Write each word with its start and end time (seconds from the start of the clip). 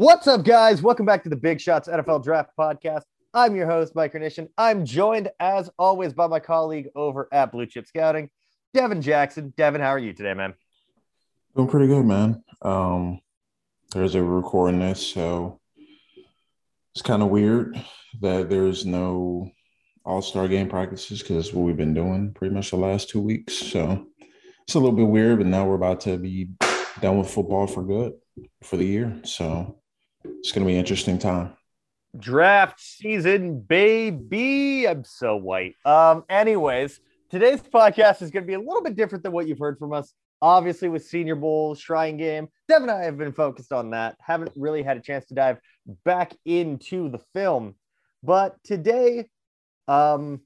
What's 0.00 0.26
up, 0.26 0.46
guys? 0.46 0.80
Welcome 0.80 1.04
back 1.04 1.22
to 1.24 1.28
the 1.28 1.36
Big 1.36 1.60
Shots 1.60 1.86
NFL 1.86 2.24
Draft 2.24 2.52
Podcast. 2.58 3.02
I'm 3.34 3.54
your 3.54 3.66
host, 3.66 3.94
Mike 3.94 4.14
Renician. 4.14 4.48
I'm 4.56 4.86
joined, 4.86 5.28
as 5.38 5.68
always, 5.78 6.14
by 6.14 6.26
my 6.26 6.40
colleague 6.40 6.88
over 6.96 7.28
at 7.30 7.52
Blue 7.52 7.66
Chip 7.66 7.86
Scouting, 7.86 8.30
Devin 8.72 9.02
Jackson. 9.02 9.52
Devin, 9.58 9.82
how 9.82 9.88
are 9.88 9.98
you 9.98 10.14
today, 10.14 10.32
man? 10.32 10.54
Doing 11.54 11.68
pretty 11.68 11.86
good, 11.86 12.06
man. 12.06 12.42
Um, 12.62 13.20
there's 13.92 14.14
a 14.14 14.22
recording 14.22 14.80
this, 14.80 15.06
so 15.06 15.60
it's 16.94 17.02
kind 17.02 17.22
of 17.22 17.28
weird 17.28 17.78
that 18.22 18.48
there's 18.48 18.86
no 18.86 19.50
All 20.06 20.22
Star 20.22 20.48
game 20.48 20.70
practices 20.70 21.20
because 21.20 21.36
that's 21.36 21.54
what 21.54 21.66
we've 21.66 21.76
been 21.76 21.92
doing 21.92 22.32
pretty 22.32 22.54
much 22.54 22.70
the 22.70 22.78
last 22.78 23.10
two 23.10 23.20
weeks. 23.20 23.52
So 23.52 24.06
it's 24.62 24.76
a 24.76 24.78
little 24.78 24.96
bit 24.96 25.08
weird, 25.08 25.36
but 25.36 25.46
now 25.46 25.66
we're 25.66 25.74
about 25.74 26.00
to 26.02 26.16
be 26.16 26.48
done 27.02 27.18
with 27.18 27.28
football 27.28 27.66
for 27.66 27.82
good 27.82 28.14
for 28.62 28.78
the 28.78 28.86
year. 28.86 29.20
So 29.24 29.76
it's 30.24 30.52
going 30.52 30.66
to 30.66 30.72
be 30.72 30.78
interesting 30.78 31.18
time. 31.18 31.52
Draft 32.18 32.80
season, 32.80 33.60
baby. 33.60 34.86
I'm 34.88 35.04
so 35.04 35.36
white. 35.36 35.76
Um, 35.84 36.24
anyways, 36.28 37.00
today's 37.30 37.60
podcast 37.60 38.22
is 38.22 38.30
going 38.30 38.42
to 38.42 38.46
be 38.46 38.54
a 38.54 38.58
little 38.58 38.82
bit 38.82 38.96
different 38.96 39.22
than 39.22 39.32
what 39.32 39.46
you've 39.46 39.58
heard 39.58 39.78
from 39.78 39.92
us. 39.92 40.12
Obviously, 40.42 40.88
with 40.88 41.04
Senior 41.04 41.36
Bowl, 41.36 41.74
Shrine 41.74 42.16
Game, 42.16 42.48
Devin 42.66 42.88
and 42.88 42.98
I 42.98 43.04
have 43.04 43.18
been 43.18 43.32
focused 43.32 43.72
on 43.72 43.90
that. 43.90 44.16
Haven't 44.20 44.50
really 44.56 44.82
had 44.82 44.96
a 44.96 45.00
chance 45.00 45.26
to 45.26 45.34
dive 45.34 45.58
back 46.04 46.34
into 46.44 47.10
the 47.10 47.20
film, 47.34 47.74
but 48.22 48.56
today, 48.64 49.28
um, 49.86 50.40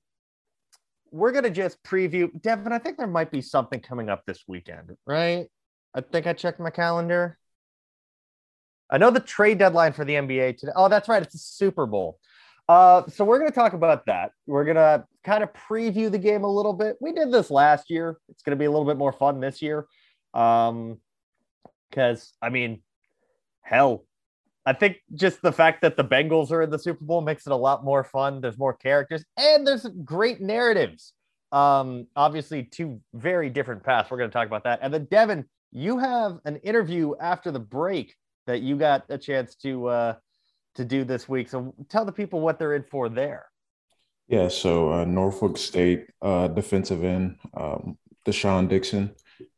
we're 1.13 1.31
gonna 1.31 1.49
just 1.49 1.81
preview. 1.85 2.29
Devin, 2.43 2.73
I 2.73 2.79
think 2.79 2.99
there 2.99 3.07
might 3.07 3.31
be 3.31 3.41
something 3.41 3.79
coming 3.79 4.11
up 4.11 4.25
this 4.27 4.43
weekend, 4.49 4.97
right? 5.07 5.47
I 5.95 6.01
think 6.01 6.27
I 6.27 6.33
checked 6.33 6.59
my 6.59 6.71
calendar. 6.71 7.39
I 8.95 8.97
know 8.97 9.11
the 9.11 9.19
trade 9.19 9.59
deadline 9.59 9.93
for 9.93 10.05
the 10.05 10.15
NBA 10.15 10.57
today. 10.57 10.71
Oh, 10.77 10.89
that's 10.89 11.09
right. 11.09 11.21
It's 11.21 11.35
a 11.35 11.39
Super 11.39 11.85
Bowl. 11.85 12.21
Uh, 12.69 13.03
so 13.09 13.25
we're 13.25 13.41
going 13.41 13.51
to 13.51 13.55
talk 13.55 13.73
about 13.73 14.07
that. 14.07 14.31
We're 14.47 14.65
going 14.65 14.77
to 14.77 15.05
kind 15.25 15.43
of 15.43 15.53
preview 15.53 16.13
the 16.13 16.19
game 16.19 16.45
a 16.45 16.49
little 16.49 16.73
bit. 16.73 16.97
We 17.01 17.11
did 17.11 17.33
this 17.33 17.51
last 17.51 17.91
year. 17.91 18.19
It's 18.29 18.45
going 18.45 18.57
to 18.57 18.57
be 18.57 18.67
a 18.67 18.71
little 18.71 18.87
bit 18.87 18.97
more 18.97 19.13
fun 19.13 19.41
this 19.41 19.61
year. 19.61 19.87
Um, 20.33 20.99
because 21.91 22.35
I 22.41 22.51
mean, 22.51 22.83
hell, 23.63 24.05
I 24.65 24.75
think 24.75 24.99
just 25.13 25.43
the 25.43 25.53
fact 25.53 25.83
that 25.83 25.97
the 25.97 26.05
Bengals 26.05 26.53
are 26.53 26.63
in 26.63 26.71
the 26.71 26.79
Super 26.79 27.05
Bowl 27.05 27.21
makes 27.21 27.49
it 27.49 27.53
a 27.53 27.57
lot 27.57 27.85
more 27.85 28.05
fun. 28.05 28.41
There's 28.41 28.59
more 28.59 28.75
characters 28.75 29.25
and 29.37 29.67
there's 29.67 29.89
great 30.05 30.41
narratives. 30.41 31.15
Um, 31.51 32.07
obviously, 32.15 32.63
two 32.63 33.01
very 33.13 33.51
different 33.51 33.83
paths. 33.83 34.09
We're 34.09 34.19
going 34.19 34.31
to 34.31 34.35
talk 34.35 34.47
about 34.47 34.63
that. 34.65 34.79
And 34.83 34.95
then, 34.95 35.07
Devin, 35.11 35.47
you 35.73 35.99
have 35.99 36.39
an 36.45 36.59
interview 36.59 37.15
after 37.21 37.51
the 37.51 37.59
break 37.59 38.15
that 38.47 38.63
you 38.63 38.77
got 38.77 39.05
a 39.09 39.19
chance 39.19 39.55
to 39.57 39.87
uh, 39.87 40.15
to 40.75 40.85
do 40.85 41.05
this 41.05 41.29
week. 41.29 41.49
So 41.49 41.75
tell 41.89 42.05
the 42.05 42.13
people 42.13 42.41
what 42.41 42.59
they're 42.59 42.75
in 42.75 42.85
for 42.85 43.09
there. 43.09 43.47
Yeah, 44.29 44.49
so 44.49 44.93
uh, 44.93 45.05
Norfolk 45.05 45.59
State 45.59 46.07
uh, 46.23 46.49
defensive 46.49 47.05
end, 47.05 47.37
um, 47.55 47.99
De'Shaan 48.27 48.69
Dixon, 48.69 49.15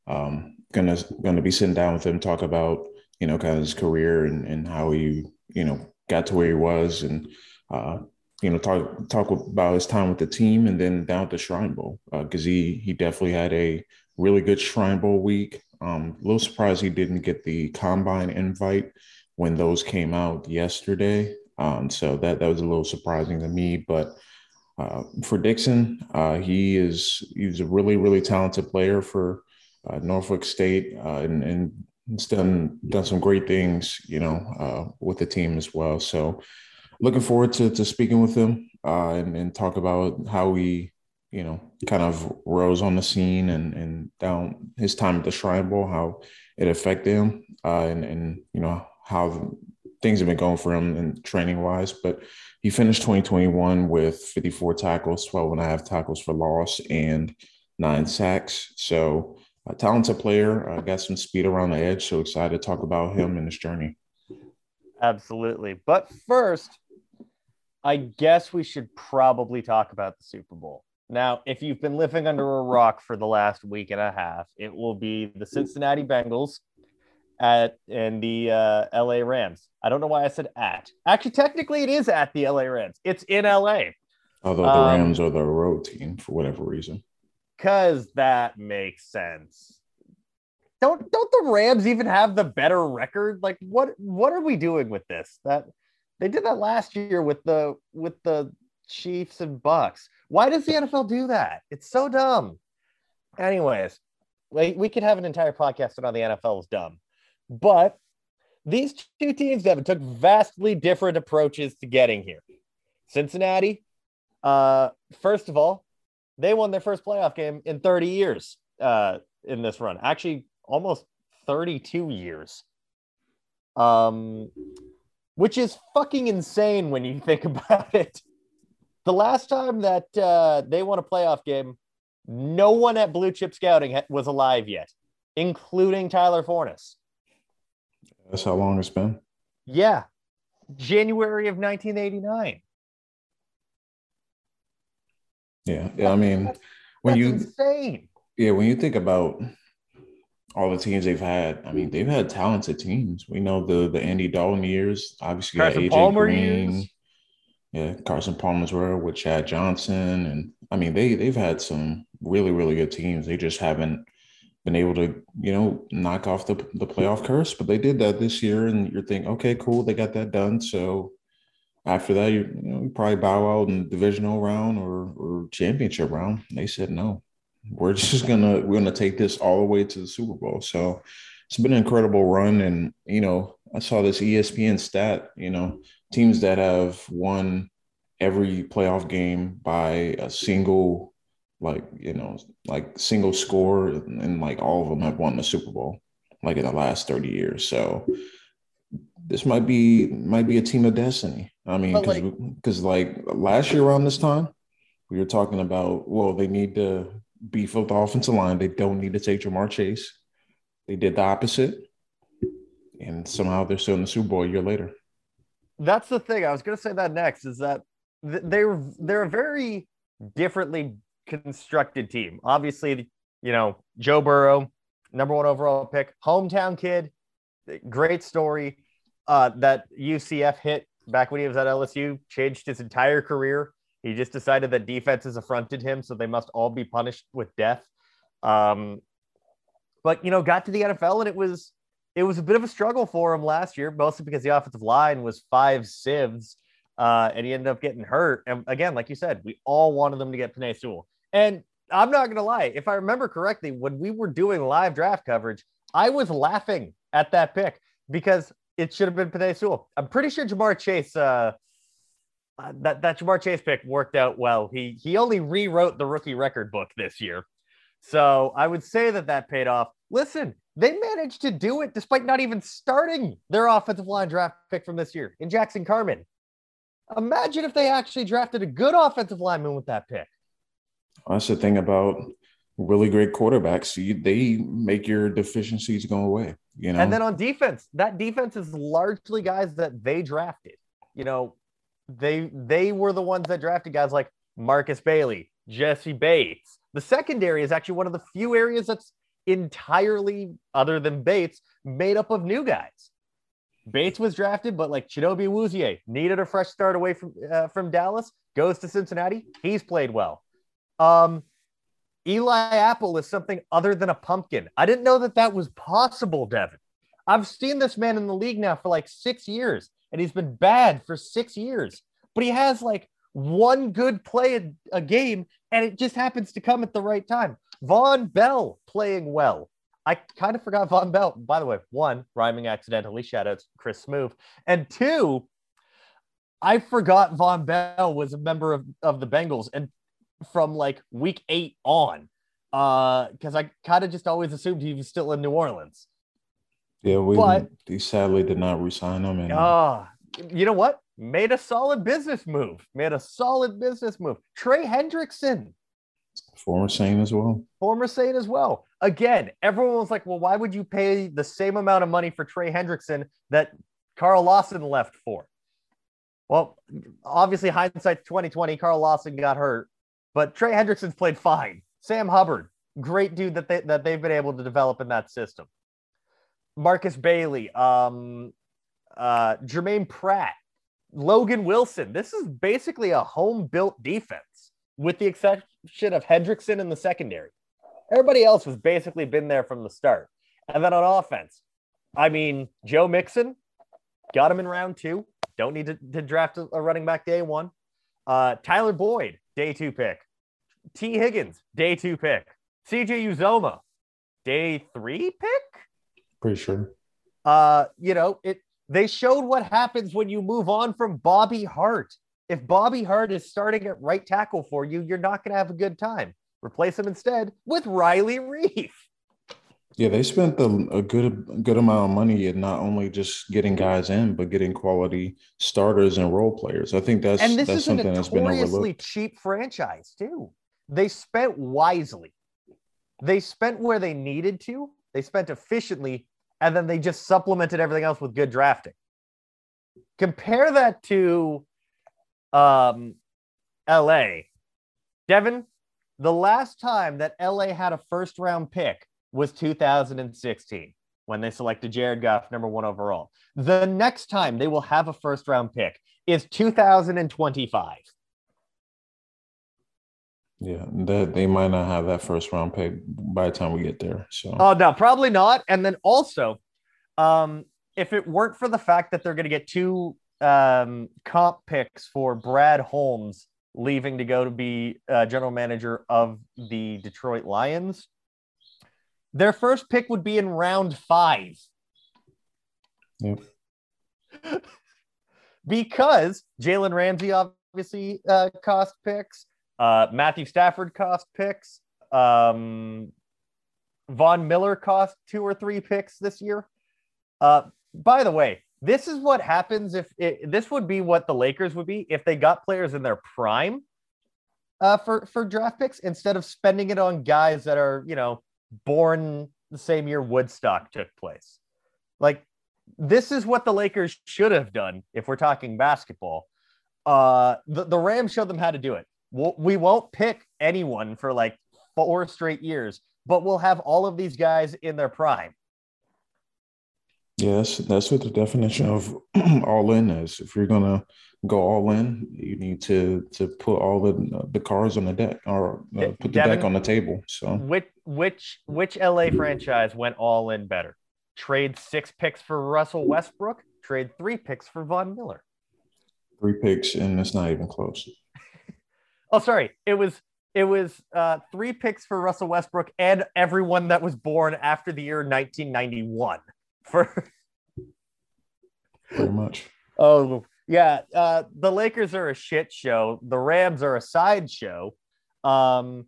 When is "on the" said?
42.82-43.02, 106.02-106.20, 534.96-535.12, 536.64-536.80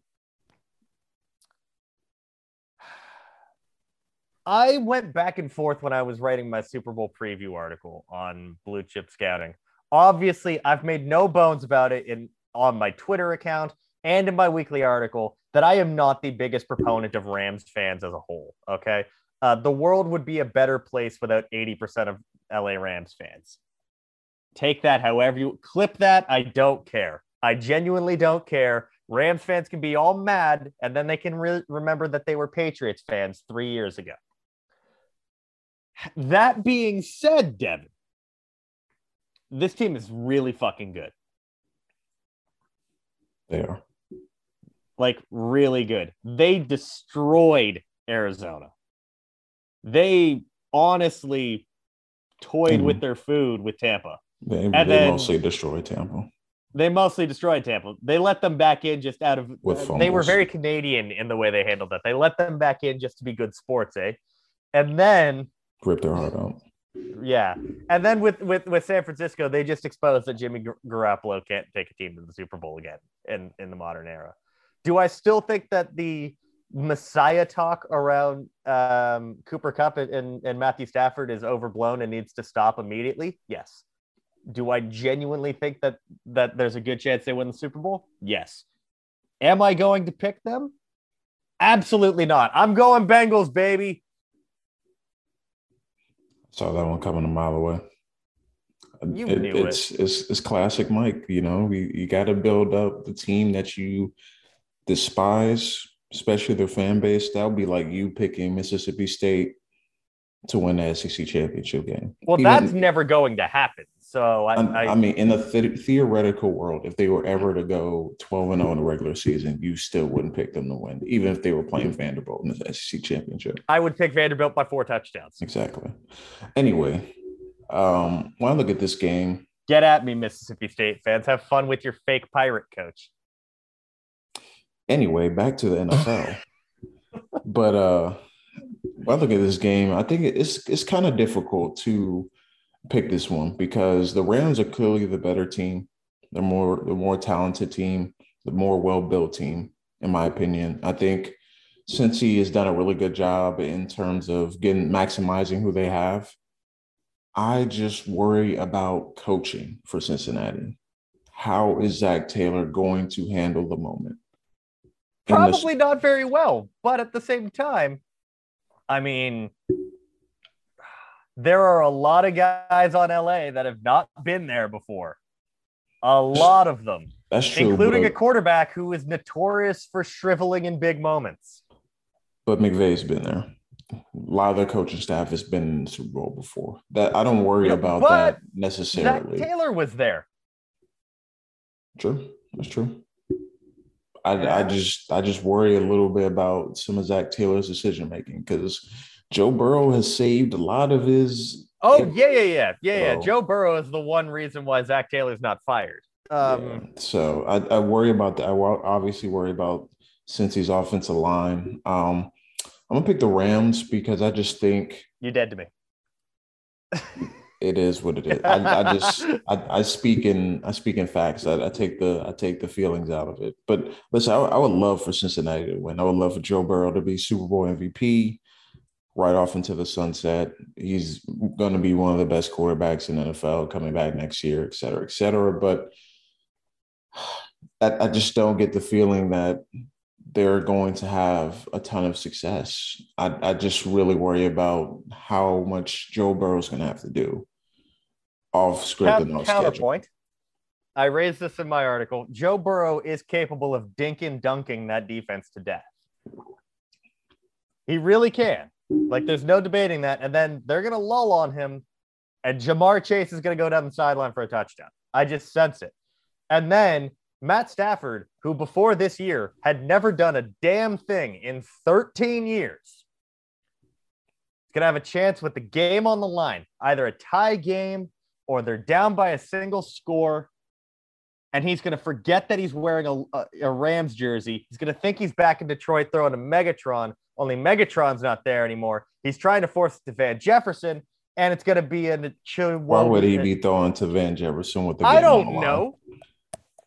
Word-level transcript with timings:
I 4.46 4.78
went 4.78 5.12
back 5.12 5.38
and 5.38 5.52
forth 5.52 5.82
when 5.82 5.92
I 5.92 6.02
was 6.02 6.20
writing 6.20 6.48
my 6.48 6.62
Super 6.62 6.92
Bowl 6.92 7.12
preview 7.20 7.54
article 7.54 8.06
on 8.08 8.56
Blue 8.64 8.82
Chip 8.82 9.10
Scouting. 9.10 9.52
Obviously, 9.92 10.58
I've 10.64 10.84
made 10.84 11.06
no 11.06 11.28
bones 11.28 11.64
about 11.64 11.92
it 11.92 12.06
in 12.06 12.30
on 12.54 12.76
my 12.76 12.90
Twitter 12.90 13.32
account 13.32 13.72
and 14.04 14.28
in 14.28 14.36
my 14.36 14.48
weekly 14.48 14.82
article 14.82 15.36
that 15.54 15.64
I 15.64 15.74
am 15.74 15.94
not 15.96 16.22
the 16.22 16.30
biggest 16.30 16.68
proponent 16.68 17.14
of 17.14 17.26
Rams 17.26 17.64
fans 17.72 18.04
as 18.04 18.12
a 18.12 18.18
whole. 18.18 18.54
Okay, 18.68 19.04
uh, 19.42 19.56
the 19.56 19.70
world 19.70 20.08
would 20.08 20.24
be 20.24 20.40
a 20.40 20.44
better 20.44 20.78
place 20.78 21.18
without 21.20 21.44
80% 21.52 22.08
of 22.08 22.18
LA 22.52 22.72
Rams 22.72 23.14
fans. 23.18 23.58
Take 24.54 24.82
that 24.82 25.00
however 25.00 25.38
you 25.38 25.58
clip 25.62 25.98
that. 25.98 26.26
I 26.28 26.42
don't 26.42 26.84
care. 26.84 27.22
I 27.42 27.54
genuinely 27.54 28.16
don't 28.16 28.44
care. 28.44 28.88
Rams 29.08 29.42
fans 29.42 29.68
can 29.68 29.80
be 29.80 29.96
all 29.96 30.18
mad 30.18 30.72
and 30.82 30.94
then 30.94 31.06
they 31.06 31.16
can 31.16 31.34
re- 31.34 31.62
remember 31.68 32.08
that 32.08 32.26
they 32.26 32.36
were 32.36 32.48
Patriots 32.48 33.02
fans 33.06 33.42
three 33.48 33.70
years 33.70 33.98
ago. 33.98 34.12
That 36.16 36.62
being 36.62 37.02
said, 37.02 37.58
Devin, 37.58 37.88
this 39.50 39.74
team 39.74 39.96
is 39.96 40.10
really 40.10 40.52
fucking 40.52 40.92
good. 40.92 41.10
They 43.48 43.62
are. 43.62 43.82
Like, 44.98 45.18
really 45.30 45.84
good. 45.84 46.12
They 46.24 46.58
destroyed 46.58 47.82
Arizona. 48.08 48.66
They 49.84 50.42
honestly 50.72 51.66
toyed 52.42 52.80
mm. 52.80 52.84
with 52.84 53.00
their 53.00 53.14
food 53.14 53.60
with 53.60 53.78
Tampa. 53.78 54.18
They, 54.42 54.64
and 54.64 54.74
they 54.74 54.84
then, 54.84 55.10
mostly 55.10 55.38
destroyed 55.38 55.86
Tampa. 55.86 56.28
They 56.74 56.88
mostly 56.88 57.26
destroyed 57.26 57.64
Tampa. 57.64 57.94
They 58.02 58.18
let 58.18 58.40
them 58.40 58.56
back 58.56 58.84
in 58.84 59.00
just 59.00 59.22
out 59.22 59.38
of. 59.38 59.50
With 59.62 59.90
uh, 59.90 59.98
they 59.98 60.10
were 60.10 60.22
very 60.22 60.46
Canadian 60.46 61.10
in 61.10 61.28
the 61.28 61.36
way 61.36 61.50
they 61.50 61.64
handled 61.64 61.90
that. 61.90 62.02
They 62.04 62.12
let 62.12 62.36
them 62.36 62.58
back 62.58 62.84
in 62.84 63.00
just 63.00 63.18
to 63.18 63.24
be 63.24 63.32
good 63.32 63.54
sports, 63.54 63.96
eh? 63.96 64.12
And 64.74 64.98
then 64.98 65.48
rip 65.84 66.02
their 66.02 66.14
heart 66.14 66.34
out. 66.34 66.60
Yeah, 67.22 67.54
and 67.90 68.04
then 68.04 68.20
with 68.20 68.40
with 68.40 68.66
with 68.66 68.84
San 68.84 69.02
Francisco, 69.04 69.48
they 69.48 69.64
just 69.64 69.84
exposed 69.84 70.26
that 70.26 70.34
Jimmy 70.34 70.64
Garoppolo 70.86 71.44
can't 71.46 71.66
take 71.74 71.90
a 71.90 71.94
team 71.94 72.16
to 72.16 72.22
the 72.22 72.32
Super 72.32 72.56
Bowl 72.56 72.78
again 72.78 72.98
in 73.28 73.50
in 73.58 73.70
the 73.70 73.76
modern 73.76 74.06
era. 74.06 74.34
Do 74.84 74.98
I 74.98 75.08
still 75.08 75.40
think 75.40 75.68
that 75.70 75.96
the 75.96 76.34
messiah 76.72 77.46
talk 77.46 77.86
around 77.90 78.48
um, 78.66 79.38
Cooper 79.46 79.72
Kupp 79.72 79.96
and, 79.96 80.44
and 80.44 80.58
Matthew 80.58 80.86
Stafford 80.86 81.30
is 81.30 81.42
overblown 81.42 82.02
and 82.02 82.10
needs 82.10 82.32
to 82.34 82.42
stop 82.42 82.78
immediately? 82.78 83.38
Yes. 83.48 83.84
Do 84.50 84.70
I 84.70 84.80
genuinely 84.80 85.52
think 85.52 85.80
that 85.80 85.96
that 86.26 86.56
there's 86.56 86.76
a 86.76 86.80
good 86.80 87.00
chance 87.00 87.24
they 87.24 87.32
win 87.32 87.48
the 87.48 87.52
Super 87.52 87.78
Bowl? 87.78 88.06
Yes. 88.20 88.64
Am 89.40 89.60
I 89.62 89.74
going 89.74 90.06
to 90.06 90.12
pick 90.12 90.42
them? 90.42 90.72
Absolutely 91.60 92.26
not. 92.26 92.50
I'm 92.54 92.74
going 92.74 93.06
Bengals, 93.06 93.52
baby. 93.52 94.02
Saw 96.50 96.72
that 96.72 96.86
one 96.86 97.00
coming 97.00 97.24
a 97.24 97.28
mile 97.28 97.54
away. 97.54 97.80
You 99.06 99.28
it, 99.28 99.40
knew 99.40 99.66
it's, 99.66 99.92
it. 99.92 100.00
It's, 100.00 100.30
it's 100.30 100.40
classic 100.40 100.90
Mike. 100.90 101.24
You 101.28 101.42
know, 101.42 101.70
you, 101.70 101.90
you 101.94 102.06
got 102.06 102.24
to 102.24 102.34
build 102.34 102.74
up 102.74 103.04
the 103.04 103.12
team 103.12 103.52
that 103.52 103.76
you 103.76 104.12
despise 104.86 105.86
especially 106.12 106.54
their 106.54 106.68
fan 106.68 107.00
base, 107.00 107.30
that 107.32 107.44
would 107.44 107.56
be 107.56 107.66
like 107.66 107.88
you 107.88 108.10
picking 108.10 108.54
Mississippi 108.54 109.06
State 109.06 109.54
to 110.48 110.58
win 110.58 110.76
the 110.76 110.94
SEC 110.94 111.26
championship 111.26 111.86
game. 111.86 112.16
Well, 112.22 112.40
Even, 112.40 112.44
that's 112.44 112.72
never 112.72 113.04
going 113.04 113.36
to 113.38 113.46
happen. 113.46 113.84
So 114.10 114.46
I, 114.46 114.54
I, 114.54 114.92
I 114.92 114.94
mean, 114.94 115.14
in 115.16 115.28
the 115.28 115.36
th- 115.36 115.80
theoretical 115.80 116.50
world, 116.50 116.86
if 116.86 116.96
they 116.96 117.08
were 117.08 117.26
ever 117.26 117.52
to 117.52 117.62
go 117.62 118.14
12 118.20 118.52
and 118.52 118.62
0 118.62 118.72
in 118.72 118.78
the 118.78 118.82
regular 118.82 119.14
season, 119.14 119.58
you 119.60 119.76
still 119.76 120.06
wouldn't 120.06 120.32
pick 120.32 120.54
them 120.54 120.66
to 120.70 120.76
win, 120.76 121.02
even 121.06 121.30
if 121.30 121.42
they 121.42 121.52
were 121.52 121.62
playing 121.62 121.92
Vanderbilt 121.92 122.42
in 122.42 122.48
the 122.48 122.72
SEC 122.72 123.02
championship. 123.02 123.60
I 123.68 123.78
would 123.78 123.98
pick 123.98 124.14
Vanderbilt 124.14 124.54
by 124.54 124.64
four 124.64 124.84
touchdowns. 124.84 125.36
Exactly. 125.42 125.92
Anyway, 126.56 127.14
um, 127.68 128.32
when 128.38 128.50
I 128.50 128.54
look 128.54 128.70
at 128.70 128.78
this 128.78 128.94
game, 128.94 129.46
get 129.68 129.82
at 129.82 130.06
me, 130.06 130.14
Mississippi 130.14 130.68
State 130.68 131.02
fans. 131.04 131.26
Have 131.26 131.42
fun 131.42 131.66
with 131.66 131.84
your 131.84 131.94
fake 132.06 132.32
pirate 132.32 132.64
coach. 132.74 133.10
Anyway, 134.88 135.28
back 135.28 135.58
to 135.58 135.68
the 135.68 135.76
NFL. 135.76 136.38
but 137.44 137.74
uh 137.74 138.14
when 139.04 139.18
I 139.18 139.20
look 139.20 139.30
at 139.30 139.40
this 139.40 139.58
game, 139.58 139.92
I 139.92 140.02
think 140.02 140.22
it's 140.22 140.66
it's 140.66 140.84
kind 140.84 141.04
of 141.04 141.18
difficult 141.18 141.76
to 141.78 142.30
pick 142.88 143.10
this 143.10 143.30
one 143.30 143.56
because 143.56 144.14
the 144.14 144.22
Rams 144.22 144.58
are 144.58 144.64
clearly 144.64 145.06
the 145.06 145.18
better 145.18 145.46
team. 145.46 145.88
The 146.32 146.42
more 146.42 146.76
the 146.76 146.94
more 146.94 147.16
talented 147.16 147.72
team, 147.72 148.14
the 148.44 148.50
more 148.50 148.80
well-built 148.80 149.32
team, 149.32 149.70
in 150.00 150.10
my 150.10 150.26
opinion. 150.26 150.80
I 150.82 150.92
think 150.92 151.32
Cincy 151.90 152.38
has 152.38 152.50
done 152.50 152.66
a 152.66 152.72
really 152.72 152.94
good 152.94 153.14
job 153.14 153.60
in 153.60 153.86
terms 153.86 154.28
of 154.28 154.60
getting 154.60 154.90
maximizing 154.90 155.62
who 155.62 155.72
they 155.72 155.86
have. 155.86 156.30
I 157.34 157.64
just 157.64 158.06
worry 158.06 158.56
about 158.56 159.16
coaching 159.16 159.78
for 159.86 160.00
Cincinnati. 160.00 160.78
How 161.32 161.78
is 161.80 161.98
Zac 161.98 162.28
Taylor 162.28 162.66
going 162.66 163.08
to 163.10 163.30
handle 163.30 163.68
the 163.68 163.76
moment? 163.76 164.16
Probably 165.26 165.74
this... 165.74 165.78
not 165.78 166.02
very 166.02 166.24
well, 166.24 166.68
but 166.82 167.00
at 167.00 167.12
the 167.12 167.20
same 167.20 167.48
time, 167.48 168.00
I 168.88 169.00
mean, 169.00 169.50
there 171.38 171.62
are 171.62 171.82
a 171.82 171.88
lot 171.88 172.24
of 172.24 172.34
guys 172.34 172.96
on 172.96 173.10
LA 173.10 173.52
that 173.52 173.64
have 173.64 173.82
not 173.82 174.08
been 174.22 174.48
there 174.48 174.66
before. 174.66 175.16
A 176.02 176.20
lot 176.20 176.66
of 176.66 176.84
them. 176.84 177.12
That's 177.30 177.48
true. 177.48 177.70
Including 177.70 178.02
but... 178.02 178.10
a 178.10 178.14
quarterback 178.14 178.72
who 178.72 178.92
is 178.92 179.06
notorious 179.06 179.88
for 179.90 180.02
shriveling 180.02 180.64
in 180.64 180.80
big 180.80 181.00
moments. 181.00 181.62
But 182.44 182.58
McVay's 182.58 183.04
been 183.04 183.22
there. 183.22 183.54
A 183.92 184.00
lot 184.12 184.50
of 184.50 184.56
their 184.56 184.66
coaching 184.66 185.00
staff 185.00 185.30
has 185.30 185.44
been 185.44 185.62
in 185.62 185.84
the 185.84 185.90
Super 185.90 186.10
Bowl 186.10 186.34
before. 186.36 186.80
That 186.90 187.14
I 187.14 187.22
don't 187.22 187.44
worry 187.44 187.68
yeah, 187.68 187.74
about 187.74 188.02
that 188.08 188.38
necessarily. 188.52 189.38
Zac 189.38 189.48
Taylor 189.48 189.72
was 189.72 189.92
there. 189.92 190.26
True. 191.98 192.30
That's 192.54 192.68
true. 192.68 193.02
I, 194.24 194.60
I 194.60 194.62
just 194.64 195.10
I 195.12 195.20
just 195.20 195.44
worry 195.44 195.76
a 195.76 195.80
little 195.80 196.08
bit 196.08 196.26
about 196.26 196.76
some 196.76 196.98
of 196.98 197.06
Zac 197.06 197.30
Taylor's 197.30 197.68
decision 197.68 198.08
making 198.08 198.40
because 198.40 198.88
Joe 199.30 199.50
Burrow 199.50 199.92
has 199.92 200.14
saved 200.14 200.54
a 200.54 200.58
lot 200.58 200.92
of 200.92 201.04
his. 201.04 201.66
Oh 201.82 202.04
yeah, 202.12 202.30
yeah, 202.30 202.42
yeah, 202.42 202.72
yeah, 202.82 202.98
yeah. 202.98 203.16
Joe 203.20 203.42
Burrow 203.42 203.76
is 203.76 203.90
the 203.90 204.00
one 204.00 204.28
reason 204.28 204.64
why 204.64 204.82
Zac 204.82 205.10
Taylor's 205.10 205.40
not 205.40 205.58
fired. 205.66 206.02
Um, 206.30 206.62
yeah. 206.62 206.80
So 206.96 207.44
I, 207.44 207.56
I 207.76 207.78
worry 207.78 208.10
about 208.10 208.36
that. 208.38 208.48
I 208.48 208.52
obviously 208.52 209.28
worry 209.28 209.50
about 209.50 209.88
Cincy's 210.28 210.68
offensive 210.68 211.16
line. 211.16 211.80
Um, 211.84 212.30
I'm 212.90 212.96
gonna 212.96 213.06
pick 213.06 213.20
the 213.20 213.26
Rams 213.26 213.82
because 213.82 214.22
I 214.22 214.30
just 214.30 214.60
think 214.60 215.04
you're 215.20 215.32
dead 215.32 215.50
to 215.50 215.56
me. 215.56 215.64
it 217.60 217.76
is 217.76 218.02
what 218.02 218.18
it 218.18 218.26
is. 218.26 218.40
I, 218.44 218.80
I 218.80 218.94
just 218.94 219.24
I, 219.48 219.78
I, 219.78 219.82
speak 219.82 220.24
in 220.24 220.62
I 220.64 220.72
speak 220.72 220.96
in 220.96 221.06
facts. 221.06 221.46
I, 221.46 221.66
I, 221.66 221.68
take 221.68 221.98
the 221.98 222.24
I 222.26 222.32
take 222.32 222.60
the 222.60 222.68
feelings 222.68 223.10
out 223.10 223.28
of 223.28 223.40
it. 223.42 223.56
But 223.66 223.92
listen, 224.12 224.32
I, 224.32 224.36
I, 224.36 224.56
would 224.56 224.70
love 224.70 225.02
for 225.02 225.12
Cincinnati 225.12 225.66
to 225.66 225.76
win. 225.76 226.00
I 226.00 226.04
would 226.04 226.16
love 226.16 226.34
for 226.34 226.40
Joe 226.40 226.62
Burrow 226.62 226.92
to 226.92 227.00
be 227.00 227.18
Super 227.18 227.46
Bowl 227.46 227.66
MVP, 227.66 228.38
right 229.18 229.34
off 229.34 229.56
into 229.56 229.74
the 229.74 229.84
sunset. 229.84 230.52
He's 230.76 231.20
going 231.58 231.72
to 231.72 231.78
be 231.80 231.92
one 231.92 232.12
of 232.12 232.20
the 232.20 232.24
best 232.24 232.52
quarterbacks 232.52 233.08
in 233.08 233.16
NFL 233.16 233.68
coming 233.68 233.92
back 233.92 234.14
next 234.14 234.44
year, 234.44 234.64
et 234.64 234.74
cetera, 234.74 235.02
et 235.02 235.10
cetera. 235.10 235.52
But 235.60 235.92
I, 237.80 238.04
I 238.04 238.08
just 238.08 238.36
don't 238.36 238.56
get 238.56 238.72
the 238.72 238.80
feeling 238.80 239.30
that 239.30 239.64
they're 240.32 240.60
going 240.60 240.94
to 240.94 241.06
have 241.06 241.68
a 241.72 241.80
ton 241.80 242.04
of 242.04 242.16
success. 242.16 243.02
I, 243.18 243.36
I 243.42 243.54
just 243.54 243.84
really 243.84 244.14
worry 244.14 244.46
about 244.46 245.02
how 245.10 245.64
much 245.68 246.12
Joe 246.12 246.32
Burrow's 246.32 246.68
going 246.68 246.80
to 246.80 246.86
have 246.86 247.00
to 247.00 247.10
do 247.10 247.44
off 248.52 248.84
script 248.84 249.20
and 249.20 249.36
off 249.36 249.46
counterpoint. 249.46 250.04
Schedule. 250.04 250.14
I 250.94 251.04
raised 251.06 251.40
this 251.40 251.58
in 251.58 251.68
my 251.68 251.84
article. 251.84 252.28
Joe 252.30 252.56
Burrow 252.56 253.00
is 253.00 253.22
capable 253.22 253.74
of 253.74 253.88
dinking 253.98 254.40
dunking 254.40 254.88
that 254.88 255.08
defense 255.08 255.50
to 255.54 255.60
death. 255.60 255.84
He 257.88 257.98
really 257.98 258.30
can. 258.30 258.70
Like, 258.90 259.26
there's 259.26 259.44
no 259.44 259.60
debating 259.60 260.02
that. 260.02 260.20
And 260.22 260.34
then 260.34 260.62
they're 260.66 260.82
to 260.92 260.98
lull 260.98 261.32
on 261.32 261.52
him, 261.52 261.84
and 262.44 262.60
Ja'Marr 262.60 263.04
Chase 263.04 263.32
is 263.32 263.40
to 263.56 263.62
go 263.62 263.68
down 263.68 263.84
the 263.84 263.92
sideline 263.92 264.32
for 264.32 264.42
a 264.42 264.46
touchdown. 264.46 264.88
I 265.12 265.24
just 265.24 265.52
sense 265.52 265.82
it. 265.82 265.92
And 266.50 266.70
then 266.70 267.10
Matt 267.40 267.70
Stafford, 267.70 268.28
who 268.42 268.54
before 268.54 268.94
this 268.94 269.20
year 269.20 269.52
had 269.62 269.84
never 269.84 270.10
done 270.12 270.36
a 270.36 270.42
damn 270.62 270.98
thing 270.98 271.36
in 271.36 271.62
13 271.84 272.46
years, 272.46 273.04
is 274.72 274.80
to 274.82 274.86
have 274.86 274.96
a 274.96 275.00
chance 275.00 275.40
with 275.40 275.54
the 275.54 275.60
game 275.60 276.06
on 276.06 276.20
the 276.20 276.28
line, 276.28 276.66
either 276.80 277.06
a 277.06 277.12
tie 277.12 277.56
game 277.56 278.10
or 278.46 278.62
they're 278.62 278.76
down 278.76 279.14
by 279.14 279.30
a 279.30 279.38
single 279.38 279.82
score. 279.82 280.48
And 281.52 281.66
he's 281.66 281.80
going 281.80 281.92
to 281.92 282.02
forget 282.02 282.48
that 282.48 282.58
he's 282.58 282.74
wearing 282.74 283.06
a, 283.06 283.22
a, 283.36 283.44
a 283.62 283.70
Rams 283.70 284.14
jersey. 284.14 284.66
He's 284.68 284.78
going 284.78 284.92
to 284.92 284.98
think 284.98 285.18
he's 285.18 285.32
back 285.32 285.60
in 285.60 285.66
Detroit 285.66 286.08
throwing 286.12 286.34
a 286.34 286.36
Megatron, 286.36 287.14
only 287.38 287.56
Megatron's 287.56 288.22
not 288.22 288.44
there 288.44 288.64
anymore. 288.64 289.06
He's 289.22 289.38
trying 289.38 289.62
to 289.62 289.68
force 289.68 289.96
it 289.96 290.10
to 290.10 290.12
Van 290.12 290.38
Jefferson, 290.38 291.02
and 291.36 291.52
it's 291.52 291.64
going 291.64 291.76
to 291.76 291.82
be 291.82 292.08
in 292.08 292.22
the. 292.22 292.78
Why 292.78 293.02
would 293.02 293.24
he 293.24 293.38
be 293.38 293.54
throwing 293.54 293.92
to 293.94 294.06
Van 294.06 294.36
Jefferson 294.36 294.86
with 294.86 294.98
the? 294.98 295.06
I 295.06 295.20
don't 295.20 295.60
know. 295.60 295.98
Because 296.06 296.20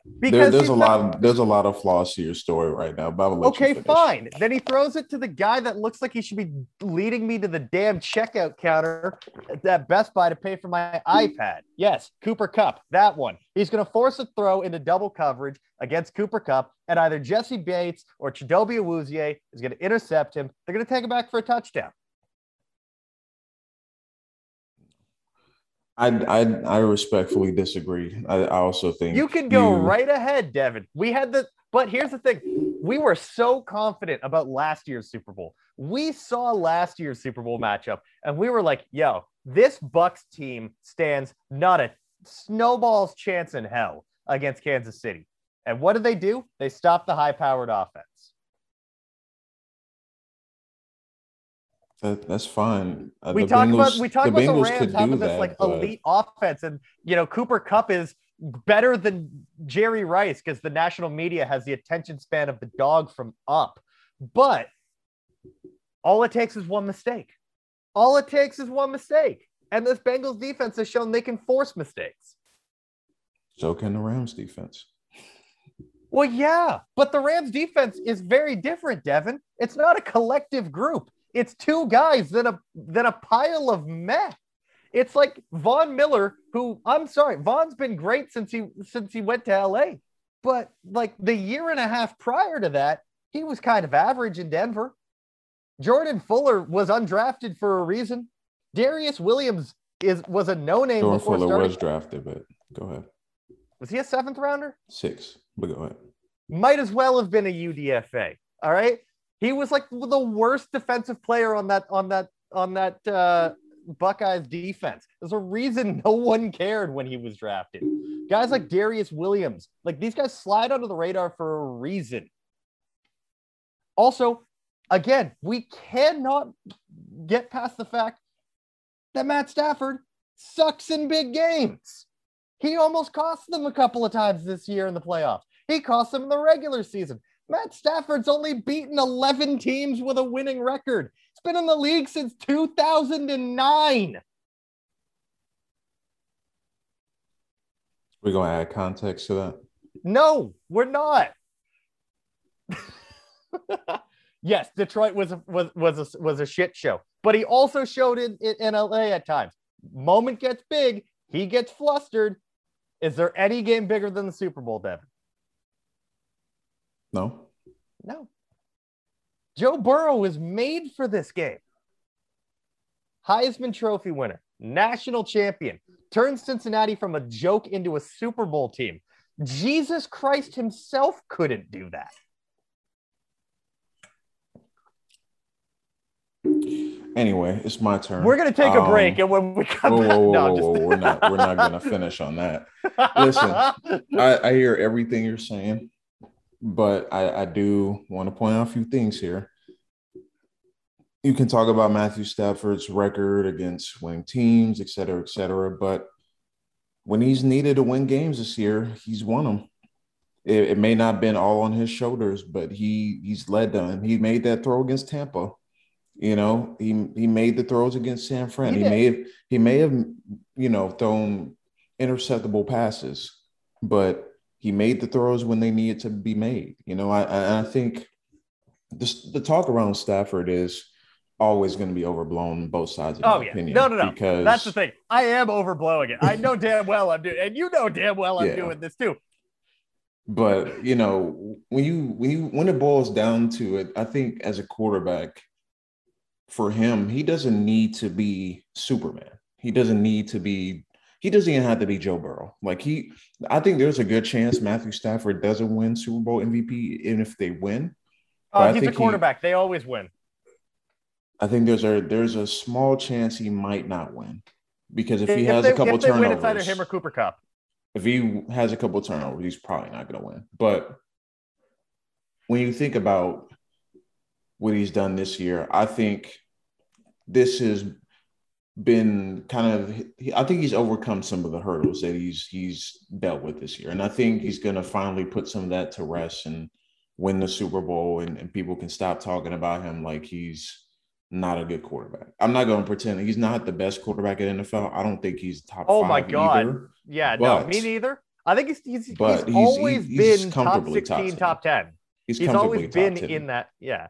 there, 0.06 0.50
there's 0.50 0.70
a 0.70 0.76
not, 0.76 0.78
lot 0.78 1.16
of 1.16 1.22
there's 1.22 1.38
a 1.38 1.44
lot 1.44 1.66
of 1.66 1.82
flaws 1.82 2.14
to 2.16 2.22
your 2.22 2.34
story 2.34 2.72
right 2.72 2.96
now. 2.96 3.12
But 3.12 3.32
okay, 3.32 3.74
fine. 3.74 4.30
Then 4.40 4.52
he 4.52 4.60
throws 4.60 4.96
it 4.96 5.10
to 5.10 5.18
the 5.18 5.28
guy 5.28 5.60
that 5.60 5.78
looks 5.78 6.02
like 6.02 6.14
he 6.14 6.22
should 6.22 6.38
be 6.38 6.52
leading 6.82 7.28
me 7.28 7.40
to 7.40 7.48
the 7.48 7.60
damn 7.60 8.00
checkout 8.00 8.58
counter 8.58 9.20
at 9.66 9.88
Best 9.88 10.14
Buy 10.14 10.30
to 10.30 10.36
pay 10.36 10.56
for 10.56 10.68
my 10.68 11.02
iPad. 11.08 11.60
Yes, 11.78 12.12
Cooper 12.22 12.48
Kupp, 12.48 12.82
that 12.92 13.18
one. 13.18 13.38
He's 13.56 13.70
going 13.70 13.84
to 13.84 13.92
force 13.92 14.20
a 14.20 14.28
throw 14.36 14.62
into 14.62 14.80
double 14.80 15.10
coverage 15.10 15.58
against 15.82 16.16
Cooper 16.16 16.40
Kupp, 16.40 16.72
and 16.88 17.00
either 17.00 17.20
Jessie 17.20 17.58
Bates 17.58 18.06
or 18.20 18.32
Chidobe 18.32 18.78
Awuzie 18.78 19.38
is 19.54 19.62
going 19.62 19.72
to 19.72 19.84
intercept 19.84 20.36
him. 20.36 20.50
They're 20.66 20.74
going 20.74 20.86
to 20.86 20.90
take 20.90 21.04
him 21.04 21.10
back 21.10 21.30
for 21.32 21.40
a 21.40 21.44
touchdown. 21.44 21.92
I, 26.02 26.08
I 26.08 26.42
I 26.66 26.78
respectfully 26.80 27.52
disagree. 27.52 28.26
I, 28.28 28.38
I 28.38 28.58
also 28.58 28.92
think 28.92 29.16
you 29.16 29.28
can 29.28 29.50
go 29.50 29.76
you... 29.76 29.82
right 29.82 30.10
ahead, 30.10 30.52
Devin. 30.52 30.88
We 30.96 31.12
had 31.12 31.32
the, 31.32 31.48
but 31.72 31.90
here's 31.90 32.12
the 32.12 32.18
thing: 32.18 32.42
we 32.82 32.98
were 32.98 33.16
so 33.16 33.62
confident 33.62 34.22
about 34.24 34.48
last 34.48 34.88
year's 34.88 35.12
Super 35.12 35.32
Bowl. 35.32 35.54
We 35.78 36.12
saw 36.12 36.52
last 36.52 37.00
year's 37.00 37.22
Super 37.22 37.44
Bowl 37.44 37.60
matchup, 37.60 38.00
and 38.26 38.36
we 38.36 38.50
were 38.50 38.64
like, 38.64 38.84
"Yo, 38.92 39.26
this 39.46 39.80
Bucs 39.80 40.24
team 40.34 40.72
stands 40.82 41.36
not 41.52 41.80
a 41.80 41.92
snowball's 42.26 43.14
chance 43.16 43.54
in 43.54 43.64
hell 43.64 44.04
against 44.28 44.64
Kansas 44.64 45.00
City." 45.00 45.28
And 45.68 45.80
what 45.80 45.94
did 45.94 46.04
they 46.04 46.16
do? 46.16 46.46
They 46.60 46.70
stopped 46.70 47.06
the 47.06 47.16
high-powered 47.16 47.70
offense. 47.70 48.34
That, 52.02 52.28
that's 52.28 52.48
fine. 52.48 53.12
Uh, 53.22 53.34
we 53.36 53.46
talked 53.46 53.72
about 53.72 53.96
we 53.98 54.10
talked 54.10 54.30
about 54.30 54.42
the 54.42 54.54
Rams 54.54 54.94
having 54.94 55.20
this 55.20 55.30
that, 55.30 55.40
like 55.40 55.58
but... 55.58 55.70
elite 55.70 56.02
offense, 56.04 56.64
and 56.64 56.80
you 57.04 57.16
know 57.16 57.28
Cooper 57.28 57.60
Kupp 57.60 57.92
is 57.92 58.16
better 58.40 58.98
than 58.98 59.46
Jerry 59.68 60.04
Rice 60.04 60.42
because 60.44 60.60
the 60.62 60.72
national 60.72 61.12
media 61.12 61.46
has 61.46 61.64
the 61.64 61.74
attention 61.74 62.20
span 62.20 62.50
of 62.50 62.60
the 62.60 62.72
dog 62.78 63.12
from 63.14 63.36
up. 63.48 63.80
But 64.34 64.68
all 66.04 66.24
it 66.24 66.32
takes 66.32 66.58
is 66.58 66.66
one 66.66 66.88
mistake. 66.88 67.34
All 67.94 68.18
it 68.18 68.28
takes 68.28 68.58
is 68.58 68.68
one 68.68 68.92
mistake, 68.92 69.48
and 69.72 69.86
this 69.86 70.00
Bengals 70.00 70.40
defense 70.40 70.78
has 70.78 70.88
shown 70.90 71.12
they 71.12 71.22
can 71.22 71.38
force 71.38 71.78
mistakes. 71.78 72.36
So 73.60 73.76
can 73.76 73.94
the 73.94 74.00
Rams 74.00 74.34
defense. 74.34 74.88
Well, 76.10 76.30
yeah, 76.30 76.80
but 76.96 77.12
the 77.12 77.20
Rams 77.20 77.52
defense 77.52 78.00
is 78.04 78.22
very 78.22 78.56
different, 78.56 79.04
Devin. 79.04 79.40
It's 79.60 79.76
not 79.76 80.00
a 80.00 80.02
collective 80.02 80.72
group. 80.72 81.12
It's 81.34 81.56
two 81.56 81.88
guys 81.88 82.30
than 82.30 82.48
a 82.48 82.60
than 82.76 83.06
a 83.06 83.12
pile 83.12 83.70
of 83.70 83.88
meh. 83.88 84.32
It's 84.94 85.16
like 85.16 85.40
Von 85.54 85.96
Miller, 85.96 86.36
who 86.54 86.82
I'm 86.86 87.08
sorry, 87.08 87.38
Von's 87.38 87.76
been 87.76 87.96
great 87.96 88.32
since 88.32 88.52
he 88.52 88.68
since 88.84 89.14
he 89.14 89.22
went 89.22 89.46
to 89.46 89.68
LA. 89.68 89.86
But 90.44 90.72
like 90.84 91.14
the 91.20 91.36
year 91.36 91.70
and 91.70 91.80
a 91.80 91.88
half 91.88 92.18
prior 92.20 92.60
to 92.60 92.70
that, 92.70 93.02
he 93.32 93.44
was 93.44 93.60
kind 93.60 93.86
of 93.86 93.94
average 93.94 94.40
in 94.40 94.50
Denver. 94.50 94.96
Jordan 95.80 96.20
Fuller 96.20 96.62
was 96.62 96.90
undrafted 96.90 97.58
for 97.58 97.80
a 97.80 97.84
reason. 97.84 98.30
Darious 98.76 99.20
Williams 99.20 99.74
is 100.02 100.22
was 100.28 100.50
a 100.50 100.56
no-name. 100.56 101.02
Jordan 101.02 101.20
Fuller 101.20 101.48
starting. 101.48 101.68
was 101.68 101.78
drafted, 101.78 102.26
but 102.26 102.44
go 102.74 102.88
ahead. 102.88 103.06
Was 103.80 103.90
he 103.90 103.98
a 103.98 104.04
seventh 104.04 104.38
rounder? 104.38 104.78
Six, 104.90 105.38
but 105.58 105.68
go 105.68 105.76
ahead. 105.84 105.96
Might 106.50 106.80
as 106.80 106.92
well 106.92 107.20
have 107.20 107.32
been 107.32 107.48
a 107.48 107.54
UDFA. 107.54 108.36
All 108.62 108.72
right. 108.72 109.00
He 109.42 109.52
was 109.52 109.72
like 109.72 109.90
the 109.92 110.20
worst 110.20 110.72
defensive 110.72 111.22
player 111.22 111.56
on 111.56 111.68
that 111.68 111.86
on 111.90 112.10
that 112.10 112.30
on 112.54 112.76
that 112.76 113.06
uh, 113.08 113.54
Buckeyes 114.00 114.48
defense. 114.48 115.06
There's 115.20 115.34
a 115.34 115.38
reason 115.38 116.02
no 116.06 116.12
one 116.12 116.52
cared 116.52 116.94
when 116.94 117.08
he 117.08 117.18
was 117.18 117.36
drafted. 117.36 117.84
Guys 118.30 118.52
like 118.52 118.70
Darious 118.70 119.12
Williams, 119.12 119.68
like 119.84 120.00
these 120.00 120.16
guys 120.16 120.38
slide 120.38 120.72
under 120.72 120.88
the 120.88 120.96
radar 120.96 121.34
for 121.36 121.62
a 121.62 121.72
reason. 121.74 122.30
Also, 123.98 124.46
again, 124.90 125.32
we 125.42 125.68
cannot 125.90 126.52
get 127.26 127.52
past 127.52 127.78
the 127.78 127.86
fact 127.86 128.20
that 129.16 129.26
Matt 129.26 129.50
Stafford 129.50 129.98
sucks 130.36 130.90
in 130.92 131.08
big 131.08 131.34
games. 131.34 132.06
He 132.60 132.78
almost 132.78 133.12
cost 133.12 133.50
them 133.50 133.66
a 133.66 133.72
couple 133.72 134.06
of 134.06 134.12
times 134.12 134.46
this 134.46 134.68
year 134.68 134.86
in 134.86 134.94
the 134.94 135.02
playoffs. 135.02 135.42
He 135.68 135.80
cost 135.82 136.12
them 136.12 136.24
in 136.24 136.30
the 136.30 136.38
regular 136.38 136.84
season. 136.84 137.20
Matt 137.52 137.74
Stafford's 137.74 138.30
only 138.30 138.54
beaten 138.54 138.98
11 138.98 139.60
teams 139.60 140.02
with 140.02 140.18
a 140.18 140.24
winning 140.24 140.62
record. 140.62 141.12
He's 141.34 141.42
been 141.44 141.58
in 141.58 141.66
the 141.66 141.76
league 141.76 142.08
since 142.08 142.34
2009. 142.48 144.22
We're 148.24 148.32
going 148.32 148.50
to 148.50 148.56
add 148.56 148.70
context 148.70 149.28
to 149.28 149.34
that? 149.34 149.56
No, 150.06 150.54
we're 150.70 150.86
not. 150.86 151.32
yes, 154.42 154.70
Detroit 154.78 155.14
was 155.14 155.34
a, 155.34 155.42
was 155.46 155.68
was 155.76 156.16
a, 156.16 156.22
was 156.22 156.40
a 156.40 156.46
shit 156.46 156.74
show, 156.74 157.02
but 157.22 157.36
he 157.36 157.44
also 157.44 157.84
showed 157.84 158.18
in, 158.18 158.38
in, 158.40 158.56
in 158.60 158.74
LA 158.76 159.08
at 159.08 159.26
times. 159.26 159.54
Moment 159.94 160.40
gets 160.40 160.64
big, 160.70 161.04
he 161.30 161.48
gets 161.48 161.70
flustered. 161.70 162.38
Is 163.02 163.18
there 163.18 163.38
any 163.38 163.62
game 163.62 163.88
bigger 163.88 164.10
than 164.10 164.28
the 164.28 164.32
Super 164.32 164.62
Bowl, 164.62 164.80
Devin? 164.80 165.06
No. 167.14 167.48
No. 168.04 168.28
Joe 169.58 169.78
Burrow 169.78 170.18
was 170.18 170.40
made 170.40 170.92
for 170.96 171.08
this 171.08 171.32
game. 171.32 171.58
Heisman 173.28 173.74
Trophy 173.74 174.12
winner, 174.12 174.42
national 174.60 175.24
champion, 175.24 175.80
turned 176.10 176.40
Cincinnati 176.40 176.96
from 176.96 177.16
a 177.16 177.20
joke 177.20 177.68
into 177.68 177.96
a 177.96 178.00
Super 178.00 178.46
Bowl 178.46 178.70
team. 178.70 179.02
Jesus 179.44 180.08
Christ 180.08 180.56
himself 180.56 181.22
couldn't 181.28 181.72
do 181.72 181.90
that. 181.92 182.12
Anyway, 187.16 187.62
it's 187.66 187.82
my 187.82 187.98
turn. 187.98 188.24
We're 188.24 188.38
gonna 188.38 188.52
take 188.52 188.74
um, 188.74 188.86
a 188.86 188.90
break, 188.90 189.20
and 189.20 189.30
when 189.30 189.54
we 189.54 189.66
come 189.66 189.94
whoa, 189.94 190.00
back, 190.00 190.18
whoa, 190.18 190.32
no, 190.32 190.54
whoa, 190.54 190.80
we're 190.80 190.96
not. 190.96 191.22
We're 191.30 191.38
not 191.38 191.58
gonna 191.58 191.80
finish 191.80 192.22
on 192.22 192.38
that. 192.38 192.68
Listen, 193.18 193.52
I, 194.18 194.40
I 194.44 194.54
hear 194.54 194.76
everything 194.76 195.26
you're 195.26 195.38
saying. 195.38 195.90
But 196.62 197.12
I, 197.12 197.42
I 197.42 197.46
do 197.46 198.06
want 198.10 198.28
to 198.28 198.36
point 198.36 198.56
out 198.56 198.68
a 198.68 198.72
few 198.72 198.86
things 198.86 199.20
here. 199.20 199.50
You 201.24 201.34
can 201.34 201.48
talk 201.48 201.68
about 201.68 201.92
Matthew 201.92 202.24
Stafford's 202.24 202.90
record 202.90 203.46
against 203.46 204.02
winning 204.02 204.24
teams, 204.24 204.82
et 204.82 204.90
cetera, 204.90 205.22
et 205.22 205.30
cetera. 205.30 205.72
But 205.72 206.08
when 207.04 207.22
he's 207.22 207.44
needed 207.44 207.76
to 207.76 207.84
win 207.84 208.08
games 208.08 208.38
this 208.38 208.58
year, 208.58 208.92
he's 209.04 209.24
won 209.24 209.46
them. 209.46 209.70
It, 210.44 210.72
it 210.72 210.78
may 210.78 210.96
not 210.96 211.14
have 211.14 211.22
been 211.22 211.36
all 211.36 211.62
on 211.62 211.74
his 211.74 211.90
shoulders, 211.90 212.42
but 212.42 212.72
he 212.72 213.22
he's 213.24 213.50
led 213.50 213.72
them. 213.74 214.04
He 214.04 214.18
made 214.18 214.44
that 214.44 214.64
throw 214.64 214.82
against 214.82 215.10
Tampa. 215.10 215.52
You 216.16 216.36
know, 216.36 216.76
he 216.80 217.08
he 217.16 217.28
made 217.28 217.58
the 217.58 217.64
throws 217.64 217.96
against 217.96 218.28
San 218.28 218.50
Fran. 218.50 218.74
He, 218.74 218.84
he 218.84 218.90
may 218.90 219.06
have 219.06 219.18
he 219.50 219.58
may 219.58 219.78
have 219.80 219.94
you 220.56 220.70
know 220.70 220.90
thrown 220.90 221.56
interceptable 222.00 222.68
passes, 222.68 223.32
but 223.84 224.31
he 224.62 224.72
made 224.72 225.02
the 225.02 225.08
throws 225.08 225.44
when 225.44 225.60
they 225.60 225.72
needed 225.72 226.00
to 226.02 226.10
be 226.10 226.36
made. 226.36 226.78
You 226.86 226.96
know, 226.96 227.12
I 227.12 227.60
I 227.60 227.64
think 227.64 228.08
this, 228.92 229.30
the 229.32 229.42
talk 229.42 229.68
around 229.68 229.96
Stafford 229.96 230.48
is 230.48 230.86
always 231.40 231.76
going 231.76 231.90
to 231.90 231.96
be 231.96 232.06
overblown 232.06 232.68
both 232.68 232.92
sides 232.92 233.18
of 233.18 233.26
oh, 233.26 233.42
yeah. 233.42 233.50
opinion. 233.50 233.74
No, 233.74 233.88
no, 233.88 233.96
no. 233.96 234.12
Because 234.12 234.46
that's 234.46 234.64
the 234.64 234.72
thing. 234.72 234.92
I 235.10 235.24
am 235.24 235.48
overblowing 235.48 236.12
it. 236.12 236.20
I 236.22 236.36
know 236.36 236.56
damn 236.56 236.86
well 236.86 237.10
I'm 237.10 237.24
doing, 237.24 237.38
and 237.40 237.58
you 237.58 237.70
know 237.72 237.90
damn 237.90 238.16
well 238.16 238.40
I'm 238.40 238.48
yeah. 238.48 238.56
doing 238.56 238.80
this 238.80 238.96
too. 238.96 239.18
But 240.28 240.86
you 240.86 240.96
know, 240.96 241.58
when 241.70 241.84
you 241.84 242.14
when 242.18 242.32
you 242.32 242.46
when 242.46 242.70
it 242.70 242.80
boils 242.80 243.10
down 243.10 243.50
to 243.52 243.78
it, 243.78 243.92
I 243.96 244.04
think 244.04 244.42
as 244.44 244.60
a 244.60 244.64
quarterback, 244.64 245.42
for 246.48 246.70
him, 246.70 247.10
he 247.10 247.24
doesn't 247.24 247.66
need 247.66 247.96
to 247.96 248.10
be 248.10 248.64
Superman. 248.76 249.32
He 249.58 249.72
doesn't 249.72 250.02
need 250.02 250.28
to 250.30 250.40
be. 250.40 250.86
He 251.22 251.30
doesn't 251.30 251.54
even 251.54 251.68
have 251.68 251.80
to 251.80 251.86
be 251.86 252.00
Joe 252.00 252.18
Burrow. 252.18 252.56
Like 252.64 252.82
he, 252.82 253.14
I 253.48 253.60
think 253.60 253.78
there's 253.78 254.00
a 254.00 254.04
good 254.04 254.26
chance 254.26 254.60
Matthew 254.60 254.92
Stafford 254.92 255.42
doesn't 255.42 255.74
win 255.74 255.96
Super 255.96 256.20
Bowl 256.20 256.44
MVP, 256.44 256.72
even 256.72 257.22
if 257.22 257.38
they 257.38 257.52
win. 257.52 257.96
Oh, 258.52 258.74
he's 258.74 258.88
a 258.88 258.92
quarterback. 258.92 259.40
He, 259.40 259.48
they 259.48 259.54
always 259.54 259.86
win. 259.86 260.10
I 261.40 261.46
think 261.46 261.68
there's 261.68 261.84
a 261.84 262.02
there's 262.02 262.36
a 262.36 262.48
small 262.48 262.98
chance 262.98 263.38
he 263.38 263.52
might 263.52 263.88
not 263.88 264.16
win 264.16 264.42
because 264.92 265.22
if, 265.22 265.30
if 265.30 265.38
he 265.38 265.46
has 265.46 265.64
they, 265.64 265.72
a 265.72 265.76
couple 265.76 265.96
if 265.96 266.02
turnovers, 266.02 266.22
win, 266.22 266.32
it's 266.32 266.44
either 266.44 266.64
him 266.64 266.82
or 266.82 266.86
Cooper 266.86 267.12
Kupp. 267.12 267.40
If 267.94 268.04
he 268.04 268.42
has 268.50 268.72
a 268.72 268.78
couple 268.78 269.00
turnovers, 269.02 269.44
he's 269.44 269.56
probably 269.58 269.92
not 269.92 270.12
going 270.12 270.22
to 270.22 270.28
win. 270.28 270.46
But 270.58 270.96
when 272.48 272.62
you 272.62 272.74
think 272.74 272.96
about 272.96 273.52
what 274.58 274.74
he's 274.74 274.92
done 274.92 275.16
this 275.16 275.40
year, 275.40 275.68
I 275.70 275.86
think 275.86 276.36
this 277.28 277.60
has 277.60 277.86
been 278.84 279.44
kind 279.50 279.74
of 279.74 280.04
I 280.36 280.44
think 280.44 280.62
he's 280.62 280.74
overcome 280.74 281.24
some 281.24 281.46
of 281.46 281.52
the 281.52 281.60
hurdles 281.60 282.02
that 282.02 282.16
he's 282.16 282.48
he's 282.48 282.98
dealt 283.20 283.42
with 283.42 283.60
this 283.60 283.80
year. 283.80 283.90
And 283.92 284.02
I 284.02 284.08
think 284.08 284.42
he's 284.42 284.60
going 284.60 284.76
to 284.76 284.84
finally 284.84 285.26
put 285.26 285.48
some 285.48 285.64
of 285.64 285.70
that 285.70 285.92
to 285.94 286.04
rest 286.04 286.46
and 286.46 286.70
win 287.18 287.40
the 287.40 287.48
Super 287.48 287.82
Bowl 287.82 288.22
and, 288.22 288.38
and 288.38 288.54
people 288.54 288.76
can 288.76 288.90
stop 288.90 289.20
talking 289.20 289.54
about 289.54 289.84
him 289.84 290.04
like 290.04 290.26
he's 290.26 290.86
not 291.30 291.60
a 291.60 291.66
good 291.66 291.82
quarterback. 291.82 292.28
I'm 292.40 292.52
not 292.52 292.66
going 292.66 292.82
to 292.82 292.88
pretend 292.88 293.20
he's 293.22 293.38
not 293.38 293.66
the 293.66 293.72
best 293.72 294.02
quarterback 294.02 294.42
at 294.42 294.56
NFL. 294.56 294.94
I 294.94 295.04
don't 295.04 295.22
think 295.22 295.40
he's 295.40 295.64
top. 295.64 295.86
Oh 295.88 296.04
my 296.04 296.22
god! 296.22 296.68
Either, 296.68 296.90
yeah, 297.08 297.38
but, 297.38 297.62
no, 297.62 297.68
me 297.68 297.82
neither. 297.82 298.22
I 298.46 298.56
think 298.56 298.68
he's 298.68 298.82
he's, 298.84 299.06
he's, 299.08 299.18
he's 299.18 299.56
always 299.56 300.06
he's, 300.06 300.18
been 300.42 300.52
top 300.52 300.88
16, 300.88 301.36
top 301.38 301.62
10. 301.62 301.94
He's, 302.28 302.38
he's 302.38 302.50
always 302.50 302.94
been 302.94 303.16
10. 303.16 303.30
in 303.30 303.48
that. 303.48 303.70
Yeah, 303.80 304.08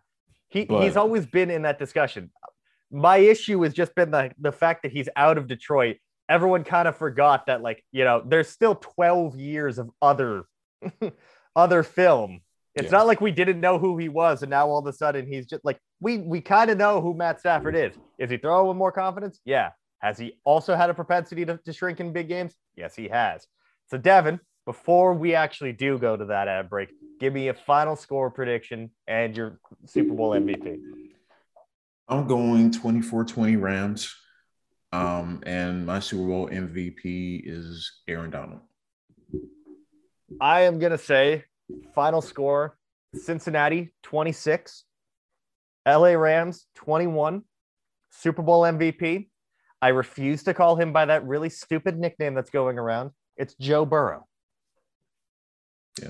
he 0.49 0.65
but, 0.65 0.83
he's 0.83 0.97
always 0.97 1.25
been 1.25 1.49
in 1.49 1.61
that 1.63 1.77
discussion. 1.77 2.31
My 2.91 3.17
issue 3.17 3.61
has 3.63 3.73
just 3.73 3.95
been 3.95 4.11
the 4.11 4.31
the 4.39 4.51
fact 4.51 4.83
that 4.83 4.91
he's 4.91 5.09
out 5.15 5.37
of 5.37 5.47
Detroit. 5.47 5.97
Everyone 6.29 6.63
kind 6.63 6.87
of 6.87 6.97
forgot 6.97 7.47
that, 7.47 7.61
like 7.61 7.83
you 7.91 8.03
know, 8.03 8.21
there's 8.25 8.49
still 8.49 8.75
12 8.75 9.37
years 9.37 9.77
of 9.77 9.89
other 10.01 10.43
other 11.55 11.83
film 11.83 12.41
it's 12.75 12.85
yeah. 12.85 12.99
not 12.99 13.07
like 13.07 13.19
we 13.19 13.31
didn't 13.31 13.59
know 13.59 13.77
who 13.77 13.97
he 13.97 14.07
was, 14.07 14.43
and 14.43 14.49
now 14.49 14.67
all 14.67 14.79
of 14.79 14.87
a 14.87 14.93
sudden 14.93 15.27
he's 15.27 15.45
just 15.45 15.65
like 15.65 15.77
we 15.99 16.19
we 16.19 16.39
kind 16.39 16.71
of 16.71 16.77
know 16.77 17.01
who 17.01 17.13
Matt 17.13 17.39
Stafford 17.39 17.75
is. 17.75 17.93
Is 18.17 18.29
he 18.29 18.37
throwing 18.37 18.67
with 18.67 18.77
more 18.77 18.91
confidence? 18.91 19.39
Yeah. 19.45 19.71
Has 19.99 20.17
he 20.17 20.39
also 20.45 20.75
had 20.75 20.89
a 20.89 20.93
propensity 20.93 21.45
to, 21.45 21.59
to 21.63 21.73
shrink 21.73 21.99
in 21.99 22.11
big 22.11 22.27
games? 22.27 22.55
Yes, 22.75 22.95
he 22.95 23.07
has. 23.09 23.45
So 23.87 23.97
Devin, 23.97 24.39
before 24.65 25.13
we 25.13 25.35
actually 25.35 25.73
do 25.73 25.99
go 25.99 26.17
to 26.17 26.25
that 26.25 26.47
ad 26.47 26.69
break, 26.69 26.89
give 27.19 27.33
me 27.33 27.49
a 27.49 27.53
final 27.53 27.95
score 27.95 28.31
prediction 28.31 28.89
and 29.05 29.37
your 29.37 29.59
Super 29.85 30.13
Bowl 30.13 30.31
MVP. 30.31 30.79
I'm 32.11 32.27
going 32.27 32.71
24-20 32.71 33.59
Rams. 33.59 34.13
Um, 34.91 35.41
and 35.45 35.85
my 35.85 36.01
Super 36.01 36.27
Bowl 36.27 36.49
MVP 36.49 37.41
is 37.45 37.89
Aaron 38.05 38.29
Donald. 38.29 38.59
I 40.41 40.61
am 40.61 40.77
gonna 40.77 40.97
say 40.97 41.45
Final 41.95 42.21
score 42.21 42.77
Cincinnati 43.15 43.93
26, 44.03 44.83
LA 45.87 46.09
Rams 46.09 46.67
21, 46.75 47.43
Super 48.11 48.41
Bowl 48.41 48.63
MVP. 48.63 49.29
I 49.81 49.87
refuse 49.89 50.43
to 50.43 50.53
call 50.53 50.75
him 50.75 50.91
by 50.91 51.05
that 51.05 51.25
really 51.25 51.49
stupid 51.49 51.97
nickname 51.97 52.33
that's 52.33 52.49
going 52.49 52.77
around. 52.77 53.11
It's 53.37 53.55
Joe 53.55 53.85
Burrow. 53.85 54.27
Yeah. 56.01 56.09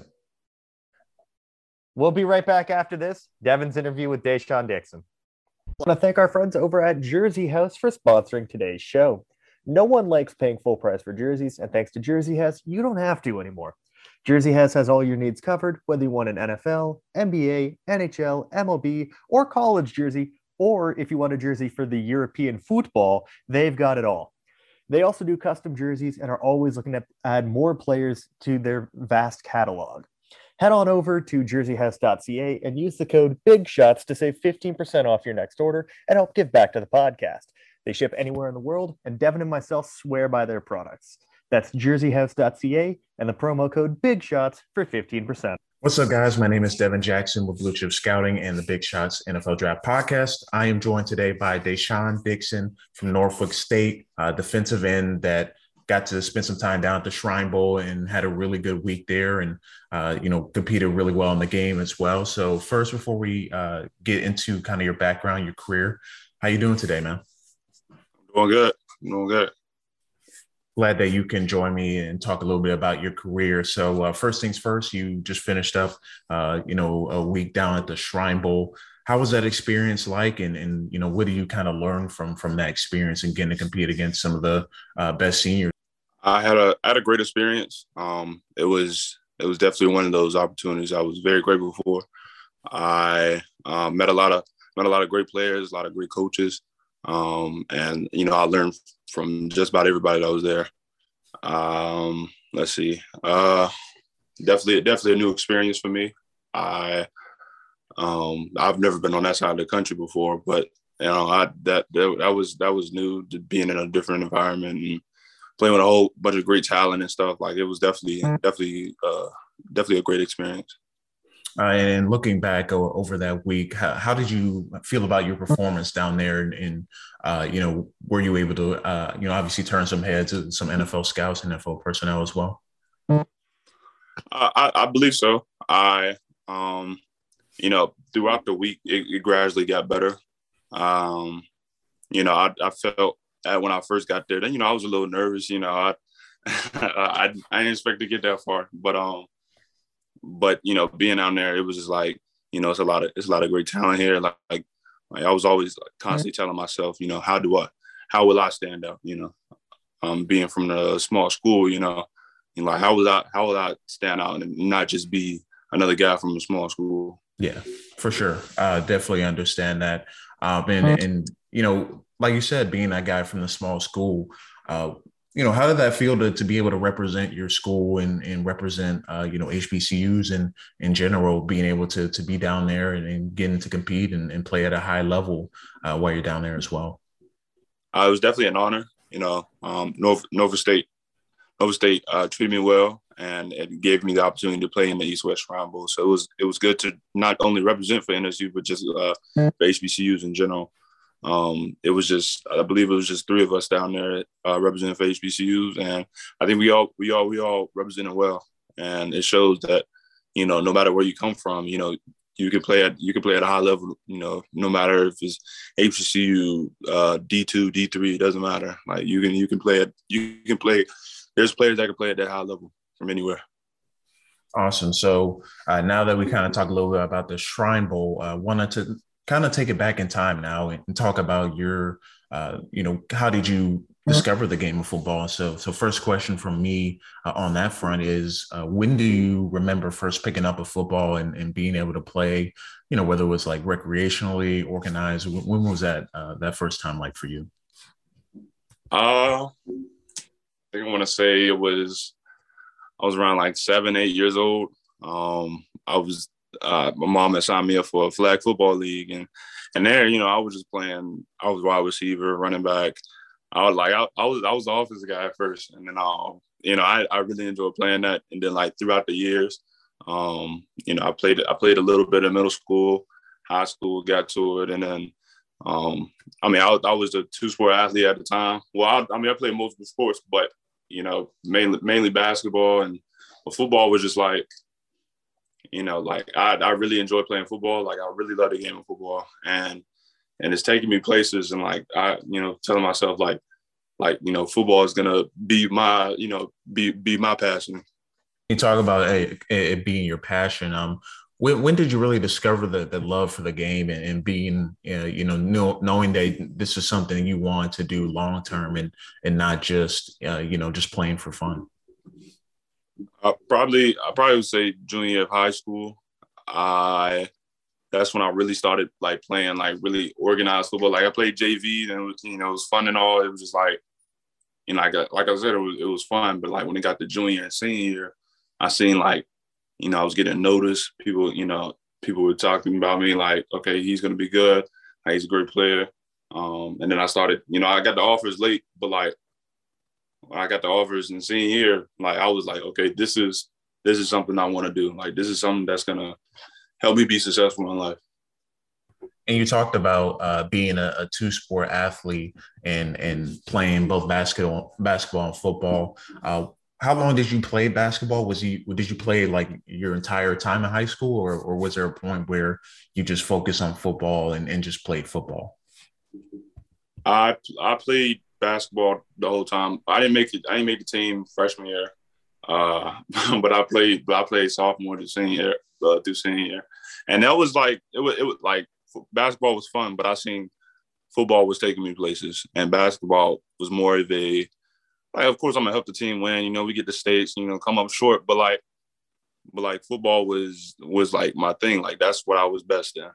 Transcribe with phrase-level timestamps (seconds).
[1.94, 3.28] We'll be right back after this.
[3.44, 5.04] Devin's interview with De'Shaan Dixon.
[5.82, 9.26] I want to thank our friends over at Jersey House for sponsoring today's show.
[9.66, 12.98] No one likes paying full price for jerseys, and thanks to Jersey House, you don't
[12.98, 13.74] have to anymore.
[14.24, 19.10] Jersey House has all your needs covered, whether you want an NFL, NBA, NHL, MLB,
[19.28, 23.98] or college jersey, or if you want a jersey for the European football, they've got
[23.98, 24.34] it all.
[24.88, 28.92] They also do custom jerseys and are always looking to add more players to their
[28.94, 30.06] vast catalog.
[30.62, 35.34] Head on over to jerseyhouse.ca and use the code BIGSHOTS to save 15% off your
[35.34, 37.48] next order and help give back to the podcast.
[37.84, 41.18] They ship anywhere in the world, and Devin and myself swear by their products.
[41.50, 45.56] That's jerseyhouse.ca and the promo code Big Shots for 15%.
[45.80, 46.38] What's up, guys?
[46.38, 49.84] My name is Devin Jackson with Blue Chip Scouting and the Big Shots NFL Draft
[49.84, 50.44] Podcast.
[50.54, 55.56] I am joined today by De'Shaan Dixon from Norfolk State, uh, defensive end that
[55.92, 58.82] got to spend some time down at the Shrine Bowl and had a really good
[58.82, 59.58] week there and,
[59.92, 62.24] uh, you know, competed really well in the game as well.
[62.24, 66.00] So first, before we uh, get into kind of your background, your career,
[66.40, 67.20] how you doing today, man?
[68.34, 68.74] Doing good.
[69.04, 69.50] Doing good
[70.78, 73.62] glad that you can join me and talk a little bit about your career.
[73.62, 75.98] So, uh, first things first, you just finished up,
[76.30, 78.78] uh, you know, a week down at the Shrine Bowl.
[79.04, 82.08] How was that experience like, and and you know, what do you kind of learn
[82.08, 84.66] from from that experience and getting to compete against some of the
[84.98, 85.71] uh, best seniors?
[86.24, 87.86] I had a I had a great experience.
[87.96, 92.04] Um, it was it was definitely one of those opportunities I was very grateful for.
[92.70, 94.44] I uh, met a lot of
[94.78, 96.62] met a lot of great players, a lot of great coaches,
[97.06, 98.76] um, and you know I learned
[99.12, 100.70] from just about everybody that was there.
[101.44, 103.02] Um, let's see.
[103.24, 103.70] Uh,
[104.46, 106.14] definitely, definitely a new experience for me.
[106.54, 107.08] I,
[107.98, 110.68] um, I've never been on that side of the country before, but
[111.00, 114.24] you know, I that that, that was that was new to being in a different
[114.24, 115.02] environment and
[115.58, 117.38] playing with a whole bunch of great talent and stuff.
[117.40, 119.28] Like it was definitely, definitely, uh,
[119.72, 120.78] definitely a great experience.
[121.60, 125.92] Uh, and looking back over that week, how, how, did you feel about your performance
[125.92, 126.42] down there?
[126.42, 126.88] And,
[127.26, 130.70] uh, you know, were you able to, uh, you know, obviously turn some heads, some
[130.70, 132.62] NFL scouts, and NFL personnel as well?
[134.32, 135.46] I, I believe so.
[135.68, 136.16] I
[136.48, 137.00] Um,
[137.58, 140.18] you know, throughout the week, it, it gradually got better.
[140.72, 141.44] Um,
[142.10, 144.72] you know, I, I felt that when I first got there, then you know, I
[144.72, 145.50] was a little nervous.
[145.50, 145.96] You know, I
[146.46, 149.26] I, I didn't expect to get that far, but um,
[150.24, 152.20] but you know, being down there, it was just like
[152.52, 154.20] you know, it's a lot of it's a lot of great talent here.
[154.20, 154.66] Like, like,
[155.10, 157.68] like I was always like constantly telling myself, you know, how do I,
[158.10, 159.00] how will I stand out?
[159.04, 159.36] You know,
[160.04, 162.06] um, being from the small school, you know,
[162.56, 165.42] you know, like how will I how will I stand out and not just be
[165.72, 167.22] another guy from a small school?
[167.40, 167.62] Yeah,
[167.98, 168.40] for sure.
[168.58, 170.08] Uh, definitely understand that.
[170.42, 174.28] Um, and and you know, like you said, being that guy from the small school,
[174.70, 174.94] uh,
[175.34, 178.22] you know, how did that feel to, to be able to represent your school and,
[178.24, 182.68] and represent, uh, you know, HBCUs and in general, being able to, to be down
[182.68, 185.50] there and, and getting to compete and, and play at a high level
[185.84, 187.00] uh, while you're down there as well?
[187.94, 188.86] Uh, it was definitely an honor.
[189.10, 190.88] You know, um, Nova, Nova State,
[191.60, 194.98] Nova State uh, treated me well and it gave me the opportunity to play in
[194.98, 195.88] the East West Bowl.
[195.88, 199.14] So it was it was good to not only represent for NSU but just uh,
[199.34, 200.72] for HBCUs in general.
[201.24, 204.60] Um, it was just I believe it was just three of us down there uh,
[204.60, 206.06] representing for HBCUs, and
[206.40, 208.46] I think we all we all we all represented well,
[208.78, 209.86] and it shows that
[210.34, 211.96] you know no matter where you come from, you know
[212.38, 213.98] you can play at you can play at a high level.
[214.08, 215.40] You know, no matter if it's
[215.80, 218.78] HBCU, uh, D two, D three, it doesn't matter.
[218.88, 220.86] Like you can you can play at you can play.
[221.36, 223.42] There's players that can play at that high level from anywhere.
[224.56, 224.92] Awesome.
[224.92, 228.22] So uh, now that we kind of talk a little bit about the Shrine Bowl,
[228.22, 232.00] uh, wanted to kind of take it back in time now and, talk about your,
[232.32, 235.28] uh, you know, how did you discover the game of football?
[235.28, 239.50] So, so first question from me uh, on that front is, uh, when do you
[239.52, 242.54] remember first picking up a football and, and, being able to play?
[242.90, 245.28] You know, whether it was like recreationally organized.
[245.28, 247.50] When was that uh, that first time like for you?
[248.92, 249.50] Uh, I
[250.74, 252.14] think I want to say it was
[253.02, 254.70] I was around like seven, eight years old.
[255.02, 256.30] Um, I was
[256.62, 259.28] uh, my mom had signed me up for a flag football league, and
[259.76, 261.26] and there, you know, I was just playing.
[261.40, 262.94] I was wide receiver, running back.
[263.52, 265.98] I was like, I, I was I was the offensive guy at first, and then
[265.98, 268.22] I, you know, I, I really enjoyed playing that.
[268.32, 269.60] And then like throughout the years,
[270.08, 273.06] um, you know, I played I played a little bit in middle school,
[273.48, 275.12] high school, got to it, and then
[275.66, 276.12] um,
[276.42, 278.62] I mean, I, I was a two sport athlete at the time.
[278.74, 280.50] Well, I, I mean, I played multiple sports, but
[280.90, 283.00] you know, mainly mainly basketball and
[283.54, 284.48] football was just like,
[285.72, 287.84] you know, like I, I really enjoy playing football.
[287.84, 289.84] Like I really love the game of football, and
[290.40, 291.52] and it's taking me places.
[291.52, 293.40] And like I, you know, telling myself like,
[294.00, 297.84] like you know, football is gonna be my, you know, be be my passion.
[298.50, 300.74] You talk about it, it being your passion.
[300.74, 301.00] Um,
[301.38, 304.76] when, when did you really discover the, the love for the game and, and being
[304.88, 308.76] uh, you know know, knowing that this is something you want to do long term
[308.76, 311.66] and and not just uh, you know just playing for fun
[313.50, 315.98] probably i probably would say junior year of high school
[316.48, 317.30] i
[317.92, 321.90] that's when i really started like playing like really organized football like i played jv
[321.90, 323.80] and it was you know it was fun and all it was just like
[324.68, 326.84] you know like, like i said it was, it was fun but like when it
[326.84, 328.16] got to junior and senior year
[328.60, 329.26] i seen like
[329.82, 330.92] you know, I was getting noticed.
[331.00, 334.66] People, you know, people were talking about me like, okay, he's gonna be good.
[335.10, 335.88] he's a great player.
[336.34, 339.16] Um, and then I started, you know, I got the offers late, but like
[340.22, 343.50] when I got the offers and seeing here, like I was like, okay, this is
[343.84, 344.94] this is something I want to do.
[344.94, 346.16] Like this is something that's gonna
[346.80, 347.98] help me be successful in life.
[349.28, 354.08] And you talked about uh, being a, a, two sport athlete and and playing both
[354.08, 355.98] basketball, basketball and football.
[356.24, 356.48] Uh,
[356.80, 358.26] how long did you play basketball?
[358.26, 361.76] Was you did you play like your entire time in high school, or or was
[361.76, 362.60] there a point where
[362.96, 365.60] you just focused on football and, and just played football?
[367.06, 369.80] I I played basketball the whole time.
[369.88, 370.44] I didn't make it.
[370.50, 371.90] I didn't make the team freshman year,
[372.48, 372.96] uh,
[373.42, 374.06] but I played.
[374.06, 376.68] But I played sophomore to senior uh, through senior year,
[377.08, 378.16] and that was like it was.
[378.18, 378.68] It was like
[379.14, 380.50] basketball was fun, but I seen
[381.16, 384.50] football was taking me places, and basketball was more of a
[385.14, 386.44] like of course I'm gonna help the team win.
[386.44, 388.62] You know, we get the states, you know, come up short, but like,
[389.54, 391.82] but like football was was like my thing.
[391.82, 393.10] Like that's what I was best in.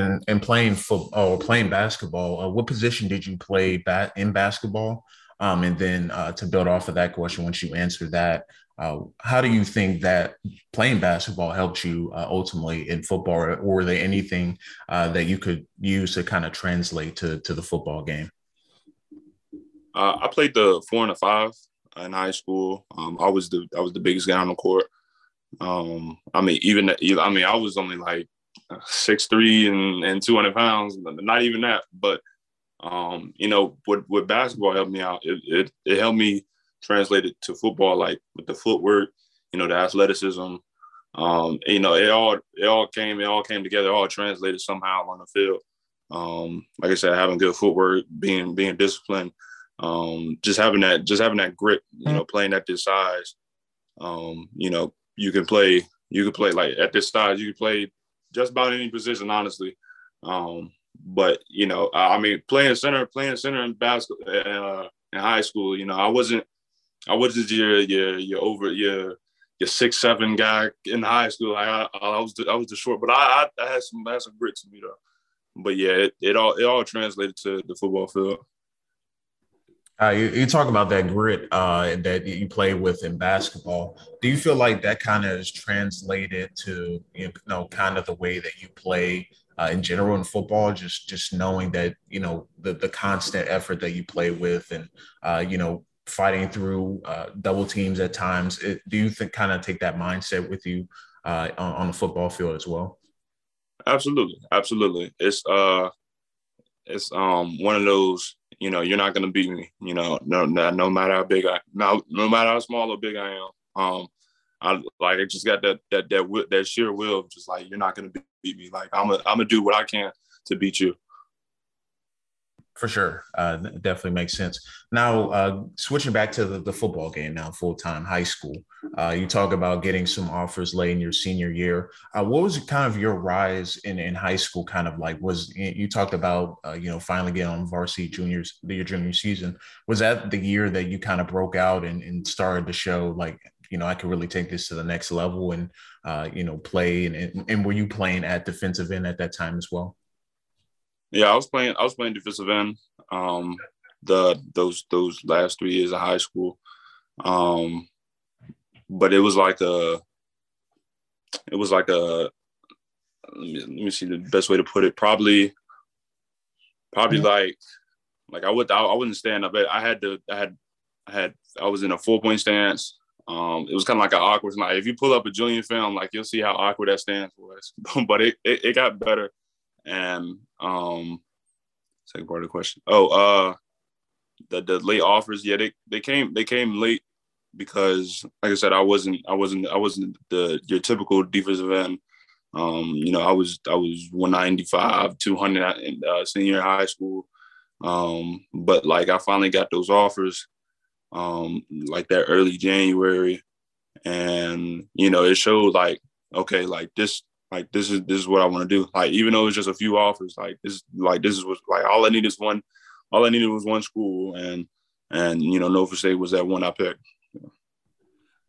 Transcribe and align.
And 0.00 0.24
and 0.28 0.42
playing 0.42 0.74
football 0.74 1.34
or 1.34 1.38
playing 1.38 1.70
basketball, 1.70 2.40
uh, 2.40 2.48
what 2.48 2.66
position 2.66 3.08
did 3.08 3.26
you 3.26 3.36
play 3.36 3.76
bat 3.76 4.12
in 4.16 4.32
basketball? 4.32 5.04
Um, 5.38 5.64
and 5.64 5.78
then 5.78 6.10
uh, 6.10 6.32
to 6.32 6.46
build 6.46 6.68
off 6.68 6.88
of 6.88 6.94
that 6.96 7.14
question, 7.14 7.44
once 7.44 7.62
you 7.62 7.74
answer 7.74 8.06
that, 8.10 8.44
uh, 8.78 9.00
how 9.20 9.40
do 9.40 9.48
you 9.48 9.64
think 9.64 10.00
that 10.02 10.36
playing 10.72 11.00
basketball 11.00 11.52
helped 11.52 11.84
you 11.84 12.10
uh, 12.14 12.26
ultimately 12.28 12.88
in 12.88 13.02
football, 13.02 13.34
or 13.34 13.56
were 13.62 13.84
there 13.84 14.02
anything 14.02 14.58
uh, 14.88 15.08
that 15.08 15.24
you 15.24 15.38
could 15.38 15.66
use 15.80 16.14
to 16.14 16.22
kind 16.22 16.44
of 16.44 16.52
translate 16.52 17.16
to 17.16 17.40
to 17.40 17.54
the 17.54 17.62
football 17.62 18.02
game? 18.02 18.30
Uh, 19.94 20.16
I 20.22 20.28
played 20.28 20.54
the 20.54 20.82
four 20.88 21.02
and 21.02 21.12
a 21.12 21.14
five 21.14 21.52
in 21.98 22.12
high 22.12 22.30
school. 22.30 22.86
Um, 22.96 23.18
I 23.20 23.28
was 23.28 23.50
the 23.50 23.66
I 23.76 23.80
was 23.80 23.92
the 23.92 24.00
biggest 24.00 24.26
guy 24.26 24.40
on 24.40 24.48
the 24.48 24.54
court. 24.54 24.86
Um, 25.60 26.16
I 26.32 26.40
mean, 26.40 26.58
even 26.62 26.90
I 26.90 27.30
mean, 27.30 27.44
I 27.44 27.56
was 27.56 27.76
only 27.76 27.96
like 27.96 28.28
six 28.84 29.26
three 29.26 29.68
and, 29.68 30.04
and 30.04 30.22
two 30.22 30.36
hundred 30.36 30.54
pounds. 30.54 30.96
Not 30.98 31.42
even 31.42 31.62
that, 31.62 31.84
but 31.92 32.20
um, 32.80 33.32
you 33.36 33.48
know, 33.48 33.76
what 33.84 34.04
what 34.08 34.26
basketball 34.26 34.74
helped 34.74 34.90
me 34.90 35.00
out. 35.00 35.20
It, 35.22 35.40
it 35.46 35.72
it 35.84 35.98
helped 35.98 36.18
me 36.18 36.44
translate 36.82 37.26
it 37.26 37.36
to 37.42 37.54
football, 37.54 37.96
like 37.96 38.18
with 38.36 38.46
the 38.46 38.54
footwork, 38.54 39.10
you 39.52 39.58
know, 39.58 39.68
the 39.68 39.74
athleticism, 39.74 40.56
um, 41.14 41.58
you 41.66 41.80
know, 41.80 41.94
it 41.94 42.10
all 42.10 42.38
it 42.54 42.66
all 42.66 42.86
came 42.86 43.20
it 43.20 43.24
all 43.24 43.42
came 43.42 43.62
together, 43.62 43.90
all 43.90 44.08
translated 44.08 44.60
somehow 44.60 45.08
on 45.08 45.18
the 45.18 45.26
field. 45.26 45.60
Um, 46.10 46.66
like 46.80 46.90
I 46.90 46.94
said, 46.94 47.14
having 47.14 47.38
good 47.38 47.54
footwork, 47.54 48.04
being 48.18 48.54
being 48.54 48.76
disciplined, 48.76 49.32
um, 49.78 50.38
just 50.42 50.58
having 50.58 50.80
that 50.80 51.04
just 51.04 51.22
having 51.22 51.38
that 51.38 51.56
grit, 51.56 51.82
you 51.96 52.12
know, 52.12 52.24
playing 52.24 52.52
at 52.52 52.66
this 52.66 52.84
size. 52.84 53.34
Um, 54.00 54.48
you 54.56 54.70
know, 54.70 54.94
you 55.16 55.32
can 55.32 55.44
play 55.44 55.82
you 56.10 56.24
can 56.24 56.32
play 56.32 56.52
like 56.52 56.78
at 56.78 56.92
this 56.92 57.10
size, 57.10 57.40
you 57.40 57.48
can 57.48 57.58
play 57.58 57.92
just 58.32 58.52
about 58.52 58.72
any 58.72 58.88
position, 58.88 59.30
honestly. 59.30 59.76
Um, 60.22 60.72
but 61.04 61.40
you 61.48 61.66
know, 61.66 61.90
I 61.94 62.18
mean, 62.18 62.42
playing 62.48 62.74
center, 62.74 63.06
playing 63.06 63.36
center 63.36 63.62
in 63.64 63.72
basketball 63.72 64.28
uh, 64.28 64.88
in 65.12 65.18
high 65.18 65.40
school, 65.40 65.76
you 65.76 65.86
know, 65.86 65.96
I 65.96 66.08
wasn't, 66.08 66.44
I 67.08 67.14
wasn't 67.14 67.50
your 67.50 67.80
your 67.80 68.18
your 68.18 68.42
over 68.42 68.70
your 68.72 69.16
your 69.58 69.66
six 69.66 69.98
seven 69.98 70.36
guy 70.36 70.70
in 70.84 71.02
high 71.02 71.28
school. 71.28 71.56
I 71.56 71.88
I, 71.94 72.20
was 72.20 72.34
the, 72.34 72.46
I 72.50 72.54
was 72.54 72.66
the 72.68 72.76
short, 72.76 73.00
but 73.00 73.10
I, 73.10 73.14
I, 73.58 73.62
I 73.62 73.72
had 73.72 73.82
some 73.82 74.04
had 74.06 74.22
some 74.22 74.36
grit 74.38 74.56
to 74.56 74.68
me 74.70 74.80
though. 74.82 75.62
But 75.62 75.76
yeah, 75.76 75.90
it, 75.90 76.14
it 76.20 76.36
all 76.36 76.54
it 76.54 76.64
all 76.64 76.84
translated 76.84 77.36
to 77.42 77.62
the 77.66 77.74
football 77.74 78.06
field. 78.06 78.38
Uh, 80.00 80.10
you, 80.10 80.28
you, 80.30 80.46
talk 80.46 80.68
about 80.68 80.88
that 80.88 81.08
grit 81.08 81.46
uh, 81.52 81.94
that 81.96 82.24
you 82.24 82.48
play 82.48 82.72
with 82.72 83.04
in 83.04 83.18
basketball. 83.18 83.98
Do 84.22 84.28
you 84.28 84.36
feel 84.38 84.54
like 84.54 84.80
that 84.80 84.98
kind 84.98 85.26
of 85.26 85.38
is 85.38 85.52
translated 85.52 86.50
to 86.64 87.04
you 87.14 87.32
know 87.46 87.66
kind 87.68 87.98
of 87.98 88.06
the 88.06 88.14
way 88.14 88.38
that 88.38 88.62
you 88.62 88.68
play 88.70 89.28
uh, 89.58 89.68
in 89.70 89.82
general 89.82 90.16
in 90.16 90.24
football? 90.24 90.72
Just 90.72 91.06
just 91.06 91.34
knowing 91.34 91.70
that 91.72 91.96
you 92.08 92.20
know 92.20 92.48
the 92.58 92.72
the 92.72 92.88
constant 92.88 93.46
effort 93.48 93.80
that 93.80 93.90
you 93.90 94.02
play 94.04 94.30
with, 94.30 94.70
and 94.70 94.88
uh, 95.22 95.44
you 95.46 95.58
know 95.58 95.84
fighting 96.06 96.48
through 96.48 97.02
uh, 97.04 97.26
double 97.38 97.66
teams 97.66 98.00
at 98.00 98.14
times. 98.14 98.58
It, 98.60 98.80
do 98.88 98.96
you 98.96 99.10
think 99.10 99.32
kind 99.32 99.52
of 99.52 99.60
take 99.60 99.80
that 99.80 99.96
mindset 99.96 100.48
with 100.48 100.64
you 100.64 100.88
uh, 101.26 101.50
on, 101.58 101.74
on 101.74 101.86
the 101.88 101.92
football 101.92 102.30
field 102.30 102.56
as 102.56 102.66
well? 102.66 102.98
Absolutely, 103.86 104.38
absolutely. 104.50 105.12
It's 105.18 105.44
uh, 105.46 105.90
it's 106.90 107.10
um 107.12 107.58
one 107.62 107.76
of 107.76 107.84
those 107.84 108.36
you 108.60 108.70
know, 108.70 108.82
you're 108.82 108.98
not 108.98 109.14
gonna 109.14 109.30
beat 109.30 109.50
me. 109.50 109.72
You 109.80 109.94
know, 109.94 110.18
no, 110.24 110.44
no, 110.44 110.70
no 110.70 110.90
matter 110.90 111.14
how 111.14 111.24
big 111.24 111.46
I, 111.46 111.60
no, 111.74 112.02
no 112.10 112.28
matter 112.28 112.50
how 112.50 112.58
small 112.58 112.90
or 112.90 112.98
big 112.98 113.16
I 113.16 113.30
am. 113.30 113.82
Um, 113.82 114.08
I 114.60 114.72
like 115.00 115.18
I 115.18 115.24
just 115.24 115.46
got 115.46 115.62
that 115.62 115.80
that 115.90 116.10
that 116.10 116.46
that 116.50 116.66
sheer 116.66 116.92
will 116.92 117.22
just 117.32 117.48
like 117.48 117.68
you're 117.68 117.78
not 117.78 117.94
gonna 117.94 118.10
beat 118.42 118.58
me. 118.58 118.68
Like 118.70 118.90
I'm 118.92 119.10
a, 119.10 119.14
I'm 119.24 119.38
gonna 119.38 119.46
do 119.46 119.62
what 119.62 119.74
I 119.74 119.84
can 119.84 120.12
to 120.46 120.56
beat 120.56 120.78
you 120.78 120.94
for 122.76 122.88
sure. 122.88 123.24
Uh, 123.36 123.56
definitely 123.56 124.12
makes 124.12 124.32
sense. 124.32 124.58
Now, 124.92 125.28
uh, 125.30 125.62
switching 125.76 126.12
back 126.12 126.32
to 126.32 126.44
the, 126.44 126.60
the 126.60 126.72
football 126.72 127.10
game 127.10 127.34
now, 127.34 127.50
full 127.50 127.74
time 127.74 128.04
high 128.04 128.22
school. 128.22 128.56
Uh, 128.96 129.14
you 129.16 129.26
talk 129.26 129.52
about 129.52 129.82
getting 129.82 130.06
some 130.06 130.30
offers 130.30 130.74
late 130.74 130.90
in 130.90 131.00
your 131.00 131.12
senior 131.12 131.50
year. 131.50 131.90
Uh, 132.14 132.24
what 132.24 132.42
was 132.42 132.58
kind 132.58 132.86
of 132.86 132.98
your 132.98 133.14
rise 133.14 133.76
in, 133.78 133.98
in 133.98 134.14
high 134.14 134.36
school? 134.36 134.64
Kind 134.64 134.88
of 134.88 134.98
like 134.98 135.20
was 135.20 135.52
you 135.54 135.88
talked 135.88 136.14
about 136.14 136.56
uh, 136.64 136.72
you 136.72 136.90
know 136.90 136.98
finally 136.98 137.32
getting 137.32 137.52
on 137.52 137.68
varsity 137.68 138.08
juniors 138.08 138.58
your 138.62 138.84
junior 138.84 139.12
season. 139.12 139.58
Was 139.86 139.98
that 139.98 140.30
the 140.30 140.38
year 140.38 140.70
that 140.70 140.84
you 140.84 140.98
kind 140.98 141.20
of 141.20 141.28
broke 141.28 141.56
out 141.56 141.84
and, 141.84 142.02
and 142.02 142.26
started 142.26 142.66
to 142.66 142.72
show 142.72 143.14
like 143.16 143.38
you 143.70 143.78
know 143.78 143.86
I 143.86 143.94
could 143.94 144.10
really 144.10 144.28
take 144.28 144.48
this 144.48 144.68
to 144.68 144.74
the 144.74 144.84
next 144.84 145.12
level 145.12 145.52
and 145.52 145.70
uh, 146.04 146.30
you 146.32 146.44
know 146.44 146.56
play 146.56 147.06
and, 147.06 147.44
and 147.48 147.64
were 147.64 147.72
you 147.72 147.86
playing 147.86 148.24
at 148.24 148.46
defensive 148.46 148.90
end 148.90 149.06
at 149.06 149.18
that 149.18 149.36
time 149.36 149.58
as 149.58 149.68
well? 149.70 149.96
Yeah, 151.10 151.30
I 151.30 151.34
was 151.34 151.46
playing. 151.46 151.74
I 151.78 151.82
was 151.82 151.94
playing 151.94 152.14
defensive 152.14 152.48
end. 152.48 152.76
Um, 153.10 153.56
the 154.02 154.40
those 154.54 154.84
those 154.90 155.20
last 155.24 155.58
three 155.58 155.74
years 155.74 155.92
of 155.92 156.00
high 156.00 156.18
school, 156.18 156.58
um, 157.24 157.88
but 158.88 159.12
it 159.12 159.18
was 159.18 159.36
like 159.36 159.60
a, 159.60 160.00
it 161.50 161.56
was 161.56 161.72
like 161.72 161.88
a. 161.88 162.30
Let 163.32 163.46
me, 163.46 163.60
let 163.60 163.68
me 163.68 163.90
see 163.90 164.06
the 164.06 164.18
best 164.18 164.50
way 164.50 164.56
to 164.56 164.64
put 164.64 164.84
it. 164.84 164.96
Probably, 164.96 165.52
probably 166.92 167.18
mm-hmm. 167.18 167.26
like, 167.26 167.58
like 168.30 168.44
I 168.44 168.50
would 168.50 168.70
I, 168.70 168.82
I 168.82 168.94
wouldn't 168.94 169.16
stand 169.16 169.44
up. 169.44 169.52
I 169.54 169.80
had 169.80 170.00
to. 170.02 170.18
I 170.30 170.36
had. 170.36 170.56
I 171.06 171.12
had. 171.12 171.34
I 171.60 171.68
was 171.68 171.82
in 171.82 171.92
a 171.92 171.98
four 171.98 172.20
point 172.20 172.40
stance. 172.40 172.96
Um, 173.28 173.68
it 173.70 173.74
was 173.74 173.84
kind 173.84 173.98
of 173.98 174.02
like 174.02 174.12
an 174.12 174.20
awkward. 174.20 174.56
Like 174.56 174.76
if 174.76 174.86
you 174.86 174.94
pull 174.94 175.12
up 175.12 175.26
a 175.26 175.30
Julian 175.30 175.62
film, 175.62 175.94
like 175.94 176.10
you'll 176.12 176.24
see 176.24 176.40
how 176.40 176.54
awkward 176.54 176.88
that 176.88 177.00
stance 177.00 177.32
was. 177.36 177.72
but 178.08 178.20
it, 178.20 178.36
it, 178.44 178.64
it 178.64 178.74
got 178.74 178.98
better. 178.98 179.30
And 179.84 180.38
um, 180.60 181.20
second 182.06 182.26
part 182.26 182.42
of 182.42 182.48
the 182.48 182.50
question. 182.50 182.82
Oh, 182.86 183.08
uh, 183.08 183.54
the 184.48 184.62
the 184.62 184.78
late 184.80 185.02
offers. 185.02 185.44
Yeah, 185.44 185.56
they 185.56 185.72
they 185.88 186.00
came 186.00 186.34
they 186.34 186.44
came 186.44 186.80
late 186.80 187.02
because, 187.56 188.24
like 188.42 188.52
I 188.52 188.54
said, 188.54 188.72
I 188.72 188.80
wasn't 188.80 189.24
I 189.28 189.34
wasn't 189.34 189.66
I 189.68 189.76
wasn't 189.76 190.16
the 190.30 190.60
your 190.66 190.80
typical 190.80 191.22
defensive 191.22 191.70
end. 191.70 191.98
Um, 192.54 192.92
you 192.94 193.12
know, 193.12 193.20
I 193.20 193.32
was 193.32 193.60
I 193.68 193.74
was 193.74 194.08
195, 194.10 195.18
200 195.18 195.78
in 195.78 196.00
uh, 196.08 196.24
senior 196.24 196.60
high 196.60 196.86
school. 196.86 197.26
Um, 197.82 198.44
but 198.52 198.84
like 198.84 199.08
I 199.08 199.18
finally 199.18 199.50
got 199.50 199.68
those 199.70 199.88
offers, 199.88 200.46
um, 201.12 201.62
like 201.70 202.08
that 202.08 202.24
early 202.24 202.58
January, 202.58 203.42
and 204.04 204.86
you 204.94 205.10
know, 205.10 205.24
it 205.24 205.36
showed 205.36 205.74
like 205.74 206.00
okay, 206.34 206.66
like 206.66 206.90
this 206.96 207.22
like 207.50 207.70
this 207.72 207.90
is 207.90 208.02
this 208.02 208.18
is 208.18 208.28
what 208.28 208.42
I 208.42 208.46
want 208.46 208.68
to 208.68 208.76
do. 208.76 208.88
Like 208.94 209.12
even 209.12 209.32
though 209.32 209.46
it's 209.46 209.56
just 209.56 209.68
a 209.68 209.74
few 209.74 209.98
offers, 209.98 210.34
like 210.38 210.58
this 210.62 210.82
like 210.96 211.22
this 211.22 211.36
is 211.36 211.44
what 211.44 211.58
like 211.68 211.84
all 211.84 212.06
I 212.06 212.10
need 212.10 212.26
is 212.26 212.38
one. 212.38 212.62
All 213.12 213.26
I 213.26 213.30
needed 213.30 213.48
was 213.48 213.64
one 213.64 213.82
school, 213.82 214.36
and 214.36 214.66
and 215.10 215.42
you 215.42 215.58
know 215.58 215.68
Norfolk 215.68 215.98
State 215.98 216.14
was 216.14 216.30
that 216.30 216.46
one 216.46 216.62
I 216.62 216.70
picked. 216.70 217.04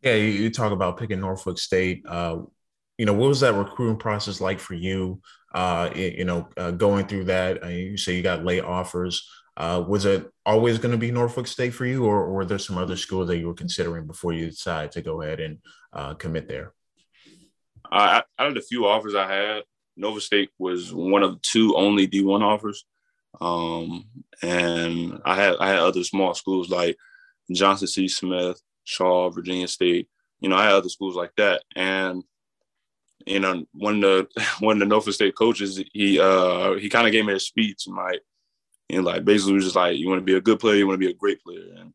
Yeah, 0.02 0.14
you, 0.14 0.30
you 0.30 0.50
talk 0.50 0.72
about 0.72 0.98
picking 0.98 1.20
Norfolk 1.20 1.58
State. 1.58 2.04
Uh, 2.06 2.42
you 2.98 3.06
know, 3.06 3.12
what 3.12 3.28
was 3.28 3.40
that 3.40 3.54
recruiting 3.54 3.98
process 3.98 4.40
like 4.40 4.60
for 4.60 4.74
you? 4.74 5.20
Uh, 5.54 5.90
you 5.94 6.24
know, 6.24 6.48
uh, 6.56 6.70
going 6.70 7.06
through 7.06 7.24
that, 7.24 7.62
uh, 7.64 7.68
you 7.68 7.96
say 7.96 8.16
you 8.16 8.22
got 8.22 8.44
late 8.44 8.64
offers. 8.64 9.28
Uh, 9.56 9.84
was 9.86 10.06
it 10.06 10.30
always 10.46 10.78
going 10.78 10.92
to 10.92 10.98
be 10.98 11.10
Norfolk 11.10 11.46
State 11.46 11.74
for 11.74 11.84
you, 11.84 12.04
or, 12.04 12.24
or 12.24 12.32
were 12.32 12.44
there 12.44 12.58
some 12.58 12.78
other 12.78 12.96
schools 12.96 13.28
that 13.28 13.38
you 13.38 13.46
were 13.46 13.54
considering 13.54 14.06
before 14.06 14.32
you 14.32 14.46
decided 14.46 14.92
to 14.92 15.02
go 15.02 15.22
ahead 15.22 15.40
and 15.40 15.58
uh, 15.92 16.14
commit 16.14 16.48
there? 16.48 16.72
Out 17.92 18.24
of 18.38 18.54
the 18.54 18.60
few 18.62 18.86
offers 18.86 19.14
I 19.14 19.30
had, 19.30 19.62
Nova 19.96 20.20
State 20.20 20.50
was 20.58 20.92
one 20.94 21.22
of 21.22 21.40
two 21.42 21.76
only 21.76 22.08
D1 22.08 22.42
offers. 22.42 22.84
Um, 23.40 24.04
and 24.42 25.20
I 25.24 25.36
had 25.36 25.56
I 25.58 25.68
had 25.68 25.78
other 25.78 26.04
small 26.04 26.34
schools 26.34 26.70
like 26.70 26.96
Johnson 27.50 27.88
C. 27.88 28.08
Smith, 28.08 28.60
Shaw, 28.84 29.30
Virginia 29.30 29.68
State. 29.68 30.08
You 30.40 30.48
know, 30.48 30.56
I 30.56 30.64
had 30.64 30.74
other 30.74 30.88
schools 30.88 31.16
like 31.16 31.32
that. 31.36 31.62
And 31.76 32.24
you 33.26 33.40
know, 33.40 33.64
one 33.72 33.96
of 33.96 34.00
the 34.02 34.42
one 34.60 34.76
of 34.76 34.80
the 34.80 34.86
Nova 34.86 35.12
State 35.12 35.36
coaches, 35.36 35.82
he 35.92 36.20
uh 36.20 36.74
he 36.74 36.88
kind 36.88 37.06
of 37.06 37.12
gave 37.12 37.24
me 37.24 37.34
a 37.34 37.40
speech 37.40 37.86
and 37.86 37.96
like, 37.96 38.20
know, 38.90 39.02
like 39.02 39.24
basically 39.24 39.54
was 39.54 39.64
just 39.64 39.76
like, 39.76 39.96
you 39.96 40.08
want 40.08 40.20
to 40.20 40.24
be 40.24 40.36
a 40.36 40.40
good 40.40 40.60
player, 40.60 40.76
you 40.76 40.86
want 40.86 41.00
to 41.00 41.06
be 41.06 41.10
a 41.10 41.16
great 41.16 41.42
player. 41.42 41.74
And 41.78 41.92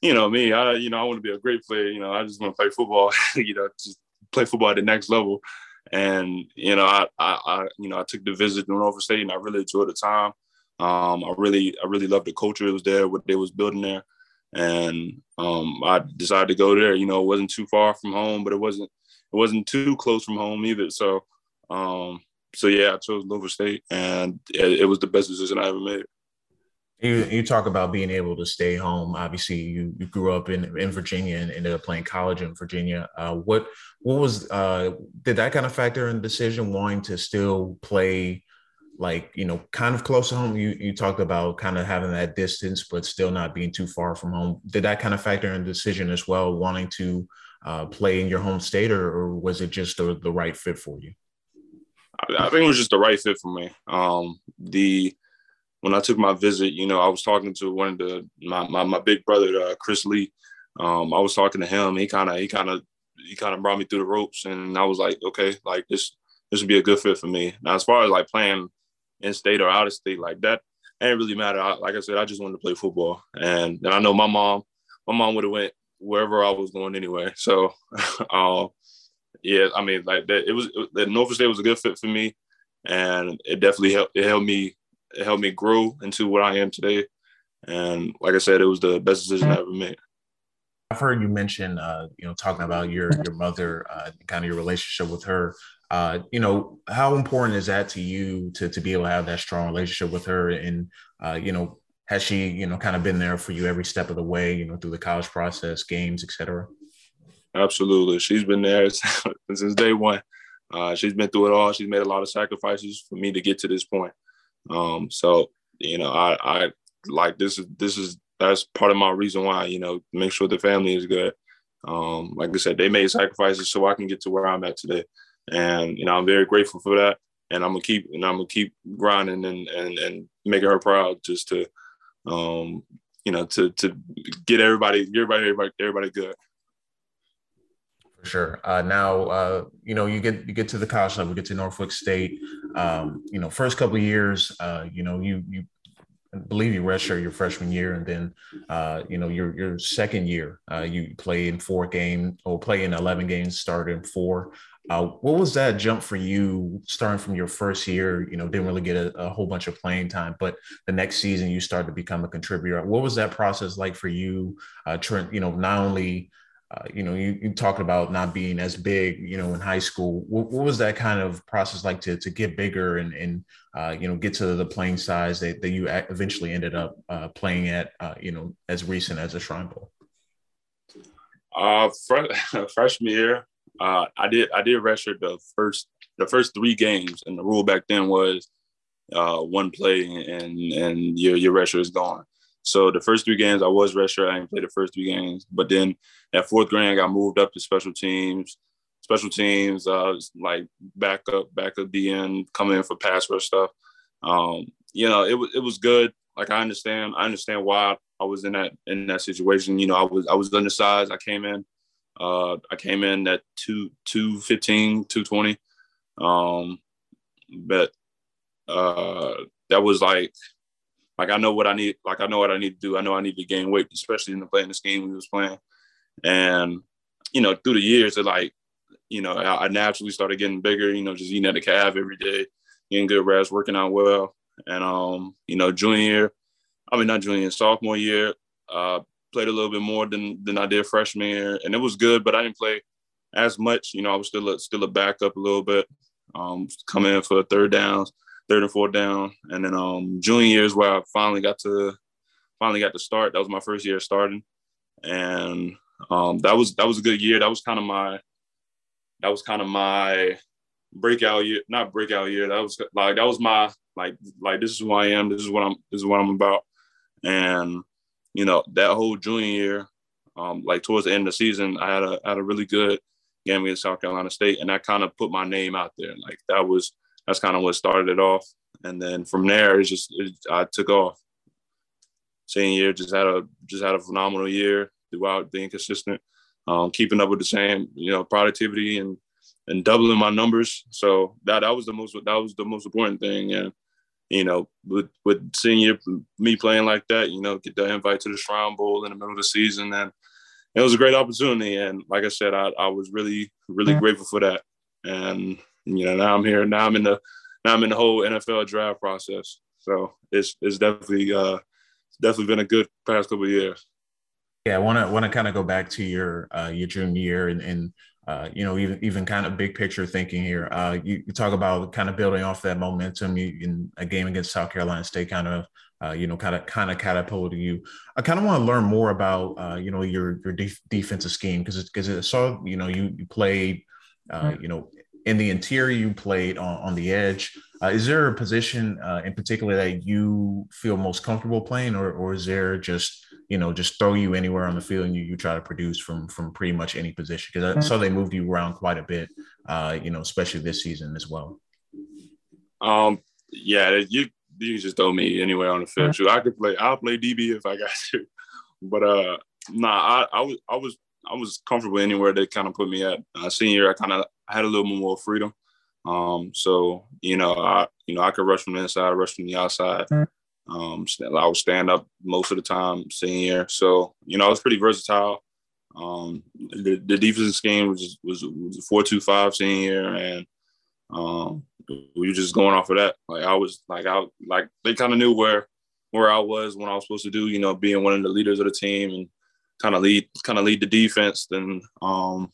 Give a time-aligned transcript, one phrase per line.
[0.00, 1.88] you know, me, I you know, I want to be a great player.
[1.88, 3.12] You know, I just want to play football.
[3.36, 3.98] you know, just
[4.32, 5.40] play football at the next level.
[5.92, 9.22] And you know, I, I, I you know, I took the visit to Norfolk State,
[9.22, 10.32] and I really enjoyed the time.
[10.78, 13.82] Um, I really, I really loved the culture that was there, what they was building
[13.82, 14.02] there,
[14.54, 16.94] and um, I decided to go there.
[16.94, 18.90] You know, it wasn't too far from home, but it wasn't,
[19.32, 20.90] it wasn't too close from home either.
[20.90, 21.24] So,
[21.68, 22.20] um,
[22.54, 25.80] so yeah, I chose Norfolk State, and it, it was the best decision I ever
[25.80, 26.04] made.
[27.02, 29.16] You, you talk about being able to stay home.
[29.16, 33.08] Obviously, you, you grew up in, in Virginia and ended up playing college in Virginia.
[33.16, 33.66] Uh, what
[34.00, 34.92] what was uh,
[35.22, 38.44] did that kind of factor in the decision wanting to still play
[38.98, 40.56] like you know kind of close to home?
[40.56, 44.14] You you talked about kind of having that distance, but still not being too far
[44.14, 44.60] from home.
[44.66, 47.26] Did that kind of factor in the decision as well, wanting to
[47.64, 50.78] uh, play in your home state, or, or was it just the, the right fit
[50.78, 51.12] for you?
[52.38, 53.70] I think it was just the right fit for me.
[53.86, 55.14] Um, the
[55.80, 58.68] when I took my visit, you know, I was talking to one of the my
[58.68, 60.32] my, my big brother, uh, Chris Lee.
[60.78, 61.96] Um, I was talking to him.
[61.96, 62.82] He kind of he kind of
[63.28, 66.16] he kind of brought me through the ropes, and I was like, okay, like this
[66.50, 67.54] this would be a good fit for me.
[67.62, 68.68] Now, as far as like playing
[69.20, 70.60] in state or out of state, like that,
[71.00, 71.60] it really matter.
[71.60, 74.26] I, like I said, I just wanted to play football, and, and I know my
[74.26, 74.62] mom,
[75.06, 77.32] my mom would have went wherever I was going anyway.
[77.36, 77.72] So,
[78.30, 78.68] um,
[79.42, 82.06] yeah, I mean, like that, it was that Norfolk State was a good fit for
[82.06, 82.36] me,
[82.84, 84.16] and it definitely helped.
[84.16, 84.76] It helped me.
[85.12, 87.06] It helped me grow into what I am today,
[87.66, 89.96] and like I said, it was the best decision I ever made.
[90.90, 94.48] I've heard you mention, uh, you know, talking about your your mother, uh, kind of
[94.48, 95.54] your relationship with her.
[95.90, 99.26] Uh, you know, how important is that to you to to be able to have
[99.26, 100.50] that strong relationship with her?
[100.50, 100.88] And
[101.24, 104.10] uh, you know, has she, you know, kind of been there for you every step
[104.10, 106.66] of the way, you know, through the college process, games, etc.
[107.54, 108.90] Absolutely, she's been there
[109.54, 110.22] since day one.
[110.72, 111.72] Uh, she's been through it all.
[111.72, 114.12] She's made a lot of sacrifices for me to get to this point.
[114.68, 116.72] Um, so you know, I, I
[117.06, 120.48] like this is this is that's part of my reason why you know make sure
[120.48, 121.32] the family is good.
[121.86, 124.76] Um, like I said, they made sacrifices so I can get to where I'm at
[124.76, 125.04] today,
[125.50, 127.18] and you know I'm very grateful for that.
[127.50, 131.18] And I'm gonna keep and I'm gonna keep grinding and and and making her proud
[131.24, 131.66] just to,
[132.26, 132.82] um,
[133.24, 133.96] you know, to to
[134.46, 136.34] get everybody everybody everybody everybody good.
[138.20, 138.60] For sure.
[138.64, 141.54] Uh, now, uh, you know, you get you get to the college level, get to
[141.54, 142.38] Norfolk State.
[142.74, 145.64] Um, you know, first couple years, uh, you know, you you
[146.34, 148.34] I believe you redshirt your freshman year, and then
[148.68, 152.84] uh, you know your your second year, uh, you play in four games or play
[152.84, 154.52] in eleven games, started in four.
[154.90, 158.28] Uh, what was that jump for you, starting from your first year?
[158.30, 160.56] You know, didn't really get a, a, whole bunch of playing time, but
[160.86, 162.82] the next season you started to become a contributor.
[162.84, 164.58] What was that process like for you?
[165.00, 166.30] Trent, you know, not only
[166.72, 169.80] uh, you know, you, you talked about not being as big, you know, in high
[169.80, 170.24] school.
[170.28, 173.44] What, what was that kind of process like to, to get bigger and, and
[173.76, 177.26] uh, you know, get to the playing size that, that you eventually ended up uh,
[177.28, 179.90] playing at, uh, you know, as recent as the Shrine Bowl?
[181.56, 181.90] Uh,
[182.74, 183.48] freshman year,
[183.80, 187.64] uh, I did I did redshirt the first the first three games, and the rule
[187.64, 188.48] back then was
[189.10, 192.24] one play and and your your is gone.
[192.70, 194.30] So the first three games I was redshirt.
[194.30, 195.96] I didn't play the first three games, but then
[196.32, 198.56] at fourth grade I got moved up to special teams.
[199.02, 203.70] Special teams, uh, like backup, backup DN, coming in for pass rush stuff.
[204.22, 206.12] Um, you know, it was it was good.
[206.36, 209.78] Like I understand, I understand why I was in that in that situation.
[209.78, 211.10] You know, I was I was undersized.
[211.10, 211.64] I came in,
[212.20, 215.58] uh, I came in at two two fifteen, two twenty.
[216.18, 216.78] Um,
[217.50, 217.90] but
[218.68, 219.34] uh,
[219.70, 220.34] that was like
[221.20, 221.96] like I know what I need.
[222.02, 222.96] Like I know what I need to do.
[222.96, 225.28] I know I need to gain weight, especially in the playing the scheme we was
[225.28, 225.58] playing.
[226.24, 226.80] And
[227.34, 228.54] you know, through the years, it like
[229.10, 230.90] you know, I, I naturally started getting bigger.
[230.90, 232.46] You know, just eating at the caf every day,
[232.90, 234.34] getting good rest, working out well.
[234.66, 236.32] And um, you know, junior
[236.90, 238.32] I mean not junior, sophomore year,
[238.72, 239.00] uh,
[239.34, 242.24] played a little bit more than than I did freshman year, and it was good,
[242.24, 242.80] but I didn't play
[243.34, 243.90] as much.
[243.92, 245.86] You know, I was still a, still a backup a little bit,
[246.34, 248.10] um, coming in for third downs
[248.50, 249.32] third and fourth down.
[249.48, 251.94] And then um, junior year is where I finally got to
[252.58, 253.32] finally got to start.
[253.32, 254.42] That was my first year starting,
[255.02, 255.76] and
[256.10, 257.38] um, that was that was a good year.
[257.38, 258.20] That was kind of my
[259.20, 260.38] that was kind of my
[260.92, 262.48] breakout year, not breakout year.
[262.48, 265.28] That was like that was my like like this is who I am.
[265.28, 266.62] This is what I'm this is what I'm about.
[267.24, 267.82] And
[268.34, 269.86] you know that whole junior year,
[270.36, 272.98] um, like towards the end of the season, I had a had a really good
[273.46, 276.14] game against South Carolina State, and that kind of put my name out there.
[276.26, 276.92] Like that was
[277.30, 278.44] that's kind of what started it off.
[278.82, 281.16] And then from there, it's just it, I took off.
[282.46, 286.20] Senior year, just had a just had a phenomenal year throughout being consistent,
[286.66, 289.16] um, keeping up with the same you know productivity and
[289.68, 290.84] and doubling my numbers.
[290.90, 293.52] So that that was the most that was the most important thing.
[293.52, 293.72] And
[294.30, 296.00] you know, with with senior
[296.40, 299.16] me playing like that, you know, get the invite to the Shrine Bowl in the
[299.16, 300.10] middle of the season, and
[300.74, 301.76] it was a great opportunity.
[301.76, 304.62] And like I said, I, I was really really grateful for that.
[305.04, 306.64] And you know, now I'm here.
[306.64, 307.20] Now I'm in the
[307.64, 309.58] now I'm in the whole NFL draft process.
[309.78, 311.58] So it's it's definitely uh
[312.20, 313.86] definitely been a good past couple years.
[314.66, 317.20] Yeah, I want to want to kind of go back to your uh, your junior
[317.20, 317.92] year and, and
[318.26, 320.68] uh, you know even even kind of big picture thinking here.
[320.70, 324.26] Uh, you, you talk about kind of building off that momentum you, in a game
[324.26, 325.64] against South Carolina State, kind of
[326.04, 327.82] uh, you know kind of kind of catapulted you.
[328.16, 331.30] I kind of want to learn more about uh, you know your your def- defensive
[331.30, 333.82] scheme because it's because I saw you know you you played
[334.28, 334.90] uh, you know
[335.26, 339.22] in the interior you played on, on the edge uh, is there a position uh,
[339.24, 343.72] in particular that you feel most comfortable playing or, or is there just you know
[343.72, 346.52] just throw you anywhere on the field and you, you try to produce from from
[346.52, 349.28] pretty much any position because i saw they moved you around quite a bit
[349.68, 351.60] uh, you know especially this season as well
[352.80, 353.18] um
[353.52, 354.26] yeah you
[354.58, 356.28] you just throw me anywhere on the field mm-hmm.
[356.28, 358.24] i could play i'll play db if i got to
[358.82, 359.36] but uh
[359.70, 360.96] nah i, I was i was
[361.30, 363.20] I was comfortable anywhere they kind of put me at.
[363.34, 364.24] Uh, senior, I kind of
[364.54, 365.52] had a little more freedom.
[366.06, 369.46] Um, so you know, I you know I could rush from the inside, rush from
[369.46, 370.06] the outside.
[370.68, 373.66] Um, I would stand up most of the time senior.
[373.68, 375.42] So you know, I was pretty versatile.
[375.96, 380.46] Um, the, the defensive scheme was was was four two five senior and
[381.12, 383.16] um, we were just going off of that.
[383.28, 385.66] Like I was like I like they kind of knew where
[386.12, 387.48] where I was when I was supposed to do.
[387.48, 389.28] You know, being one of the leaders of the team and
[389.82, 391.46] kind of lead kind of lead the defense.
[391.50, 392.52] Then um,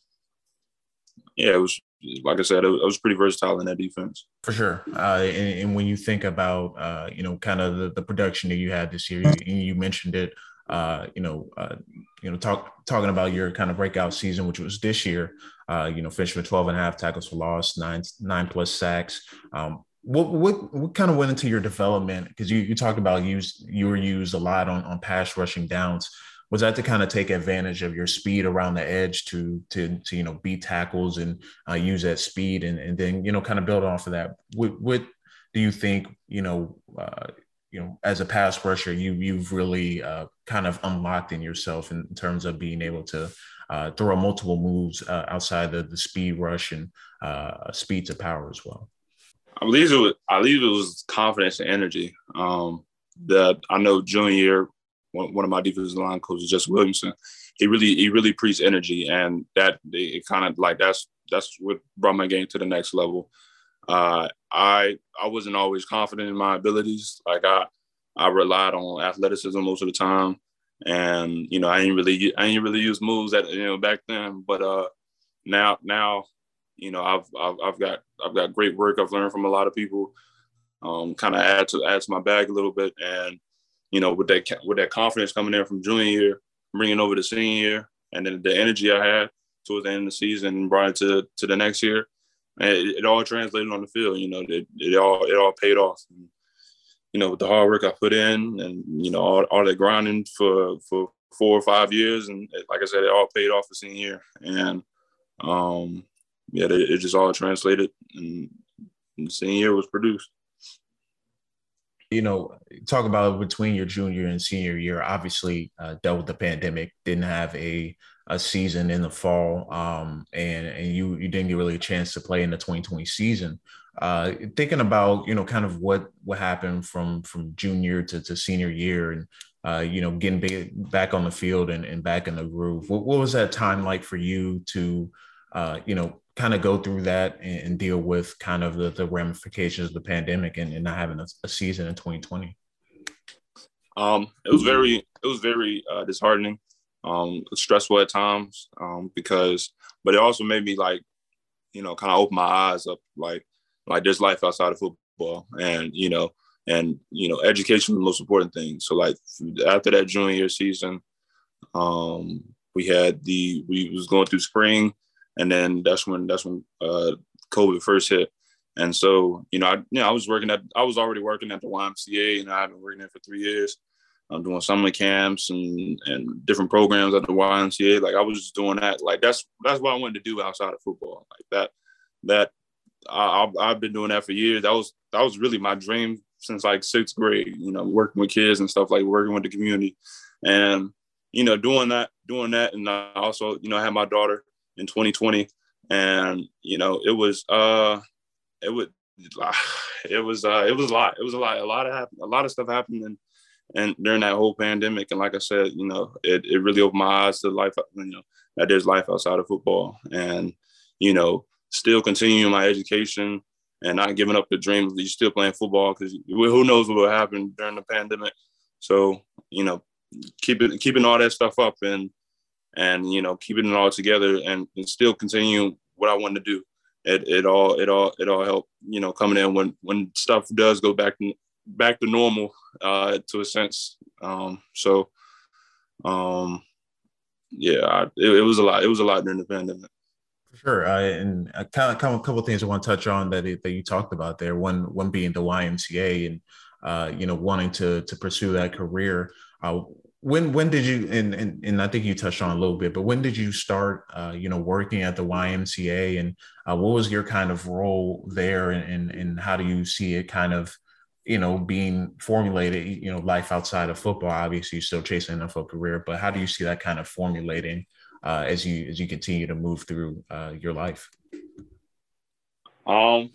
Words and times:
yeah, 1.35 1.53
it 1.53 1.61
was 1.61 1.79
like 2.23 2.39
I 2.39 2.43
said, 2.43 2.63
it 2.63 2.69
was 2.69 2.97
pretty 2.99 3.15
versatile 3.15 3.59
in 3.59 3.65
that 3.65 3.77
defense. 3.77 4.27
For 4.43 4.51
sure. 4.51 4.83
Uh, 4.93 5.21
and, 5.23 5.59
and, 5.59 5.75
when 5.75 5.87
you 5.87 5.97
think 5.97 6.23
about, 6.23 6.73
uh, 6.77 7.09
you 7.11 7.23
know, 7.23 7.37
kind 7.37 7.59
of 7.59 7.77
the, 7.77 7.91
the, 7.91 8.01
production 8.01 8.49
that 8.49 8.55
you 8.55 8.71
had 8.71 8.91
this 8.91 9.09
year, 9.09 9.23
you, 9.45 9.55
you 9.55 9.75
mentioned 9.75 10.15
it, 10.15 10.33
uh, 10.69 11.07
you 11.15 11.21
know, 11.21 11.49
uh, 11.57 11.75
you 12.21 12.29
know, 12.29 12.37
talk, 12.37 12.85
talking 12.85 13.09
about 13.09 13.33
your 13.33 13.51
kind 13.51 13.71
of 13.71 13.77
breakout 13.77 14.13
season, 14.13 14.47
which 14.47 14.59
was 14.59 14.79
this 14.79 15.05
year, 15.05 15.33
uh, 15.69 15.91
you 15.93 16.01
know, 16.01 16.09
finished 16.09 16.35
with 16.35 16.47
12 16.47 16.67
and 16.67 16.77
a 16.77 16.79
half 16.79 16.97
tackles 16.97 17.27
for 17.27 17.35
loss, 17.35 17.77
nine, 17.77 18.03
nine 18.19 18.47
plus 18.47 18.69
sacks. 18.69 19.23
Um, 19.53 19.83
what, 20.03 20.29
what, 20.29 20.73
what 20.73 20.93
kind 20.93 21.09
of 21.09 21.17
went 21.17 21.31
into 21.31 21.49
your 21.49 21.59
development? 21.59 22.27
Because 22.29 22.49
you, 22.49 22.59
you 22.59 22.75
talked 22.75 22.99
about 22.99 23.23
you, 23.23 23.41
you 23.65 23.87
were 23.87 23.97
used 23.97 24.33
a 24.33 24.37
lot 24.37 24.69
on, 24.69 24.83
on 24.83 24.99
pass 24.99 25.35
rushing 25.35 25.67
downs 25.67 26.09
was 26.49 26.61
that 26.61 26.75
to 26.75 26.83
kind 26.83 27.03
of 27.03 27.09
take 27.09 27.29
advantage 27.29 27.83
of 27.83 27.95
your 27.95 28.07
speed 28.07 28.45
around 28.45 28.75
the 28.75 28.89
edge 28.89 29.25
to 29.25 29.61
to 29.69 29.99
to 30.05 30.15
you 30.15 30.23
know 30.23 30.39
beat 30.43 30.63
tackles 30.63 31.17
and 31.17 31.41
uh, 31.69 31.73
use 31.73 32.01
that 32.03 32.19
speed 32.19 32.63
and 32.63 32.79
and 32.79 32.97
then 32.97 33.25
you 33.25 33.31
know 33.31 33.41
kind 33.41 33.59
of 33.59 33.65
build 33.65 33.83
off 33.83 34.07
of 34.07 34.13
that? 34.13 34.35
What 34.55 34.79
what 34.81 35.03
do 35.53 35.59
you 35.59 35.71
think 35.71 36.07
you 36.27 36.41
know 36.41 36.77
uh, 36.97 37.27
you 37.71 37.79
know 37.79 37.99
as 38.03 38.21
a 38.21 38.25
pass 38.25 38.63
rusher 38.63 38.93
you 38.93 39.13
you've 39.13 39.51
really 39.51 40.01
uh, 40.01 40.27
kind 40.45 40.67
of 40.67 40.79
unlocked 40.83 41.31
in 41.31 41.41
yourself 41.41 41.91
in 41.91 42.07
terms 42.15 42.45
of 42.45 42.59
being 42.59 42.81
able 42.81 43.03
to 43.03 43.29
uh, 43.69 43.91
throw 43.91 44.15
multiple 44.15 44.57
moves 44.57 45.01
uh, 45.07 45.25
outside 45.27 45.71
the, 45.71 45.83
the 45.83 45.97
speed 45.97 46.39
rush 46.39 46.71
and 46.71 46.89
uh, 47.21 47.71
speed 47.71 48.05
to 48.05 48.15
power 48.15 48.49
as 48.49 48.65
well? 48.65 48.89
I 49.61 49.65
believe 49.65 49.91
it 49.91 49.95
was 49.95 50.13
I 50.29 50.39
believe 50.39 50.63
it 50.63 50.67
was 50.67 51.03
confidence 51.07 51.59
and 51.59 51.69
energy. 51.69 52.15
Um, 52.35 52.85
that 53.25 53.59
I 53.69 53.79
know 53.79 54.01
junior 54.01 54.67
one, 55.17 55.33
one 55.33 55.45
of 55.45 55.51
my 55.51 55.61
defensive 55.61 55.97
line 55.97 56.19
coaches, 56.19 56.49
Jess 56.49 56.67
Williamson, 56.67 57.13
he 57.55 57.67
really 57.67 57.95
he 57.95 58.09
really 58.09 58.33
preached 58.33 58.61
energy, 58.61 59.07
and 59.07 59.45
that 59.55 59.79
it 59.91 60.25
kind 60.25 60.45
of 60.45 60.57
like 60.59 60.77
that's 60.77 61.07
that's 61.31 61.57
what 61.59 61.79
brought 61.97 62.15
my 62.15 62.27
game 62.27 62.47
to 62.47 62.57
the 62.57 62.65
next 62.65 62.93
level. 62.93 63.29
Uh, 63.87 64.27
I 64.51 64.97
I 65.21 65.27
wasn't 65.27 65.55
always 65.55 65.85
confident 65.85 66.29
in 66.29 66.35
my 66.35 66.55
abilities. 66.55 67.21
Like 67.25 67.43
I 67.43 67.65
I 68.15 68.27
relied 68.27 68.73
on 68.73 69.01
athleticism 69.01 69.59
most 69.59 69.81
of 69.81 69.87
the 69.87 69.93
time, 69.93 70.37
and 70.85 71.47
you 71.49 71.59
know 71.59 71.67
I 71.67 71.81
ain't 71.81 71.95
really 71.95 72.35
I 72.37 72.45
ain't 72.45 72.63
really 72.63 72.79
use 72.79 73.01
moves 73.01 73.31
that 73.31 73.49
you 73.49 73.65
know 73.65 73.77
back 73.77 74.01
then. 74.07 74.43
But 74.47 74.61
uh, 74.61 74.87
now 75.45 75.79
now 75.83 76.25
you 76.75 76.91
know 76.91 77.03
I've, 77.03 77.25
I've 77.39 77.57
I've 77.63 77.79
got 77.79 77.99
I've 78.23 78.35
got 78.35 78.53
great 78.53 78.77
work. 78.77 78.99
I've 78.99 79.11
learned 79.11 79.31
from 79.31 79.45
a 79.45 79.49
lot 79.49 79.67
of 79.67 79.75
people. 79.75 80.13
Um, 80.83 81.15
kind 81.15 81.33
of 81.33 81.41
add 81.41 81.67
to 81.69 81.83
add 81.85 82.01
to 82.01 82.11
my 82.11 82.21
bag 82.21 82.49
a 82.49 82.53
little 82.53 82.71
bit, 82.71 82.93
and 82.99 83.39
you 83.91 83.99
know, 83.99 84.13
with 84.13 84.27
that 84.27 84.59
with 84.65 84.77
that 84.77 84.89
confidence 84.89 85.31
coming 85.31 85.53
in 85.53 85.65
from 85.65 85.83
junior 85.83 86.03
year, 86.03 86.41
bringing 86.73 86.99
over 86.99 87.15
the 87.15 87.23
senior 87.23 87.69
year, 87.69 87.89
and 88.13 88.25
then 88.25 88.41
the 88.41 88.55
energy 88.55 88.91
I 88.91 89.05
had 89.05 89.29
towards 89.65 89.85
the 89.85 89.91
end 89.91 89.99
of 89.99 90.05
the 90.05 90.11
season 90.11 90.55
and 90.55 90.69
brought 90.69 90.89
it 90.89 90.95
to 90.97 91.27
to 91.37 91.47
the 91.47 91.55
next 91.55 91.83
year, 91.83 92.07
it, 92.59 92.97
it 92.97 93.05
all 93.05 93.23
translated 93.23 93.71
on 93.71 93.81
the 93.81 93.87
field. 93.87 94.19
You 94.19 94.29
know, 94.29 94.41
it, 94.47 94.67
it 94.77 94.97
all 94.97 95.23
it 95.25 95.37
all 95.37 95.53
paid 95.53 95.77
off. 95.77 96.03
And, 96.09 96.27
you 97.13 97.19
know, 97.19 97.31
with 97.31 97.39
the 97.39 97.47
hard 97.47 97.69
work 97.69 97.83
I 97.83 97.91
put 97.91 98.13
in, 98.13 98.59
and 98.59 98.83
you 99.05 99.11
know, 99.11 99.21
all, 99.21 99.43
all 99.43 99.65
that 99.65 99.77
grinding 99.77 100.25
for 100.25 100.79
for 100.89 101.11
four 101.37 101.57
or 101.57 101.61
five 101.61 101.93
years, 101.93 102.27
and 102.29 102.49
like 102.69 102.81
I 102.81 102.85
said, 102.85 103.03
it 103.03 103.11
all 103.11 103.27
paid 103.33 103.49
off 103.49 103.69
the 103.69 103.75
senior 103.75 103.95
year, 103.95 104.21
and 104.41 104.83
um, 105.41 106.03
yeah, 106.51 106.65
it, 106.65 106.71
it 106.71 106.97
just 106.97 107.15
all 107.15 107.31
translated, 107.33 107.89
and, 108.13 108.49
and 109.17 109.27
the 109.27 109.31
senior 109.31 109.55
year 109.55 109.75
was 109.75 109.87
produced 109.87 110.29
you 112.09 112.21
know, 112.21 112.57
talk 112.85 113.05
about 113.05 113.39
between 113.39 113.75
your 113.75 113.85
junior 113.85 114.27
and 114.27 114.41
senior 114.41 114.77
year. 114.77 115.01
Obviously, 115.01 115.71
uh, 115.77 115.95
dealt 116.03 116.17
with 116.17 116.25
the 116.27 116.33
pandemic, 116.33 116.93
didn't 117.05 117.23
have 117.23 117.55
a 117.55 117.95
a 118.29 118.37
season 118.37 118.89
in 118.89 119.01
the 119.01 119.09
fall, 119.09 119.71
um, 119.73 120.25
and 120.33 120.67
and 120.67 120.87
you 120.87 121.15
you 121.15 121.27
didn't 121.27 121.47
get 121.47 121.57
really 121.57 121.75
a 121.75 121.79
chance 121.79 122.13
to 122.13 122.21
play 122.21 122.43
in 122.43 122.49
the 122.49 122.57
2020 122.57 123.05
season. 123.05 123.59
Uh, 124.01 124.33
thinking 124.55 124.81
about 124.81 125.27
you 125.27 125.35
know 125.35 125.43
kind 125.43 125.65
of 125.65 125.79
what 125.79 126.07
what 126.23 126.37
happened 126.37 126.85
from 126.85 127.23
from 127.23 127.53
junior 127.55 128.03
to, 128.03 128.21
to 128.21 128.35
senior 128.35 128.69
year, 128.69 129.11
and 129.11 129.27
uh, 129.65 129.79
you 129.79 130.01
know 130.01 130.11
getting 130.11 130.71
back 130.89 131.13
on 131.13 131.23
the 131.23 131.31
field 131.31 131.69
and, 131.69 131.83
and 131.83 132.03
back 132.03 132.27
in 132.27 132.35
the 132.35 132.43
groove. 132.43 132.89
What, 132.89 133.05
what 133.05 133.19
was 133.19 133.33
that 133.33 133.51
time 133.51 133.83
like 133.83 134.03
for 134.03 134.17
you 134.17 134.59
to 134.67 135.11
uh, 135.51 135.79
you 135.85 135.95
know 135.95 136.21
kind 136.37 136.53
of 136.53 136.61
go 136.61 136.77
through 136.77 137.01
that 137.01 137.39
and, 137.41 137.59
and, 137.61 137.79
deal 137.79 137.97
with 137.97 138.37
kind 138.39 138.63
of 138.63 138.75
the, 138.75 138.91
the 138.91 139.07
ramifications 139.07 139.89
of 139.89 139.93
the 139.95 140.01
pandemic 140.01 140.57
and, 140.57 140.71
and 140.71 140.83
not 140.83 140.95
having 140.95 141.19
a, 141.19 141.25
a, 141.43 141.47
season 141.47 141.87
in 141.87 141.95
2020? 141.95 142.55
Um, 143.97 144.27
it 144.45 144.53
was 144.53 144.61
very, 144.61 144.97
it 144.97 145.27
was 145.27 145.39
very 145.39 145.83
uh, 145.91 146.05
disheartening, 146.05 146.59
um, 147.03 147.43
stressful 147.55 147.99
at 147.99 148.09
times 148.09 148.69
um, 148.79 149.11
because, 149.15 149.73
but 150.05 150.13
it 150.13 150.19
also 150.19 150.43
made 150.43 150.63
me 150.63 150.75
like, 150.75 151.01
you 151.73 151.81
know, 151.81 151.95
kind 151.95 152.11
of 152.11 152.19
open 152.19 152.35
my 152.35 152.43
eyes 152.43 152.85
up, 152.85 152.99
like, 153.17 153.43
like 153.87 154.03
there's 154.03 154.21
life 154.21 154.43
outside 154.43 154.71
of 154.71 154.79
football, 154.79 155.47
and 155.59 155.91
you 155.93 156.09
know, 156.09 156.31
and 156.67 156.99
you 157.09 157.29
know, 157.29 157.39
education 157.41 157.93
is 157.93 157.97
the 157.97 158.03
most 158.03 158.19
important 158.19 158.53
thing. 158.53 158.79
So 158.79 158.95
like 158.95 159.15
after 159.65 159.91
that 159.91 160.07
junior 160.07 160.35
year 160.35 160.49
season, 160.49 161.01
um, 161.73 162.43
we 162.75 162.85
had 162.85 163.23
the 163.23 163.63
we 163.67 163.89
was 163.89 164.07
going 164.07 164.25
through 164.27 164.39
spring 164.39 164.93
and 165.37 165.51
then 165.51 165.83
that's 165.83 166.05
when 166.07 166.27
that's 166.27 166.45
when 166.45 166.63
uh, 166.81 167.11
COVID 167.51 167.81
first 167.81 168.09
hit. 168.09 168.29
And 168.77 168.95
so, 168.95 169.45
you 169.51 169.59
know, 169.59 169.67
I, 169.67 169.75
you 169.75 169.99
know, 169.99 170.07
I 170.07 170.11
was 170.11 170.27
working 170.27 170.51
at, 170.51 170.61
I 170.75 170.83
was 170.83 170.99
already 170.99 171.21
working 171.21 171.51
at 171.51 171.61
the 171.61 171.67
YMCA, 171.67 172.41
and 172.41 172.51
I've 172.51 172.69
been 172.69 172.81
working 172.81 172.99
there 172.99 173.09
for 173.09 173.19
three 173.19 173.39
years. 173.39 173.75
I'm 174.29 174.43
doing 174.43 174.59
summer 174.61 174.91
camps 174.91 175.49
and 175.49 175.99
and 176.05 176.45
different 176.45 176.69
programs 176.69 177.13
at 177.13 177.23
the 177.23 177.33
YMCA. 177.33 178.01
Like 178.01 178.15
I 178.15 178.21
was 178.21 178.39
just 178.39 178.55
doing 178.55 178.77
that. 178.77 179.01
Like 179.01 179.21
that's 179.21 179.45
that's 179.63 179.79
what 179.79 179.93
I 179.93 179.97
wanted 179.97 180.23
to 180.23 180.29
do 180.29 180.41
outside 180.41 180.73
of 180.73 180.81
football. 180.83 181.25
Like 181.31 181.45
that 181.51 181.71
that 182.23 182.51
I, 183.09 183.49
I've 183.59 183.79
been 183.79 183.93
doing 183.93 184.09
that 184.09 184.25
for 184.25 184.33
years. 184.33 184.63
That 184.63 184.73
was 184.73 184.93
that 185.13 185.21
was 185.21 185.39
really 185.39 185.57
my 185.57 185.75
dream 185.75 186.21
since 186.39 186.65
like 186.65 186.83
sixth 186.83 187.15
grade. 187.15 187.55
You 187.57 187.71
know, 187.71 187.83
working 187.83 188.19
with 188.19 188.31
kids 188.31 188.59
and 188.59 188.69
stuff 188.69 188.91
like 188.91 189.03
working 189.03 189.33
with 189.33 189.43
the 189.43 189.49
community, 189.49 189.95
and 190.43 190.91
you 191.31 191.45
know, 191.45 191.55
doing 191.55 191.89
that, 191.89 192.09
doing 192.27 192.51
that, 192.51 192.73
and 192.73 192.87
I 192.89 193.11
also 193.15 193.57
you 193.61 193.69
know 193.69 193.77
I 193.77 193.83
had 193.83 193.93
my 193.93 194.05
daughter 194.05 194.43
in 194.77 194.87
2020, 194.87 195.47
and 195.89 196.43
you 196.61 196.77
know 196.77 197.01
it 197.05 197.11
was 197.11 197.43
uh 197.49 197.99
it 198.61 198.73
would 198.73 198.89
it 200.05 200.23
was 200.23 200.45
uh 200.45 200.65
it 200.67 200.75
was 200.75 200.91
a 200.91 200.93
lot. 200.93 201.15
It 201.19 201.23
was 201.23 201.33
a 201.33 201.39
lot. 201.39 201.57
A 201.57 201.65
lot 201.65 201.87
of 201.87 202.09
a 202.21 202.25
lot 202.25 202.45
of 202.45 202.51
stuff 202.51 202.69
happened 202.69 203.03
and 203.03 203.17
and 203.75 203.95
during 204.01 204.21
that 204.21 204.33
whole 204.33 204.55
pandemic. 204.55 205.07
And 205.11 205.19
like 205.19 205.35
I 205.35 205.39
said, 205.39 205.71
you 205.75 205.87
know, 205.87 206.13
it, 206.23 206.45
it 206.45 206.59
really 206.59 206.81
opened 206.81 206.99
my 206.99 207.27
eyes 207.27 207.41
to 207.41 207.49
life. 207.49 207.73
You 207.93 208.05
know 208.05 208.21
that 208.55 208.69
there's 208.69 208.85
life 208.85 209.05
outside 209.09 209.39
of 209.39 209.47
football, 209.47 209.97
and 210.11 210.53
you 210.99 211.13
know, 211.13 211.45
still 211.69 212.01
continuing 212.01 212.51
my 212.51 212.67
education 212.67 213.41
and 213.83 213.97
not 213.97 214.15
giving 214.15 214.35
up 214.35 214.47
the 214.49 214.57
dream. 214.57 214.91
You're 214.95 215.07
still 215.07 215.31
playing 215.31 215.53
football 215.53 215.93
because 215.93 216.17
who 216.27 216.63
knows 216.63 216.87
what 216.87 216.97
will 216.97 217.09
happen 217.09 217.53
during 217.57 217.75
the 217.75 217.83
pandemic. 217.83 218.33
So 218.79 219.21
you 219.49 219.63
know, 219.63 219.83
keeping 220.41 220.77
keeping 220.77 221.05
all 221.05 221.17
that 221.17 221.31
stuff 221.31 221.59
up 221.59 221.75
and 221.81 222.09
and 222.77 223.11
you 223.11 223.21
know 223.21 223.35
keeping 223.35 223.65
it 223.65 223.75
all 223.75 223.89
together 223.89 224.39
and, 224.45 224.67
and 224.77 224.87
still 224.87 225.13
continue 225.13 225.75
what 225.95 226.09
I 226.09 226.13
wanted 226.13 226.45
to 226.45 226.51
do. 226.51 226.63
It, 227.03 227.27
it 227.27 227.45
all 227.45 227.79
it 227.79 227.89
all 227.89 228.13
it 228.19 228.29
all 228.29 228.45
helped 228.45 228.69
you 228.87 228.99
know 228.99 229.11
coming 229.11 229.37
in 229.37 229.53
when 229.53 229.75
when 229.81 230.11
stuff 230.15 230.47
does 230.53 230.79
go 230.79 230.93
back 230.93 231.15
back 231.65 231.99
to 231.99 232.09
normal 232.09 232.53
uh, 232.81 233.19
to 233.27 233.41
a 233.41 233.45
sense. 233.45 233.97
Um, 234.21 234.61
so 234.73 235.09
um, 236.05 236.63
yeah, 237.51 237.85
I, 237.85 238.03
it, 238.15 238.35
it, 238.35 238.41
was 238.41 238.59
a 238.59 238.63
lot. 238.63 238.83
It 238.83 238.87
was 238.87 238.99
a 238.99 239.03
lot 239.03 239.23
during 239.23 239.39
the 239.39 239.45
pandemic. 239.45 239.89
Sure, 240.53 240.87
uh, 240.87 241.01
and 241.01 241.51
a 241.53 241.65
kind 241.65 241.97
of 241.97 242.13
a 242.13 242.23
couple 242.23 242.39
of 242.39 242.45
things 242.45 242.63
I 242.63 242.67
want 242.67 242.83
to 242.83 242.89
touch 242.89 243.07
on 243.07 243.29
that 243.31 243.43
that 243.43 243.71
you 243.71 243.83
talked 243.83 244.13
about 244.13 244.37
there. 244.37 244.55
One 244.55 244.93
one 244.93 245.09
being 245.09 245.31
the 245.31 245.41
YMCA 245.41 246.27
and 246.27 246.41
uh, 246.83 247.11
you 247.17 247.25
know 247.25 247.35
wanting 247.35 247.71
to 247.71 248.01
to 248.01 248.15
pursue 248.15 248.53
that 248.53 248.75
career. 248.75 249.31
Uh, 249.61 249.81
when 250.27 250.51
when 250.51 250.69
did 250.69 250.85
you 250.85 251.07
and, 251.09 251.33
and 251.33 251.63
and 251.63 251.81
I 251.81 251.87
think 251.87 252.03
you 252.03 252.13
touched 252.13 252.41
on 252.41 252.57
a 252.57 252.59
little 252.59 252.75
bit, 252.75 252.93
but 252.93 253.03
when 253.03 253.21
did 253.21 253.37
you 253.37 253.53
start 253.53 254.03
uh, 254.13 254.33
you 254.35 254.49
know 254.49 254.57
working 254.57 255.01
at 255.01 255.15
the 255.15 255.23
YMCA 255.23 256.19
and 256.19 256.35
uh, 256.69 256.75
what 256.75 256.89
was 256.89 257.09
your 257.09 257.23
kind 257.23 257.49
of 257.49 257.65
role 257.65 258.27
there? 258.33 258.71
And, 258.71 258.83
and 258.91 259.11
and 259.11 259.39
how 259.39 259.55
do 259.55 259.63
you 259.63 259.85
see 259.85 260.15
it 260.15 260.25
kind 260.25 260.53
of 260.53 260.75
you 261.23 261.37
know 261.37 261.57
being 261.57 262.15
formulated 262.19 263.01
you 263.01 263.09
know 263.09 263.19
life 263.19 263.53
outside 263.53 263.89
of 263.89 263.97
football? 263.97 264.29
Obviously 264.29 264.75
you're 264.77 264.81
still 264.81 265.01
chasing 265.01 265.39
an 265.39 265.47
NFL 265.47 265.69
career 265.69 266.03
but 266.05 266.19
how 266.19 266.29
do 266.29 266.41
you 266.41 266.47
see 266.47 266.65
that 266.65 266.81
kind 266.81 266.99
of 266.99 267.07
formulating 267.07 267.85
uh, 268.21 268.43
as 268.45 268.65
you 268.65 268.85
as 268.89 268.99
you 268.99 269.07
continue 269.07 269.47
to 269.47 269.55
move 269.55 269.83
through 269.83 270.25
uh, 270.29 270.51
your 270.59 270.73
life? 270.73 271.09
Um 272.85 273.29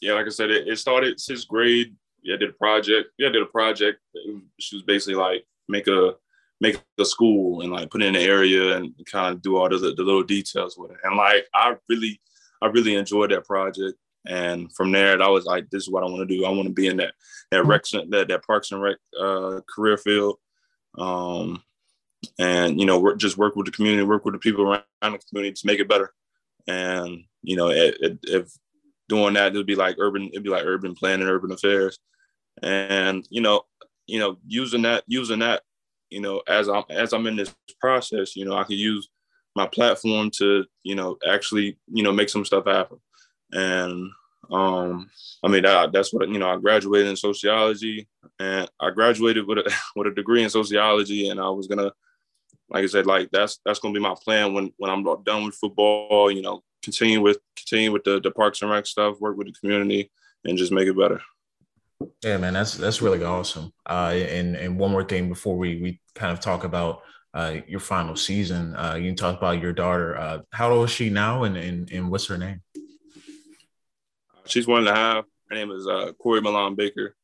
yeah 0.00 0.14
like 0.14 0.26
I 0.26 0.30
said 0.30 0.50
it, 0.50 0.66
it 0.66 0.78
started 0.80 1.20
sixth 1.20 1.46
grade. 1.46 1.94
Yeah 2.24 2.34
I 2.34 2.38
did 2.38 2.50
a 2.50 2.54
project. 2.54 3.10
Yeah 3.16 3.28
I 3.28 3.30
did 3.32 3.42
a 3.42 3.46
project. 3.46 4.00
She 4.58 4.74
was 4.74 4.82
basically 4.82 5.14
like 5.14 5.46
make 5.68 5.86
a 5.86 6.16
make 6.62 6.80
a 7.00 7.04
school 7.04 7.60
and 7.60 7.72
like 7.72 7.90
put 7.90 8.02
in 8.02 8.12
the 8.12 8.20
area 8.20 8.76
and 8.76 8.94
kind 9.10 9.34
of 9.34 9.42
do 9.42 9.56
all 9.56 9.68
the, 9.68 9.76
the 9.78 10.02
little 10.02 10.22
details 10.22 10.78
with 10.78 10.92
it. 10.92 10.98
And 11.02 11.16
like 11.16 11.44
I 11.52 11.74
really, 11.88 12.20
I 12.62 12.68
really 12.68 12.94
enjoyed 12.94 13.32
that 13.32 13.44
project. 13.44 13.98
And 14.26 14.72
from 14.72 14.92
there, 14.92 15.20
I 15.20 15.28
was 15.28 15.44
like, 15.44 15.68
this 15.70 15.82
is 15.82 15.90
what 15.90 16.04
I 16.04 16.06
want 16.06 16.26
to 16.28 16.34
do. 16.36 16.44
I 16.44 16.50
want 16.50 16.68
to 16.68 16.72
be 16.72 16.86
in 16.86 16.98
that 16.98 17.14
that 17.50 17.66
rec 17.66 17.82
that 18.10 18.28
that 18.28 18.46
Parks 18.46 18.70
and 18.70 18.80
Rec 18.80 18.96
uh, 19.20 19.60
career 19.68 19.96
field, 19.96 20.36
um, 20.96 21.60
and 22.38 22.78
you 22.78 22.86
know, 22.86 23.00
work, 23.00 23.18
just 23.18 23.36
work 23.36 23.56
with 23.56 23.66
the 23.66 23.72
community, 23.72 24.04
work 24.04 24.24
with 24.24 24.34
the 24.34 24.38
people 24.38 24.64
around 24.64 24.84
the 25.02 25.18
community 25.28 25.54
to 25.54 25.66
make 25.66 25.80
it 25.80 25.88
better. 25.88 26.14
And 26.68 27.24
you 27.42 27.56
know, 27.56 27.70
it, 27.70 27.96
it, 27.98 28.18
if 28.22 28.52
doing 29.08 29.34
that, 29.34 29.52
it'd 29.52 29.66
be 29.66 29.74
like 29.74 29.96
urban, 29.98 30.28
it'd 30.28 30.44
be 30.44 30.50
like 30.50 30.64
urban 30.64 30.94
planning, 30.94 31.26
urban 31.26 31.50
affairs, 31.50 31.98
and 32.62 33.26
you 33.28 33.40
know, 33.40 33.62
you 34.06 34.20
know, 34.20 34.38
using 34.46 34.82
that, 34.82 35.02
using 35.08 35.40
that, 35.40 35.62
you 36.12 36.20
know, 36.20 36.42
as 36.46 36.68
I'm 36.68 36.84
as 36.90 37.12
I'm 37.12 37.26
in 37.26 37.36
this 37.36 37.54
process, 37.80 38.36
you 38.36 38.44
know, 38.44 38.54
I 38.54 38.64
can 38.64 38.76
use 38.76 39.08
my 39.56 39.66
platform 39.66 40.30
to, 40.38 40.64
you 40.82 40.94
know, 40.94 41.16
actually, 41.26 41.78
you 41.92 42.02
know, 42.02 42.12
make 42.12 42.28
some 42.28 42.44
stuff 42.44 42.66
happen. 42.66 42.98
And 43.52 44.10
um, 44.50 45.10
I 45.42 45.48
mean, 45.48 45.62
that, 45.62 45.92
that's 45.92 46.12
what 46.12 46.28
you 46.28 46.38
know. 46.38 46.50
I 46.50 46.56
graduated 46.58 47.08
in 47.08 47.16
sociology, 47.16 48.06
and 48.38 48.70
I 48.80 48.90
graduated 48.90 49.46
with 49.46 49.58
a 49.58 49.72
with 49.96 50.06
a 50.06 50.10
degree 50.10 50.42
in 50.42 50.50
sociology, 50.50 51.28
and 51.28 51.40
I 51.40 51.48
was 51.48 51.66
gonna, 51.66 51.92
like 52.68 52.84
I 52.84 52.86
said, 52.86 53.06
like 53.06 53.30
that's 53.30 53.60
that's 53.64 53.78
gonna 53.78 53.94
be 53.94 54.00
my 54.00 54.14
plan 54.22 54.52
when 54.52 54.72
when 54.76 54.90
I'm 54.90 55.04
done 55.24 55.44
with 55.44 55.54
football. 55.54 56.30
You 56.30 56.42
know, 56.42 56.62
continue 56.82 57.22
with 57.22 57.38
continue 57.56 57.92
with 57.92 58.04
the 58.04 58.20
the 58.20 58.30
Parks 58.30 58.60
and 58.62 58.70
Rec 58.70 58.86
stuff, 58.86 59.20
work 59.20 59.36
with 59.36 59.46
the 59.46 59.54
community, 59.54 60.10
and 60.44 60.58
just 60.58 60.72
make 60.72 60.88
it 60.88 60.98
better. 60.98 61.20
Yeah, 62.22 62.36
man, 62.38 62.54
that's 62.54 62.74
that's 62.74 63.02
really 63.02 63.22
awesome. 63.24 63.72
Uh, 63.86 64.12
and 64.14 64.56
and 64.56 64.78
one 64.78 64.90
more 64.90 65.04
thing 65.04 65.28
before 65.28 65.56
we 65.56 65.80
we 65.80 66.00
kind 66.14 66.32
of 66.32 66.40
talk 66.40 66.64
about 66.64 67.02
uh, 67.34 67.56
your 67.66 67.80
final 67.80 68.14
season, 68.14 68.76
uh, 68.76 68.94
you 68.94 69.08
can 69.08 69.16
talk 69.16 69.36
about 69.38 69.60
your 69.60 69.72
daughter. 69.72 70.16
Uh, 70.16 70.38
how 70.52 70.70
old 70.70 70.88
is 70.88 70.94
she 70.94 71.10
now, 71.10 71.44
and 71.44 71.56
and, 71.56 71.90
and 71.90 72.10
what's 72.10 72.26
her 72.26 72.38
name? 72.38 72.60
She's 74.46 74.66
one 74.66 74.80
and 74.80 74.88
a 74.88 74.94
half. 74.94 75.24
Her 75.48 75.54
name 75.56 75.70
is 75.70 75.86
uh, 75.86 76.12
Corey 76.18 76.40
Milan 76.40 76.74
Baker. 76.74 77.14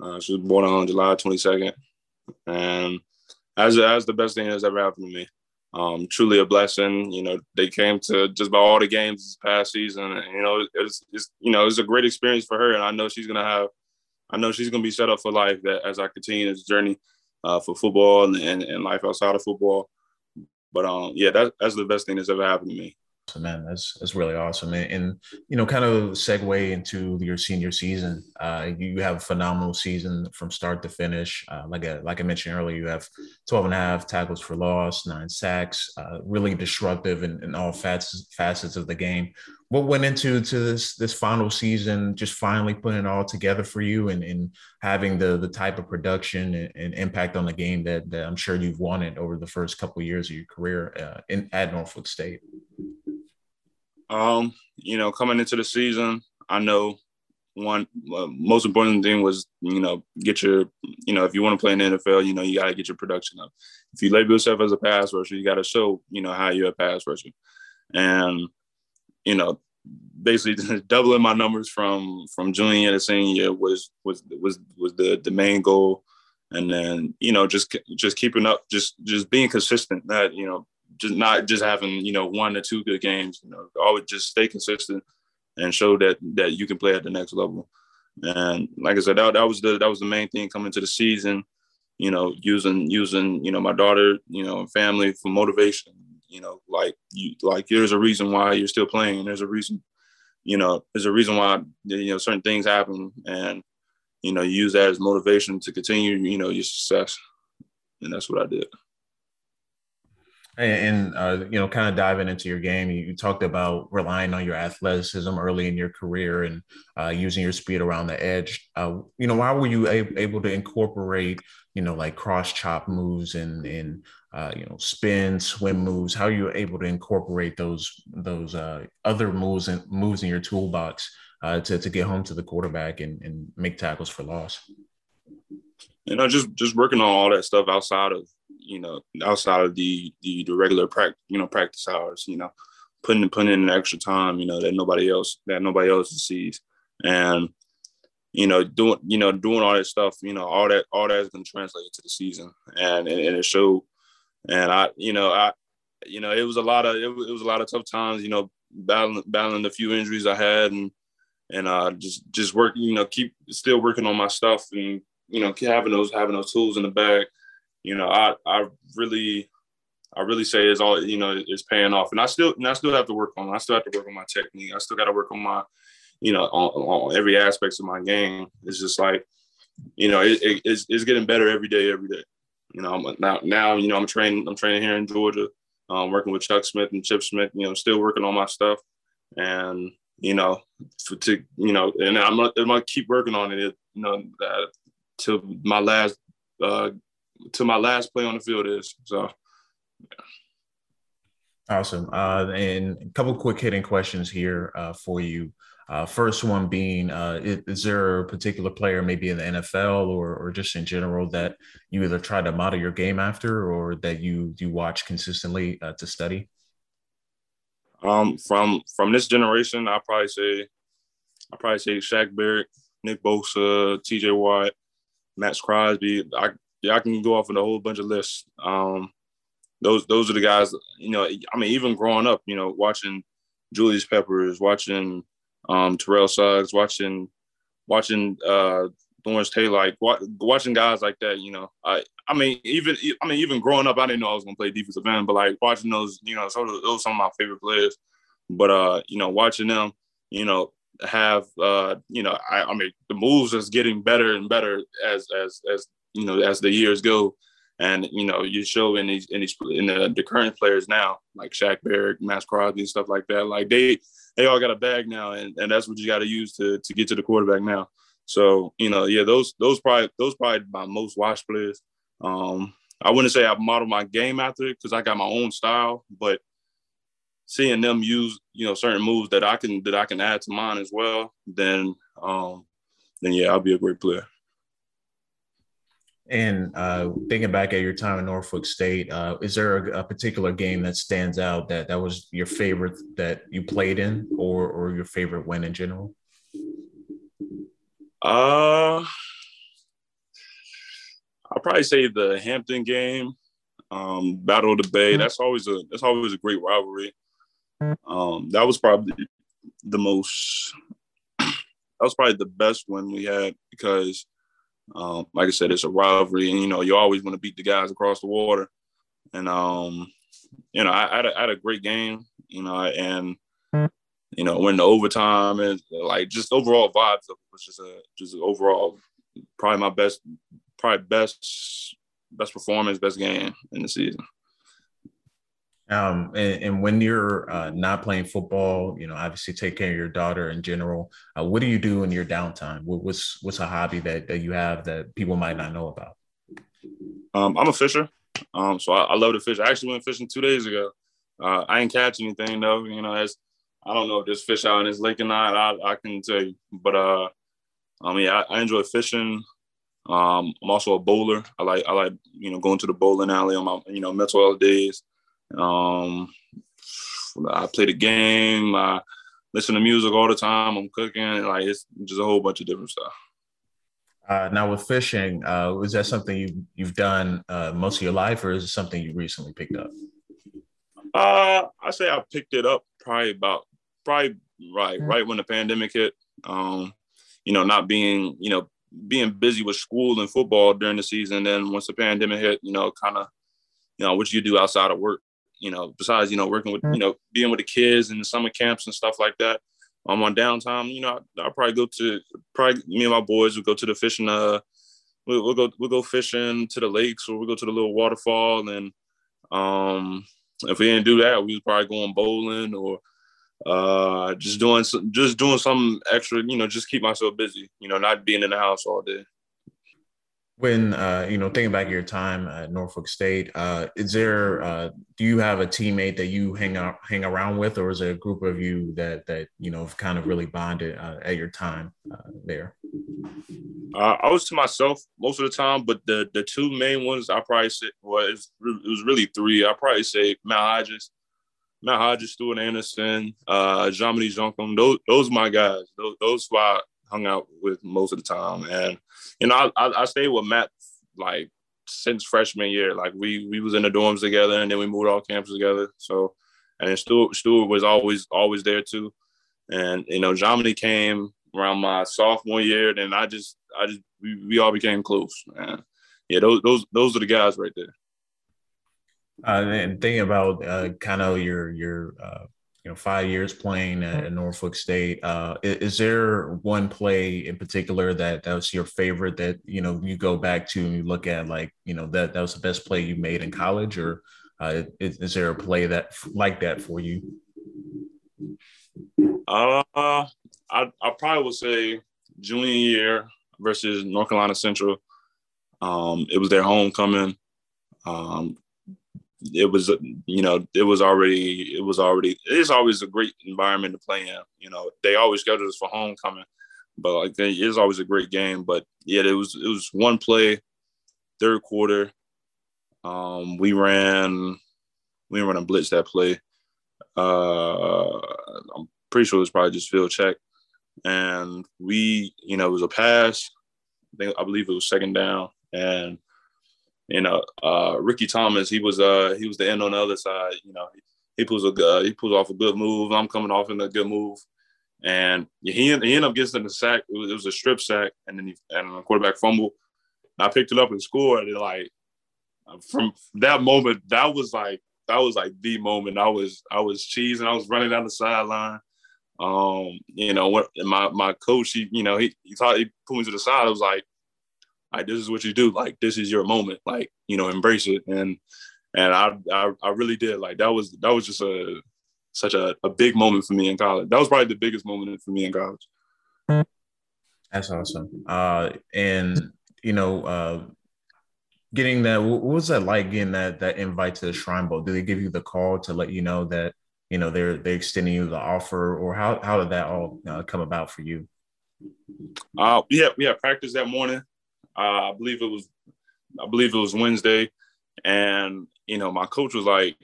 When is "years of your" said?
50.06-50.46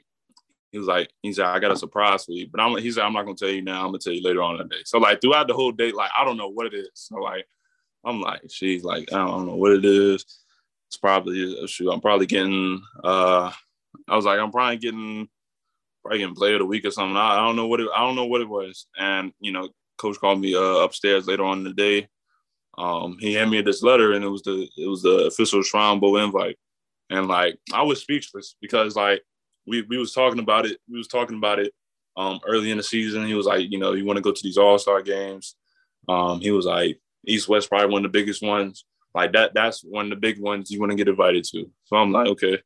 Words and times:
he 0.73 0.79
was 0.79 0.89
like, 0.89 1.11
he 1.23 1.33
said, 1.33 1.47
I 1.47 1.59
got 1.59 1.71
a 1.71 1.77
surprise 1.77 2.25
for 2.25 2.33
you. 2.33 2.49
But 2.51 2.61
I'm 2.61 2.77
he 2.79 2.91
said, 2.91 3.05
I'm 3.05 3.13
not 3.13 3.25
gonna 3.25 3.37
tell 3.37 3.51
you 3.51 3.63
now, 3.63 3.81
I'm 3.81 3.89
gonna 3.89 3.99
tell 3.99 4.13
you 4.13 4.23
later 4.23 4.43
on 4.43 4.61
in 4.61 4.69
the 4.69 4.75
day. 4.75 4.83
So 4.85 4.99
like 4.99 5.21
throughout 5.21 5.47
the 5.47 5.55
whole 5.55 5.73
day, 5.73 5.93
like 5.93 6.11
I 6.19 6.25
don't 6.25 6.39
know 6.39 6.49
what 6.49 6.67
it 6.67 6.75
is. 6.75 6.91
So 6.95 7.17
like 7.17 7.47
I'm 8.05 8.21
like, 8.21 8.41
she's 8.51 8.83
like, 8.83 9.13
I 9.13 9.19
don't 9.19 9.47
know 9.47 9.57
what 9.57 9.73
it 9.73 9.85
is. 9.85 10.25
It's 10.89 10.97
probably 10.97 11.67
shoot. 11.67 11.91
I'm 11.91 12.01
probably 12.01 12.27
getting 12.27 12.83
uh 13.05 13.53
I 14.09 14.17
was 14.17 14.25
like, 14.25 14.41
I'm 14.41 14.51
probably 14.51 14.79
getting 14.79 15.29
probably 16.03 16.19
getting 16.19 16.35
player 16.35 16.55
of 16.55 16.61
the 16.61 16.67
week 16.67 16.87
or 16.87 16.91
something. 16.91 17.17
I, 17.17 17.35
I 17.35 17.47
don't 17.47 17.57
know 17.57 17.67
what 17.67 17.81
it 17.81 17.89
I 17.95 18.01
don't 18.01 18.17
know 18.17 18.27
what 18.27 18.41
it 18.41 18.49
was. 18.49 18.87
And 18.97 19.33
you 19.41 19.53
know, 19.53 19.69
coach 19.99 20.19
called 20.19 20.41
me 20.41 20.55
uh, 20.55 20.85
upstairs 20.85 21.27
later 21.27 21.45
on 21.45 21.59
in 21.59 21.65
the 21.65 21.75
day. 21.75 22.09
Um, 22.79 23.19
he 23.21 23.35
handed 23.35 23.51
me 23.51 23.63
this 23.63 23.83
letter 23.83 24.13
and 24.13 24.25
it 24.25 24.29
was 24.29 24.43
the 24.43 24.69
it 24.77 24.89
was 24.89 25.03
the 25.03 25.27
official 25.27 25.63
Shrine 25.63 26.01
Bowl 26.01 26.17
invite. 26.17 26.59
And 27.11 27.29
like 27.29 27.59
I 27.73 27.83
was 27.83 28.01
speechless 28.01 28.57
because 28.61 28.97
like 28.97 29.23
we 29.67 29.83
we 29.83 29.99
was 29.99 30.13
talking 30.13 30.41
about 30.41 30.67
it. 30.67 30.79
We 30.91 30.99
was 30.99 31.09
talking 31.09 31.37
about 31.37 31.59
it 31.59 31.73
um, 32.17 32.41
early 32.47 32.71
in 32.71 32.79
the 32.79 32.83
season. 32.83 33.27
He 33.27 33.35
was 33.35 33.47
like, 33.47 33.71
you 33.71 33.79
know, 33.79 33.93
you 33.93 34.05
want 34.05 34.17
to 34.17 34.23
go 34.23 34.33
to 34.33 34.43
these 34.43 34.59
All 34.59 34.79
Star 34.79 35.03
games. 35.03 35.55
Um, 36.09 36.41
he 36.41 36.51
was 36.51 36.67
like, 36.67 36.99
East 37.27 37.49
West 37.49 37.69
probably 37.69 37.93
one 37.93 38.05
of 38.05 38.13
the 38.13 38.19
biggest 38.19 38.43
ones. 38.43 38.85
Like 39.15 39.33
that, 39.33 39.53
that's 39.55 39.83
one 39.83 40.07
of 40.07 40.11
the 40.11 40.17
big 40.17 40.41
ones 40.41 40.71
you 40.71 40.81
want 40.81 40.91
to 40.91 40.97
get 40.97 41.09
invited 41.09 41.45
to. 41.53 41.71
So 41.85 41.97
I'm 41.97 42.13
like, 42.13 42.29
okay, 42.29 42.59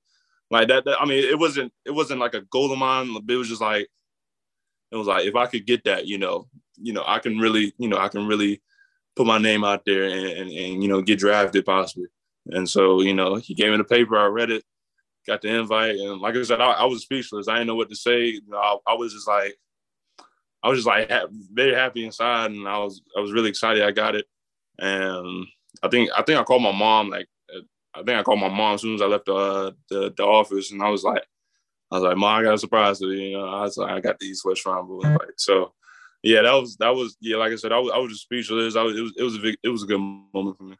like 0.50 0.68
that, 0.68 0.84
that. 0.84 1.00
I 1.00 1.04
mean, 1.04 1.24
it 1.24 1.38
wasn't 1.38 1.72
it 1.84 1.90
wasn't 1.90 2.20
like 2.20 2.34
a 2.34 2.42
goal 2.42 2.72
of 2.72 2.78
mine. 2.78 3.14
It 3.28 3.34
was 3.34 3.48
just 3.48 3.60
like 3.60 3.88
it 4.92 4.96
was 4.96 5.08
like 5.08 5.24
if 5.26 5.34
I 5.34 5.46
could 5.46 5.66
get 5.66 5.84
that, 5.84 6.06
you 6.06 6.18
know, 6.18 6.46
you 6.76 6.92
know, 6.92 7.04
I 7.06 7.18
can 7.18 7.38
really, 7.38 7.74
you 7.78 7.88
know, 7.88 7.98
I 7.98 8.08
can 8.08 8.26
really 8.26 8.62
put 9.16 9.26
my 9.26 9.38
name 9.38 9.64
out 9.64 9.82
there 9.84 10.04
and, 10.04 10.26
and, 10.26 10.50
and 10.50 10.82
you 10.82 10.88
know 10.88 11.02
get 11.02 11.18
drafted 11.18 11.64
possibly. 11.64 12.06
And 12.48 12.68
so, 12.68 13.00
you 13.00 13.12
know, 13.12 13.34
he 13.36 13.54
gave 13.54 13.72
me 13.72 13.76
the 13.76 13.84
paper. 13.84 14.16
I 14.16 14.26
read 14.26 14.50
it 14.50 14.62
got 15.26 15.42
the 15.42 15.48
invite, 15.48 15.96
and 15.96 16.20
like 16.20 16.36
I 16.36 16.42
said, 16.42 16.60
I, 16.60 16.72
I 16.72 16.84
was 16.84 17.02
speechless. 17.02 17.48
I 17.48 17.54
didn't 17.54 17.66
know 17.66 17.74
what 17.74 17.88
to 17.90 17.96
say. 17.96 18.26
You 18.26 18.42
know, 18.48 18.58
I, 18.58 18.92
I, 18.92 18.94
was 18.94 19.12
just 19.12 19.26
like, 19.26 19.56
I 20.62 20.68
was 20.68 20.78
just 20.78 20.86
like 20.86 21.10
ha- 21.10 21.26
very 21.52 21.74
happy 21.74 22.04
inside, 22.04 22.52
and 22.52 22.68
I 22.68 22.78
was 22.78 23.02
I 23.16 23.20
was 23.20 23.32
really 23.32 23.48
excited. 23.48 23.82
I 23.82 23.90
got 23.90 24.14
it, 24.14 24.26
and 24.78 25.46
I 25.82 25.88
think 25.88 26.10
I 26.16 26.22
think 26.22 26.38
I 26.38 26.44
called 26.44 26.62
my 26.62 26.72
mom. 26.72 27.10
Like 27.10 27.26
I 27.94 27.98
think 27.98 28.18
I 28.18 28.22
called 28.22 28.40
my 28.40 28.48
mom 28.48 28.74
as 28.74 28.82
soon 28.82 28.94
as 28.94 29.02
I 29.02 29.06
left 29.06 29.26
the 29.26 29.74
the, 29.90 30.14
the, 30.16 30.24
office, 30.24 30.70
and 30.70 30.82
I 30.82 30.90
was 30.90 31.02
like, 31.02 31.24
I 31.90 31.96
was 31.96 32.04
like, 32.04 32.16
Mom, 32.16 32.38
I 32.38 32.42
got 32.42 32.54
a 32.54 32.58
surprise 32.58 32.98
for 32.98 33.06
you. 33.06 33.30
You 33.30 33.38
know, 33.38 33.48
I 33.48 33.62
was 33.62 33.76
like, 33.76 33.90
I 33.90 34.00
got 34.00 34.18
these 34.18 34.42
West 34.44 34.64
Bowl 34.64 35.04
invite. 35.04 35.38
So. 35.38 35.72
Yeah, 36.26 36.42
that 36.42 36.54
was 36.54 36.76
that 36.78 36.92
was 36.92 37.16
yeah. 37.20 37.36
Like 37.36 37.52
I 37.52 37.54
said, 37.54 37.70
I 37.70 37.78
was 37.78 37.92
I 37.94 37.98
was 37.98 38.10
just 38.10 38.22
speechless. 38.22 38.74
I 38.74 38.82
was 38.82 38.96
it 38.96 39.00
was 39.00 39.12
it 39.16 39.22
was 39.22 39.36
a 39.36 39.38
big, 39.38 39.56
it 39.62 39.68
was 39.68 39.84
a 39.84 39.86
good 39.86 40.00
moment 40.00 40.58
for 40.58 40.64
me. 40.64 40.76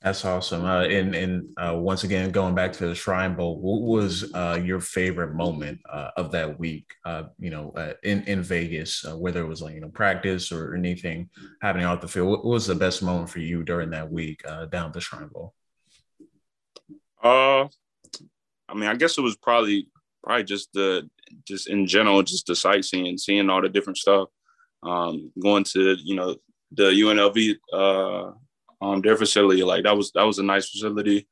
That's 0.00 0.24
awesome. 0.24 0.64
Uh, 0.64 0.84
and 0.84 1.14
and 1.14 1.50
uh, 1.58 1.76
once 1.76 2.04
again, 2.04 2.30
going 2.30 2.54
back 2.54 2.72
to 2.72 2.86
the 2.86 2.94
Shrine 2.94 3.34
Bowl, 3.34 3.60
what 3.60 3.82
was 3.82 4.32
uh, 4.32 4.58
your 4.64 4.80
favorite 4.80 5.34
moment 5.34 5.78
uh, 5.92 6.12
of 6.16 6.32
that 6.32 6.58
week? 6.58 6.86
Uh, 7.04 7.24
you 7.38 7.50
know, 7.50 7.70
uh, 7.72 7.92
in 8.02 8.22
in 8.22 8.42
Vegas, 8.42 9.04
whether 9.14 9.42
it 9.42 9.46
was 9.46 9.60
like 9.60 9.74
you 9.74 9.82
know 9.82 9.90
practice 9.90 10.50
or 10.50 10.74
anything 10.74 11.28
happening 11.60 11.84
off 11.84 12.00
the 12.00 12.08
field. 12.08 12.28
What 12.28 12.46
was 12.46 12.66
the 12.66 12.74
best 12.74 13.02
moment 13.02 13.28
for 13.28 13.40
you 13.40 13.62
during 13.62 13.90
that 13.90 14.10
week 14.10 14.42
down 14.70 14.86
at 14.86 14.92
the 14.94 15.02
Shrine 15.02 15.28
Bowl? 15.28 15.52
Uh, 17.22 17.68
I 18.70 18.74
mean, 18.74 18.88
I 18.88 18.94
guess 18.94 19.18
it 19.18 19.22
was 19.22 19.36
probably 19.36 19.88
probably 20.22 20.44
just 20.44 20.72
the 20.72 21.10
just 21.46 21.68
in 21.68 21.86
general, 21.86 22.22
just 22.22 22.46
the 22.46 22.56
sightseeing, 22.56 23.18
seeing 23.18 23.50
all 23.50 23.62
the 23.62 23.68
different 23.68 23.98
stuff. 23.98 24.28
Um, 24.82 25.32
going 25.40 25.64
to 25.72 25.96
you 26.02 26.14
know 26.14 26.36
the 26.72 26.84
UNLV 26.84 27.56
um, 28.84 29.00
their 29.00 29.16
facility. 29.16 29.62
Like 29.62 29.84
that 29.84 29.96
was 29.96 30.12
that 30.12 30.24
was 30.24 30.38
a 30.38 30.42
nice 30.42 30.68
facility. 30.68 31.26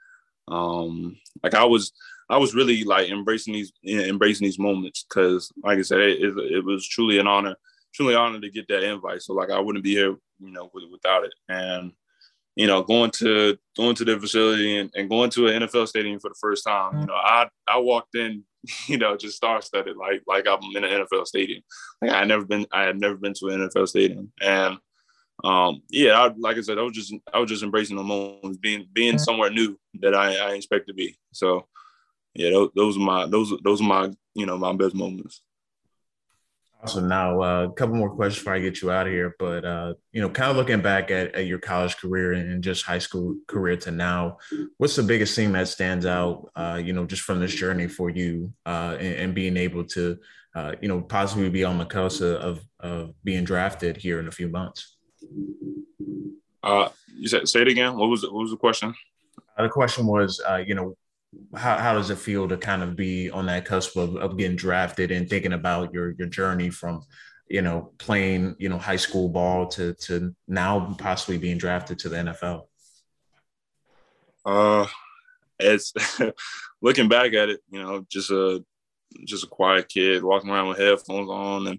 Um, 0.49 1.17
like 1.43 1.55
I 1.55 1.65
was 1.65 1.93
I 2.29 2.39
was 2.39 2.55
really 2.55 2.85
like 2.85 3.11
embracing 3.11 3.55
these 3.55 3.73
embracing 3.87 4.47
these 4.47 4.59
moments 4.59 5.05
because, 5.09 5.51
like 5.63 5.79
I 5.79 5.83
said, 5.83 6.01
it, 6.01 6.21
it, 6.23 6.65
was 6.65 6.89
truly 6.89 7.19
an 7.19 7.27
honor, 7.27 7.57
truly 7.95 8.15
an 8.15 8.21
honor 8.21 8.41
to 8.41 8.51
get 8.51 8.69
that 8.69 8.83
invite. 8.83 9.23
So 9.23 9.35
like 9.35 9.51
I 9.51 9.61
wouldn't 9.61 9.85
be 9.85 9.93
here, 9.93 10.17
you 10.41 10.51
know, 10.51 10.71
without 10.91 11.25
it. 11.25 11.33
And 11.49 11.93
you 12.57 12.67
know, 12.67 12.83
going 12.83 13.11
to 13.13 13.57
going 13.77 13.95
to 13.97 14.05
the 14.05 14.19
facility 14.19 14.79
and, 14.79 14.91
and 14.95 15.09
going 15.09 15.31
to 15.31 15.49
an 15.49 15.63
NFL 15.63 15.89
stadium 15.89 16.21
for 16.21 16.29
the 16.29 16.39
first 16.41 16.65
time, 16.65 17.01
you 17.01 17.07
know, 17.07 17.15
I 17.15 17.49
I 17.69 17.79
walked 17.79 18.15
in, 18.15 18.45
you 18.87 18.99
know, 18.99 19.17
just 19.17 19.37
star 19.37 19.61
studded 19.63 19.97
like 19.97 20.23
like 20.27 20.47
I'm 20.47 20.61
in 20.77 20.85
an 20.85 21.05
NFL 21.07 21.27
stadium. 21.27 21.63
Like 22.01 22.13
I 22.13 22.21
had 22.21 22.29
never 22.29 22.45
been 22.45 22.67
I 22.73 22.83
had 22.83 23.01
never 23.01 23.17
been 23.17 23.35
to 23.35 23.49
an 23.49 23.69
NFL 23.69 23.89
stadium, 23.89 24.33
and 24.41 24.79
um, 25.45 25.83
yeah, 25.91 26.13
I, 26.13 26.33
like 26.39 26.57
I 26.57 26.61
said, 26.61 26.79
I 26.79 26.83
was 26.83 26.93
just 26.93 27.15
I 27.33 27.39
was 27.39 27.51
just 27.51 27.63
embracing 27.63 27.97
the 27.97 28.03
moment, 28.03 28.61
being 28.61 28.87
being 28.93 29.19
somewhere 29.19 29.51
new 29.51 29.79
that 30.01 30.15
I, 30.15 30.37
I 30.37 30.53
expect 30.53 30.87
to 30.89 30.95
be. 30.95 31.17
So, 31.33 31.67
yeah, 32.35 32.51
those, 32.51 32.71
those 32.77 32.97
are 32.97 33.01
my 33.01 33.27
those 33.27 33.53
those 33.65 33.81
are 33.81 33.85
my 33.85 34.11
you 34.35 34.47
know 34.47 34.57
my 34.57 34.73
best 34.73 34.95
moments. 34.95 35.43
Awesome. 36.85 37.07
Now, 37.09 37.41
uh, 37.41 37.65
a 37.71 37.73
couple 37.73 37.95
more 37.95 38.11
questions 38.11 38.41
before 38.41 38.55
I 38.55 38.59
get 38.59 38.83
you 38.83 38.91
out 38.91 39.07
of 39.07 39.13
here. 39.13 39.37
But 39.39 39.65
uh, 39.65 39.95
you 40.11 40.21
know, 40.21 40.29
kind 40.29 40.51
of 40.51 40.57
looking 40.57 40.83
back 40.83 41.13
at, 41.13 41.33
at 41.35 41.47
your 41.47 41.61
college 41.61 41.97
career 41.97 42.33
and 42.33 42.63
just 42.63 42.85
high 42.85 42.99
school 42.99 43.37
career 43.47 43.77
to 43.77 43.93
now, 43.93 44.39
what's 44.79 44.97
the 44.97 45.05
biggest 45.05 45.37
thing 45.37 45.53
that 45.53 45.69
stands 45.69 46.07
out? 46.07 46.51
Uh, 46.57 46.81
you 46.83 46.93
know, 46.93 47.05
just 47.07 47.23
from 47.23 47.39
this 47.39 47.55
journey 47.55 47.87
for 47.87 48.11
you 48.11 48.53
uh, 48.67 48.97
and, 48.99 49.15
and, 49.15 49.35
being 49.35 49.57
able 49.57 49.85
to, 49.85 50.19
uh, 50.57 50.73
you 50.81 50.89
know, 50.89 51.01
possibly 51.01 51.49
be 51.49 51.63
on 51.63 51.79
the 51.79 51.85
cusp 51.85 52.21
of 52.21 52.61
of 52.81 53.15
being 53.23 53.45
drafted 53.45 53.97
here 53.97 54.19
in 54.19 54.27
a 54.27 54.33
few 54.33 54.49
months. 54.49 54.97
Uh, 56.65 56.89
you 57.15 57.29
said 57.29 57.49
say 57.49 57.63
it 57.63 57.69
again. 57.69 57.97
What 57.97 58.09
was? 58.09 58.25
What 58.25 58.43
was 58.43 58.51
the 58.51 58.57
question? 58.57 58.93
Uh, 59.57 59.63
the 59.63 59.69
question 59.69 60.05
was, 60.05 60.41
uh, 60.49 60.57
you 60.57 60.75
know, 60.75 60.97
how, 61.55 61.79
how 61.79 61.95
does 61.95 62.11
it 62.11 62.19
feel 62.19 62.49
to 62.49 62.57
kind 62.57 62.83
of 62.83 62.97
be 62.97 63.31
on 63.31 63.47
that 63.47 63.65
cusp 63.65 63.97
of, 63.97 64.17
of 64.17 64.37
getting 64.37 64.57
drafted 64.57 65.11
and 65.11 65.29
thinking 65.29 65.53
about 65.53 65.93
your 65.93 66.13
your 66.13 66.29
journey 66.29 66.71
from, 66.71 67.03
you 67.49 67.63
know, 67.63 67.93
playing 67.99 68.57
you 68.59 68.69
know 68.69 68.79
high 68.79 68.97
school 68.97 69.29
ball 69.29 69.67
to 69.69 69.95
to 69.95 70.35
now 70.49 70.95
possibly 70.99 71.39
being 71.39 71.59
drafted 71.59 71.99
to 72.01 72.09
the 72.09 72.17
NFL? 72.17 72.63
Uh, 74.45 74.87
it's 75.59 75.93
looking 76.83 77.09
back 77.09 77.33
at 77.35 77.49
it, 77.49 77.61
you 77.71 77.83
know, 77.83 78.05
just 78.11 78.31
a 78.31 78.65
just 79.25 79.45
a 79.45 79.49
quiet 79.49 79.89
kid 79.89 80.23
walking 80.23 80.51
around 80.51 80.69
with 80.69 80.79
headphones 80.79 81.31
on 81.31 81.67
and 81.67 81.79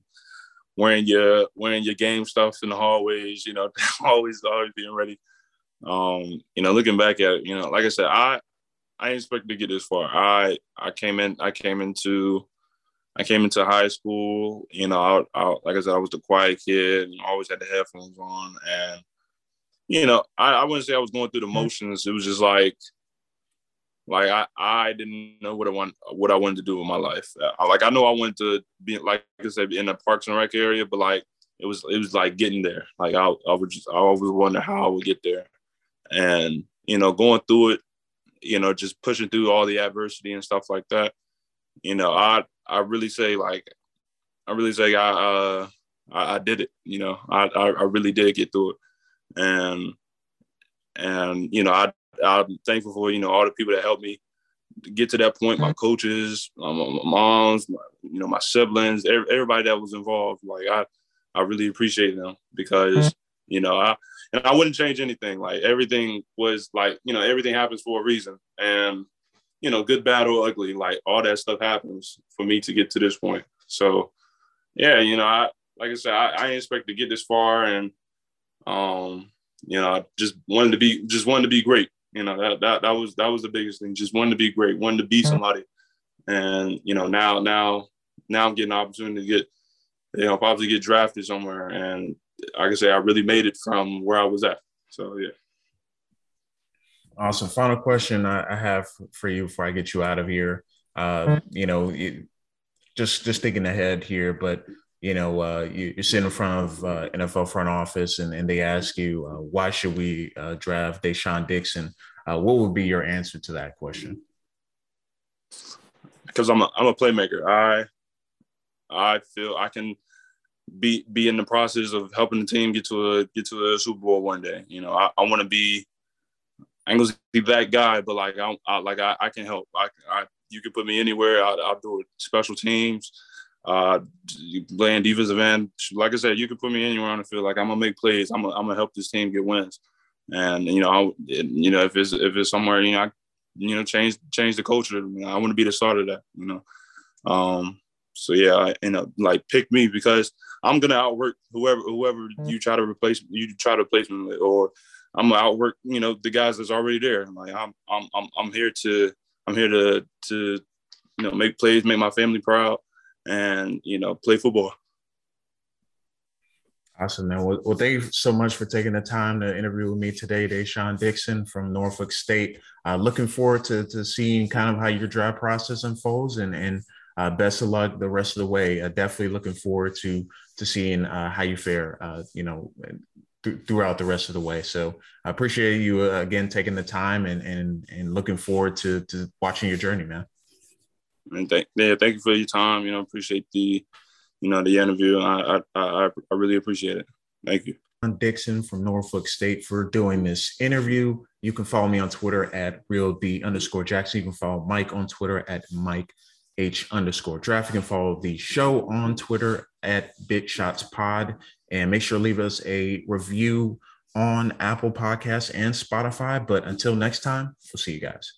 wearing 0.78 1.06
your 1.06 1.48
wearing 1.56 1.84
your 1.84 1.96
game 1.96 2.26
stuff 2.26 2.58
in 2.64 2.70
the 2.70 2.76
hallways, 2.76 3.46
you 3.46 3.54
know, 3.54 3.70
always 4.04 4.42
always 4.44 4.72
being 4.76 4.94
ready. 4.94 5.20
Um, 5.86 6.42
you 6.56 6.64
know, 6.64 6.72
looking 6.72 6.98
back 6.98 7.20
at 7.20 7.34
it, 7.34 7.46
you 7.46 7.58
know, 7.58 7.70
like 7.70 7.86
I 7.86 7.90
said, 7.90 8.06
I 8.06 8.40
I 9.04 9.08
didn't 9.08 9.18
expect 9.18 9.50
to 9.50 9.56
get 9.58 9.70
this 9.70 9.84
far. 9.84 10.06
I 10.06 10.58
I 10.78 10.92
came 10.92 11.20
in 11.20 11.36
I 11.40 11.52
came 11.52 11.82
into 11.82 12.48
I 13.18 13.24
came 13.24 13.44
into 13.44 13.66
high 13.66 13.90
school, 13.90 14.66
you 14.72 14.88
know, 14.88 15.28
I, 15.36 15.40
I, 15.40 15.56
like 15.64 15.76
I 15.76 15.82
said, 15.82 15.94
I 15.94 15.98
was 15.98 16.10
the 16.10 16.20
quiet 16.20 16.62
kid 16.66 17.10
and 17.10 17.22
always 17.24 17.50
had 17.50 17.60
the 17.60 17.66
headphones 17.66 18.18
on. 18.18 18.56
And, 18.68 19.02
you 19.88 20.08
know, 20.08 20.24
I, 20.36 20.54
I 20.54 20.64
wouldn't 20.64 20.88
say 20.88 20.96
I 20.96 21.00
was 21.00 21.12
going 21.12 21.30
through 21.30 21.42
the 21.42 21.46
mm-hmm. 21.46 21.56
motions. 21.56 22.08
It 22.08 22.12
was 22.12 22.26
just 22.26 22.42
like, 22.42 22.76
like 24.08 24.30
I, 24.30 24.48
I 24.58 24.94
didn't 24.94 25.38
know 25.42 25.56
what 25.56 25.68
I 25.68 25.72
want 25.72 25.96
what 26.12 26.32
I 26.32 26.36
wanted 26.36 26.58
to 26.58 26.64
do 26.64 26.78
with 26.78 26.88
my 26.88 26.96
life. 26.96 27.30
Uh, 27.40 27.52
I, 27.60 27.66
like 27.68 27.84
I 27.84 27.90
know 27.90 28.06
I 28.06 28.12
wanted 28.12 28.38
to 28.38 28.62
be 28.84 28.98
like 28.98 29.24
I 29.40 29.48
said 29.50 29.72
in 29.74 29.86
the 29.86 29.96
Parks 29.96 30.28
and 30.28 30.36
Rec 30.36 30.56
area, 30.56 30.86
but 30.86 31.00
like 31.00 31.24
it 31.60 31.66
was 31.66 31.86
it 31.90 31.98
was 31.98 32.14
like 32.14 32.36
getting 32.36 32.64
there. 32.64 32.86
Like 33.00 33.16
I 33.16 33.28
I 33.48 33.54
would 33.54 33.70
just 33.70 33.88
I 33.90 33.96
always 33.96 34.22
wonder 34.22 34.60
how 34.60 34.84
I 34.84 34.88
would 34.88 35.06
get 35.06 35.24
there, 35.24 35.46
and 36.12 36.66
you 36.86 36.98
know 36.98 37.14
going 37.14 37.42
through 37.48 37.70
it, 37.70 37.82
you 38.44 38.60
know, 38.60 38.74
just 38.74 39.02
pushing 39.02 39.30
through 39.30 39.52
all 39.52 39.66
the 39.66 39.80
adversity 39.80 40.34
and 40.34 40.44
stuff 40.44 40.70
like 40.70 40.88
that. 40.90 41.14
You 41.82 41.96
know, 41.96 42.14
I 42.14 42.44
I 42.68 42.80
really 42.80 43.10
say 43.10 43.36
like 43.36 43.66
I 44.48 44.54
really 44.54 44.74
say 44.74 44.96
I 44.96 45.10
uh 45.12 45.68
I, 46.12 46.36
I 46.36 46.40
did 46.40 46.62
it. 46.62 46.70
You 46.84 47.00
know, 47.00 47.20
I, 47.30 47.48
I, 47.48 47.68
I 47.70 47.84
really 47.84 48.12
did 48.12 48.36
get 48.36 48.52
through 48.52 48.72
it, 48.72 48.78
and 49.38 49.94
and 50.96 51.50
you 51.52 51.64
know 51.64 51.72
I 51.72 51.92
I'm 52.24 52.58
thankful 52.66 52.94
for 52.94 53.12
you 53.12 53.20
know 53.20 53.32
all 53.32 53.46
the 53.46 53.52
people 53.52 53.74
that 53.74 53.84
helped 53.84 54.04
me 54.04 54.22
get 54.94 55.10
to 55.10 55.18
that 55.18 55.38
point. 55.38 55.60
My 55.60 55.68
mm-hmm. 55.68 55.74
coaches, 55.74 56.52
um, 56.62 56.78
my 56.78 57.02
moms, 57.04 57.70
my, 57.70 57.80
you 58.02 58.20
know, 58.20 58.28
my 58.28 58.40
siblings, 58.40 59.06
everybody 59.06 59.64
that 59.64 59.80
was 59.80 59.94
involved. 59.94 60.42
Like 60.44 60.68
I 60.70 60.86
I 61.36 61.42
really 61.42 61.68
appreciate 61.68 62.16
them 62.16 62.36
because 62.54 62.96
mm-hmm. 62.96 63.23
You 63.54 63.62
know 63.62 63.78
I 63.78 63.96
and 64.34 64.46
I 64.46 64.56
wouldn't 64.56 64.76
change 64.76 65.00
anything. 65.00 65.40
Like 65.40 65.62
everything 65.62 66.24
was 66.38 66.70
like 66.74 67.00
you 67.04 67.14
know 67.14 67.22
everything 67.22 67.54
happens 67.54 67.84
for 67.84 68.02
a 68.02 68.04
reason, 68.04 68.40
and 68.60 69.06
you 69.62 69.70
know 69.70 69.84
good, 69.84 70.04
bad, 70.04 70.26
or 70.26 70.48
ugly, 70.48 70.74
like 70.74 71.00
all 71.06 71.22
that 71.22 71.38
stuff 71.38 71.62
happens 71.62 72.20
for 72.36 72.44
me 72.44 72.60
to 72.62 72.74
get 72.74 72.90
to 72.92 73.00
this 73.00 73.18
point. 73.18 73.46
So 73.68 74.12
yeah, 74.76 75.00
you 75.00 75.18
know 75.18 75.26
I 75.26 75.50
like 75.78 75.92
I 75.92 75.94
said 75.94 76.14
I, 76.14 76.34
I 76.34 76.42
didn't 76.42 76.58
expect 76.58 76.88
to 76.88 76.96
get 76.96 77.10
this 77.10 77.22
far, 77.22 77.66
and 77.66 77.92
um 78.66 79.30
you 79.68 79.80
know 79.80 79.94
I 79.94 80.06
just 80.18 80.34
wanted 80.48 80.72
to 80.72 80.78
be 80.78 81.06
just 81.06 81.28
wanted 81.28 81.44
to 81.44 81.50
be 81.50 81.62
great. 81.62 81.90
You 82.12 82.24
know 82.24 82.36
that 82.42 82.60
that 82.62 82.82
that 82.82 82.92
was 82.92 83.14
that 83.16 83.28
was 83.28 83.44
the 83.44 83.50
biggest 83.50 83.82
thing. 83.82 83.94
Just 83.94 84.16
wanted 84.16 84.32
to 84.32 84.38
be 84.38 84.52
great, 84.52 84.80
wanted 84.80 84.98
to 84.98 85.08
be 85.08 85.22
mm-hmm. 85.22 85.30
somebody, 85.30 85.64
and 86.28 86.80
you 86.84 86.96
know 86.96 87.08
now 87.08 87.40
now 87.40 87.90
now 88.30 88.48
I'm 88.48 88.56
getting 88.56 88.72
an 88.72 88.80
opportunity 88.80 89.22
to 89.22 89.28
get 89.28 89.48
you 90.16 90.26
know 90.26 90.38
probably 90.38 90.68
get 90.68 90.82
drafted 90.82 91.26
somewhere 91.26 91.68
and 91.68 92.16
like 92.58 92.70
can 92.70 92.78
say, 92.78 92.92
I 92.92 92.98
really 92.98 93.24
made 93.24 93.46
it 93.46 93.58
from 93.64 94.04
where 94.04 94.20
I 94.20 94.26
was 94.26 94.44
at. 94.44 94.60
So 94.90 95.18
yeah. 95.18 95.30
Awesome. 97.18 97.48
Final 97.50 97.78
question 97.78 98.26
I, 98.26 98.56
have 98.56 98.88
for 99.12 99.30
you 99.30 99.44
before 99.44 99.66
I 99.66 99.72
get 99.72 99.94
you 99.94 100.04
out 100.04 100.18
of 100.18 100.28
here. 100.28 100.64
Uh, 100.96 101.40
you 101.50 101.66
know, 101.68 101.94
just 102.96 103.24
just 103.24 103.42
thinking 103.42 103.66
ahead 103.66 104.04
here, 104.04 104.34
but 104.34 104.66
you 105.02 105.14
know, 105.14 105.42
uh, 105.42 105.70
you, 105.72 105.94
are 105.98 106.04
sitting 106.04 106.26
in 106.26 106.32
front 106.32 106.66
of 106.66 106.86
uh, 106.86 107.10
NFL 107.10 107.50
front 107.50 107.68
office, 107.68 108.20
and, 108.20 108.34
and 108.34 108.50
they 108.50 108.62
ask 108.62 108.98
you, 108.98 109.28
uh, 109.28 109.42
why 109.42 109.70
should 109.70 109.98
we 109.98 110.32
uh, 110.38 110.56
draft 110.56 111.04
De'Shaan 111.04 111.46
Dixon? 111.46 111.94
Uh, 112.26 112.40
what 112.40 112.58
would 112.58 112.74
be 112.74 112.86
your 112.86 113.04
answer 113.04 113.38
to 113.38 113.52
that 113.52 113.76
question? 113.76 114.22
Because 116.26 116.50
I'm 116.50 116.62
a, 116.62 116.72
I'm 116.76 116.88
a 116.88 116.96
playmaker. 116.96 117.46
I 117.46 117.86
I 118.90 119.20
feel 119.36 119.56
I 119.58 119.70
can 119.70 119.96
be 120.80 121.06
be 121.12 121.28
in 121.28 121.38
the 121.38 121.44
process 121.44 121.94
of 121.94 122.12
helping 122.14 122.40
the 122.40 122.46
team 122.46 122.72
get 122.72 122.86
to 122.86 123.18
a 123.18 123.26
get 123.36 123.46
to 123.48 123.74
a 123.74 123.80
Super 123.80 124.00
Bowl 124.00 124.22
one 124.22 124.42
day. 124.42 124.66
You 124.68 124.82
know, 124.82 124.94
I, 124.94 125.10
I 125.18 125.24
want 125.24 125.42
to 125.42 125.48
be. 125.48 125.86
I 126.86 126.92
ain't 126.92 127.00
gonna 127.00 127.14
be 127.32 127.40
that 127.42 127.72
guy, 127.72 128.02
but 128.02 128.16
like 128.16 128.38
I, 128.38 128.58
I 128.68 128.78
like 128.80 129.00
I, 129.00 129.16
I 129.20 129.30
can 129.30 129.46
help. 129.46 129.70
I, 129.76 129.88
I 130.10 130.26
you 130.50 130.62
can 130.62 130.72
put 130.72 130.86
me 130.86 131.00
anywhere. 131.00 131.44
I, 131.44 131.52
I'll 131.64 131.80
do 131.80 132.02
it. 132.02 132.08
Special 132.18 132.56
teams, 132.56 133.12
uh, 133.66 134.00
playing 134.78 135.04
defensive 135.04 135.40
end. 135.40 135.70
Like 135.94 136.14
I 136.14 136.18
said, 136.18 136.38
you 136.38 136.48
can 136.48 136.58
put 136.58 136.72
me 136.72 136.84
anywhere 136.84 137.10
on 137.10 137.20
the 137.20 137.24
field. 137.24 137.44
Like 137.44 137.58
I'm 137.58 137.68
gonna 137.68 137.80
make 137.80 137.98
plays. 137.98 138.32
I'm 138.32 138.42
gonna, 138.42 138.56
I'm 138.56 138.64
gonna 138.64 138.76
help 138.76 138.94
this 138.94 139.10
team 139.10 139.32
get 139.32 139.46
wins. 139.46 139.80
And 140.32 140.66
you 140.66 140.82
know, 140.82 140.90
I, 140.90 141.12
you 141.26 141.72
know, 141.72 141.84
if 141.84 141.96
it's 141.96 142.14
if 142.14 142.36
it's 142.36 142.50
somewhere, 142.50 142.82
you 142.82 142.94
know, 142.94 143.04
I, 143.04 143.12
you 143.56 143.76
know, 143.76 143.84
change 143.84 144.18
change 144.32 144.56
the 144.56 144.64
culture. 144.64 144.98
You 144.98 145.22
know, 145.22 145.30
I 145.30 145.38
want 145.38 145.52
to 145.52 145.56
be 145.56 145.64
the 145.64 145.72
start 145.72 146.00
of 146.00 146.08
that. 146.08 146.22
You 146.36 146.46
know, 146.46 146.64
um, 147.32 147.80
so 148.14 148.34
yeah, 148.34 148.56
I, 148.56 148.74
you 148.82 148.92
know, 148.92 149.12
like 149.18 149.48
pick 149.50 149.72
me 149.72 149.88
because 149.88 150.32
I'm 150.64 150.80
gonna 150.80 150.96
outwork 150.96 151.36
whoever 151.52 151.82
whoever 151.82 152.20
mm-hmm. 152.20 152.46
you 152.46 152.60
try 152.60 152.76
to 152.76 152.84
replace 152.84 153.24
you 153.30 153.54
try 153.56 153.76
to 153.76 153.82
replace 153.82 154.10
me 154.10 154.24
with, 154.24 154.40
or 154.40 154.72
I'm 155.16 155.30
gonna 155.30 155.42
outwork 155.42 155.78
you 155.84 156.00
know 156.00 156.16
the 156.22 156.30
guys 156.30 156.58
that's 156.58 156.72
already 156.72 157.00
there. 157.00 157.26
Like 157.26 157.54
I'm 157.54 157.74
I'm 157.90 158.08
I'm 158.16 158.28
I'm 158.38 158.54
here 158.54 158.72
to 158.82 159.12
I'm 159.48 159.56
here 159.56 159.68
to 159.68 160.06
to 160.28 160.60
you 161.18 161.24
know 161.24 161.32
make 161.32 161.58
plays, 161.58 161.84
make 161.84 161.98
my 161.98 162.12
family 162.12 162.40
proud, 162.40 162.80
and 163.28 163.82
you 163.84 164.00
know 164.00 164.16
play 164.16 164.38
football. 164.38 164.74
Awesome, 167.00 167.28
man. 167.28 167.44
Well, 167.44 167.60
well, 167.66 167.78
thank 167.78 167.94
you 167.94 168.02
so 168.12 168.32
much 168.32 168.56
for 168.56 168.66
taking 168.66 168.94
the 168.94 169.02
time 169.02 169.40
to 169.40 169.58
interview 169.58 169.90
with 169.90 170.00
me 170.00 170.12
today, 170.12 170.48
De'Shaan 170.48 170.98
Dixon 171.00 171.44
from 171.44 171.74
Norfolk 171.74 172.12
State. 172.12 172.60
Uh, 172.86 172.98
looking 172.98 173.26
forward 173.26 173.64
to, 173.66 173.84
to 173.86 174.06
seeing 174.06 174.48
kind 174.48 174.70
of 174.70 174.80
how 174.80 174.88
your 174.88 175.08
draft 175.08 175.40
process 175.40 175.86
unfolds 175.86 176.38
and, 176.38 176.54
and 176.54 176.84
uh, 177.18 177.30
best 177.30 177.62
of 177.62 177.70
luck 177.70 178.00
the 178.00 178.10
rest 178.10 178.38
of 178.38 178.42
the 178.42 178.48
way. 178.48 178.82
Uh, 178.82 178.90
definitely 178.90 179.30
looking 179.30 179.54
forward 179.54 179.96
to 180.02 180.28
to 180.58 180.66
seeing 180.66 181.06
uh, 181.06 181.30
how 181.30 181.44
you 181.44 181.58
fare. 181.58 181.98
Uh, 182.02 182.24
you 182.34 182.44
know, 182.44 182.72
th- 183.44 183.60
throughout 183.68 183.98
the 183.98 184.06
rest 184.06 184.30
of 184.30 184.34
the 184.34 184.40
way. 184.40 184.62
So 184.62 185.00
I 185.24 185.30
appreciate 185.30 185.82
you 185.82 186.02
uh, 186.02 186.22
again 186.22 186.50
taking 186.50 186.76
the 186.76 186.84
time 186.84 187.26
and 187.26 187.42
and 187.42 187.86
and 187.90 188.14
looking 188.14 188.38
forward 188.38 188.76
to 188.78 189.02
to 189.06 189.32
watching 189.42 189.70
your 189.70 189.78
journey, 189.78 190.06
man. 190.06 190.26
And 191.32 191.50
thank 191.50 191.68
yeah, 191.76 191.96
thank 192.00 192.16
you 192.16 192.22
for 192.22 192.34
your 192.34 192.48
time. 192.48 192.86
You 192.86 192.92
know, 192.92 193.00
appreciate 193.00 193.46
the 193.52 193.86
you 194.42 194.50
know 194.50 194.64
the 194.64 194.78
interview. 194.78 195.20
I 195.20 195.58
I 195.58 195.62
I, 195.76 196.10
I 196.32 196.36
really 196.36 196.56
appreciate 196.56 196.98
it. 196.98 197.08
Thank 197.46 197.68
you. 197.68 197.76
Dixon 198.12 198.62
from 198.62 198.84
Norfolk 198.84 199.30
State 199.30 199.64
for 199.64 199.86
doing 199.86 200.26
this 200.26 200.56
interview. 200.60 201.24
You 201.42 201.54
can 201.54 201.64
follow 201.64 201.88
me 201.88 202.00
on 202.00 202.10
Twitter 202.10 202.54
at 202.54 202.82
real 202.90 203.14
D 203.14 203.42
underscore 203.44 203.86
Jackson. 203.86 204.20
You 204.20 204.24
can 204.26 204.34
follow 204.34 204.66
Mike 204.68 204.94
on 204.94 205.08
Twitter 205.08 205.46
at 205.50 205.64
Mike 205.72 206.14
H 206.58 206.88
underscore 206.92 207.40
draft. 207.40 207.70
You 207.70 207.80
can 207.80 207.82
follow 207.82 208.20
the 208.22 208.38
show 208.38 208.90
on 208.90 209.16
Twitter 209.16 209.68
at 209.82 210.12
Big 210.28 210.50
Shots 210.50 210.84
Pod 210.84 211.36
and 211.72 211.90
make 211.90 212.02
sure 212.02 212.18
to 212.18 212.24
leave 212.24 212.40
us 212.40 212.64
a 212.66 213.04
review 213.08 213.80
on 214.16 214.54
Apple 214.60 214.92
Podcasts 214.92 215.52
and 215.54 215.74
Spotify. 215.74 216.46
But 216.46 216.66
until 216.66 216.96
next 216.96 217.22
time, 217.22 217.56
we'll 217.74 217.80
see 217.80 217.94
you 217.94 218.00
guys. 218.00 218.34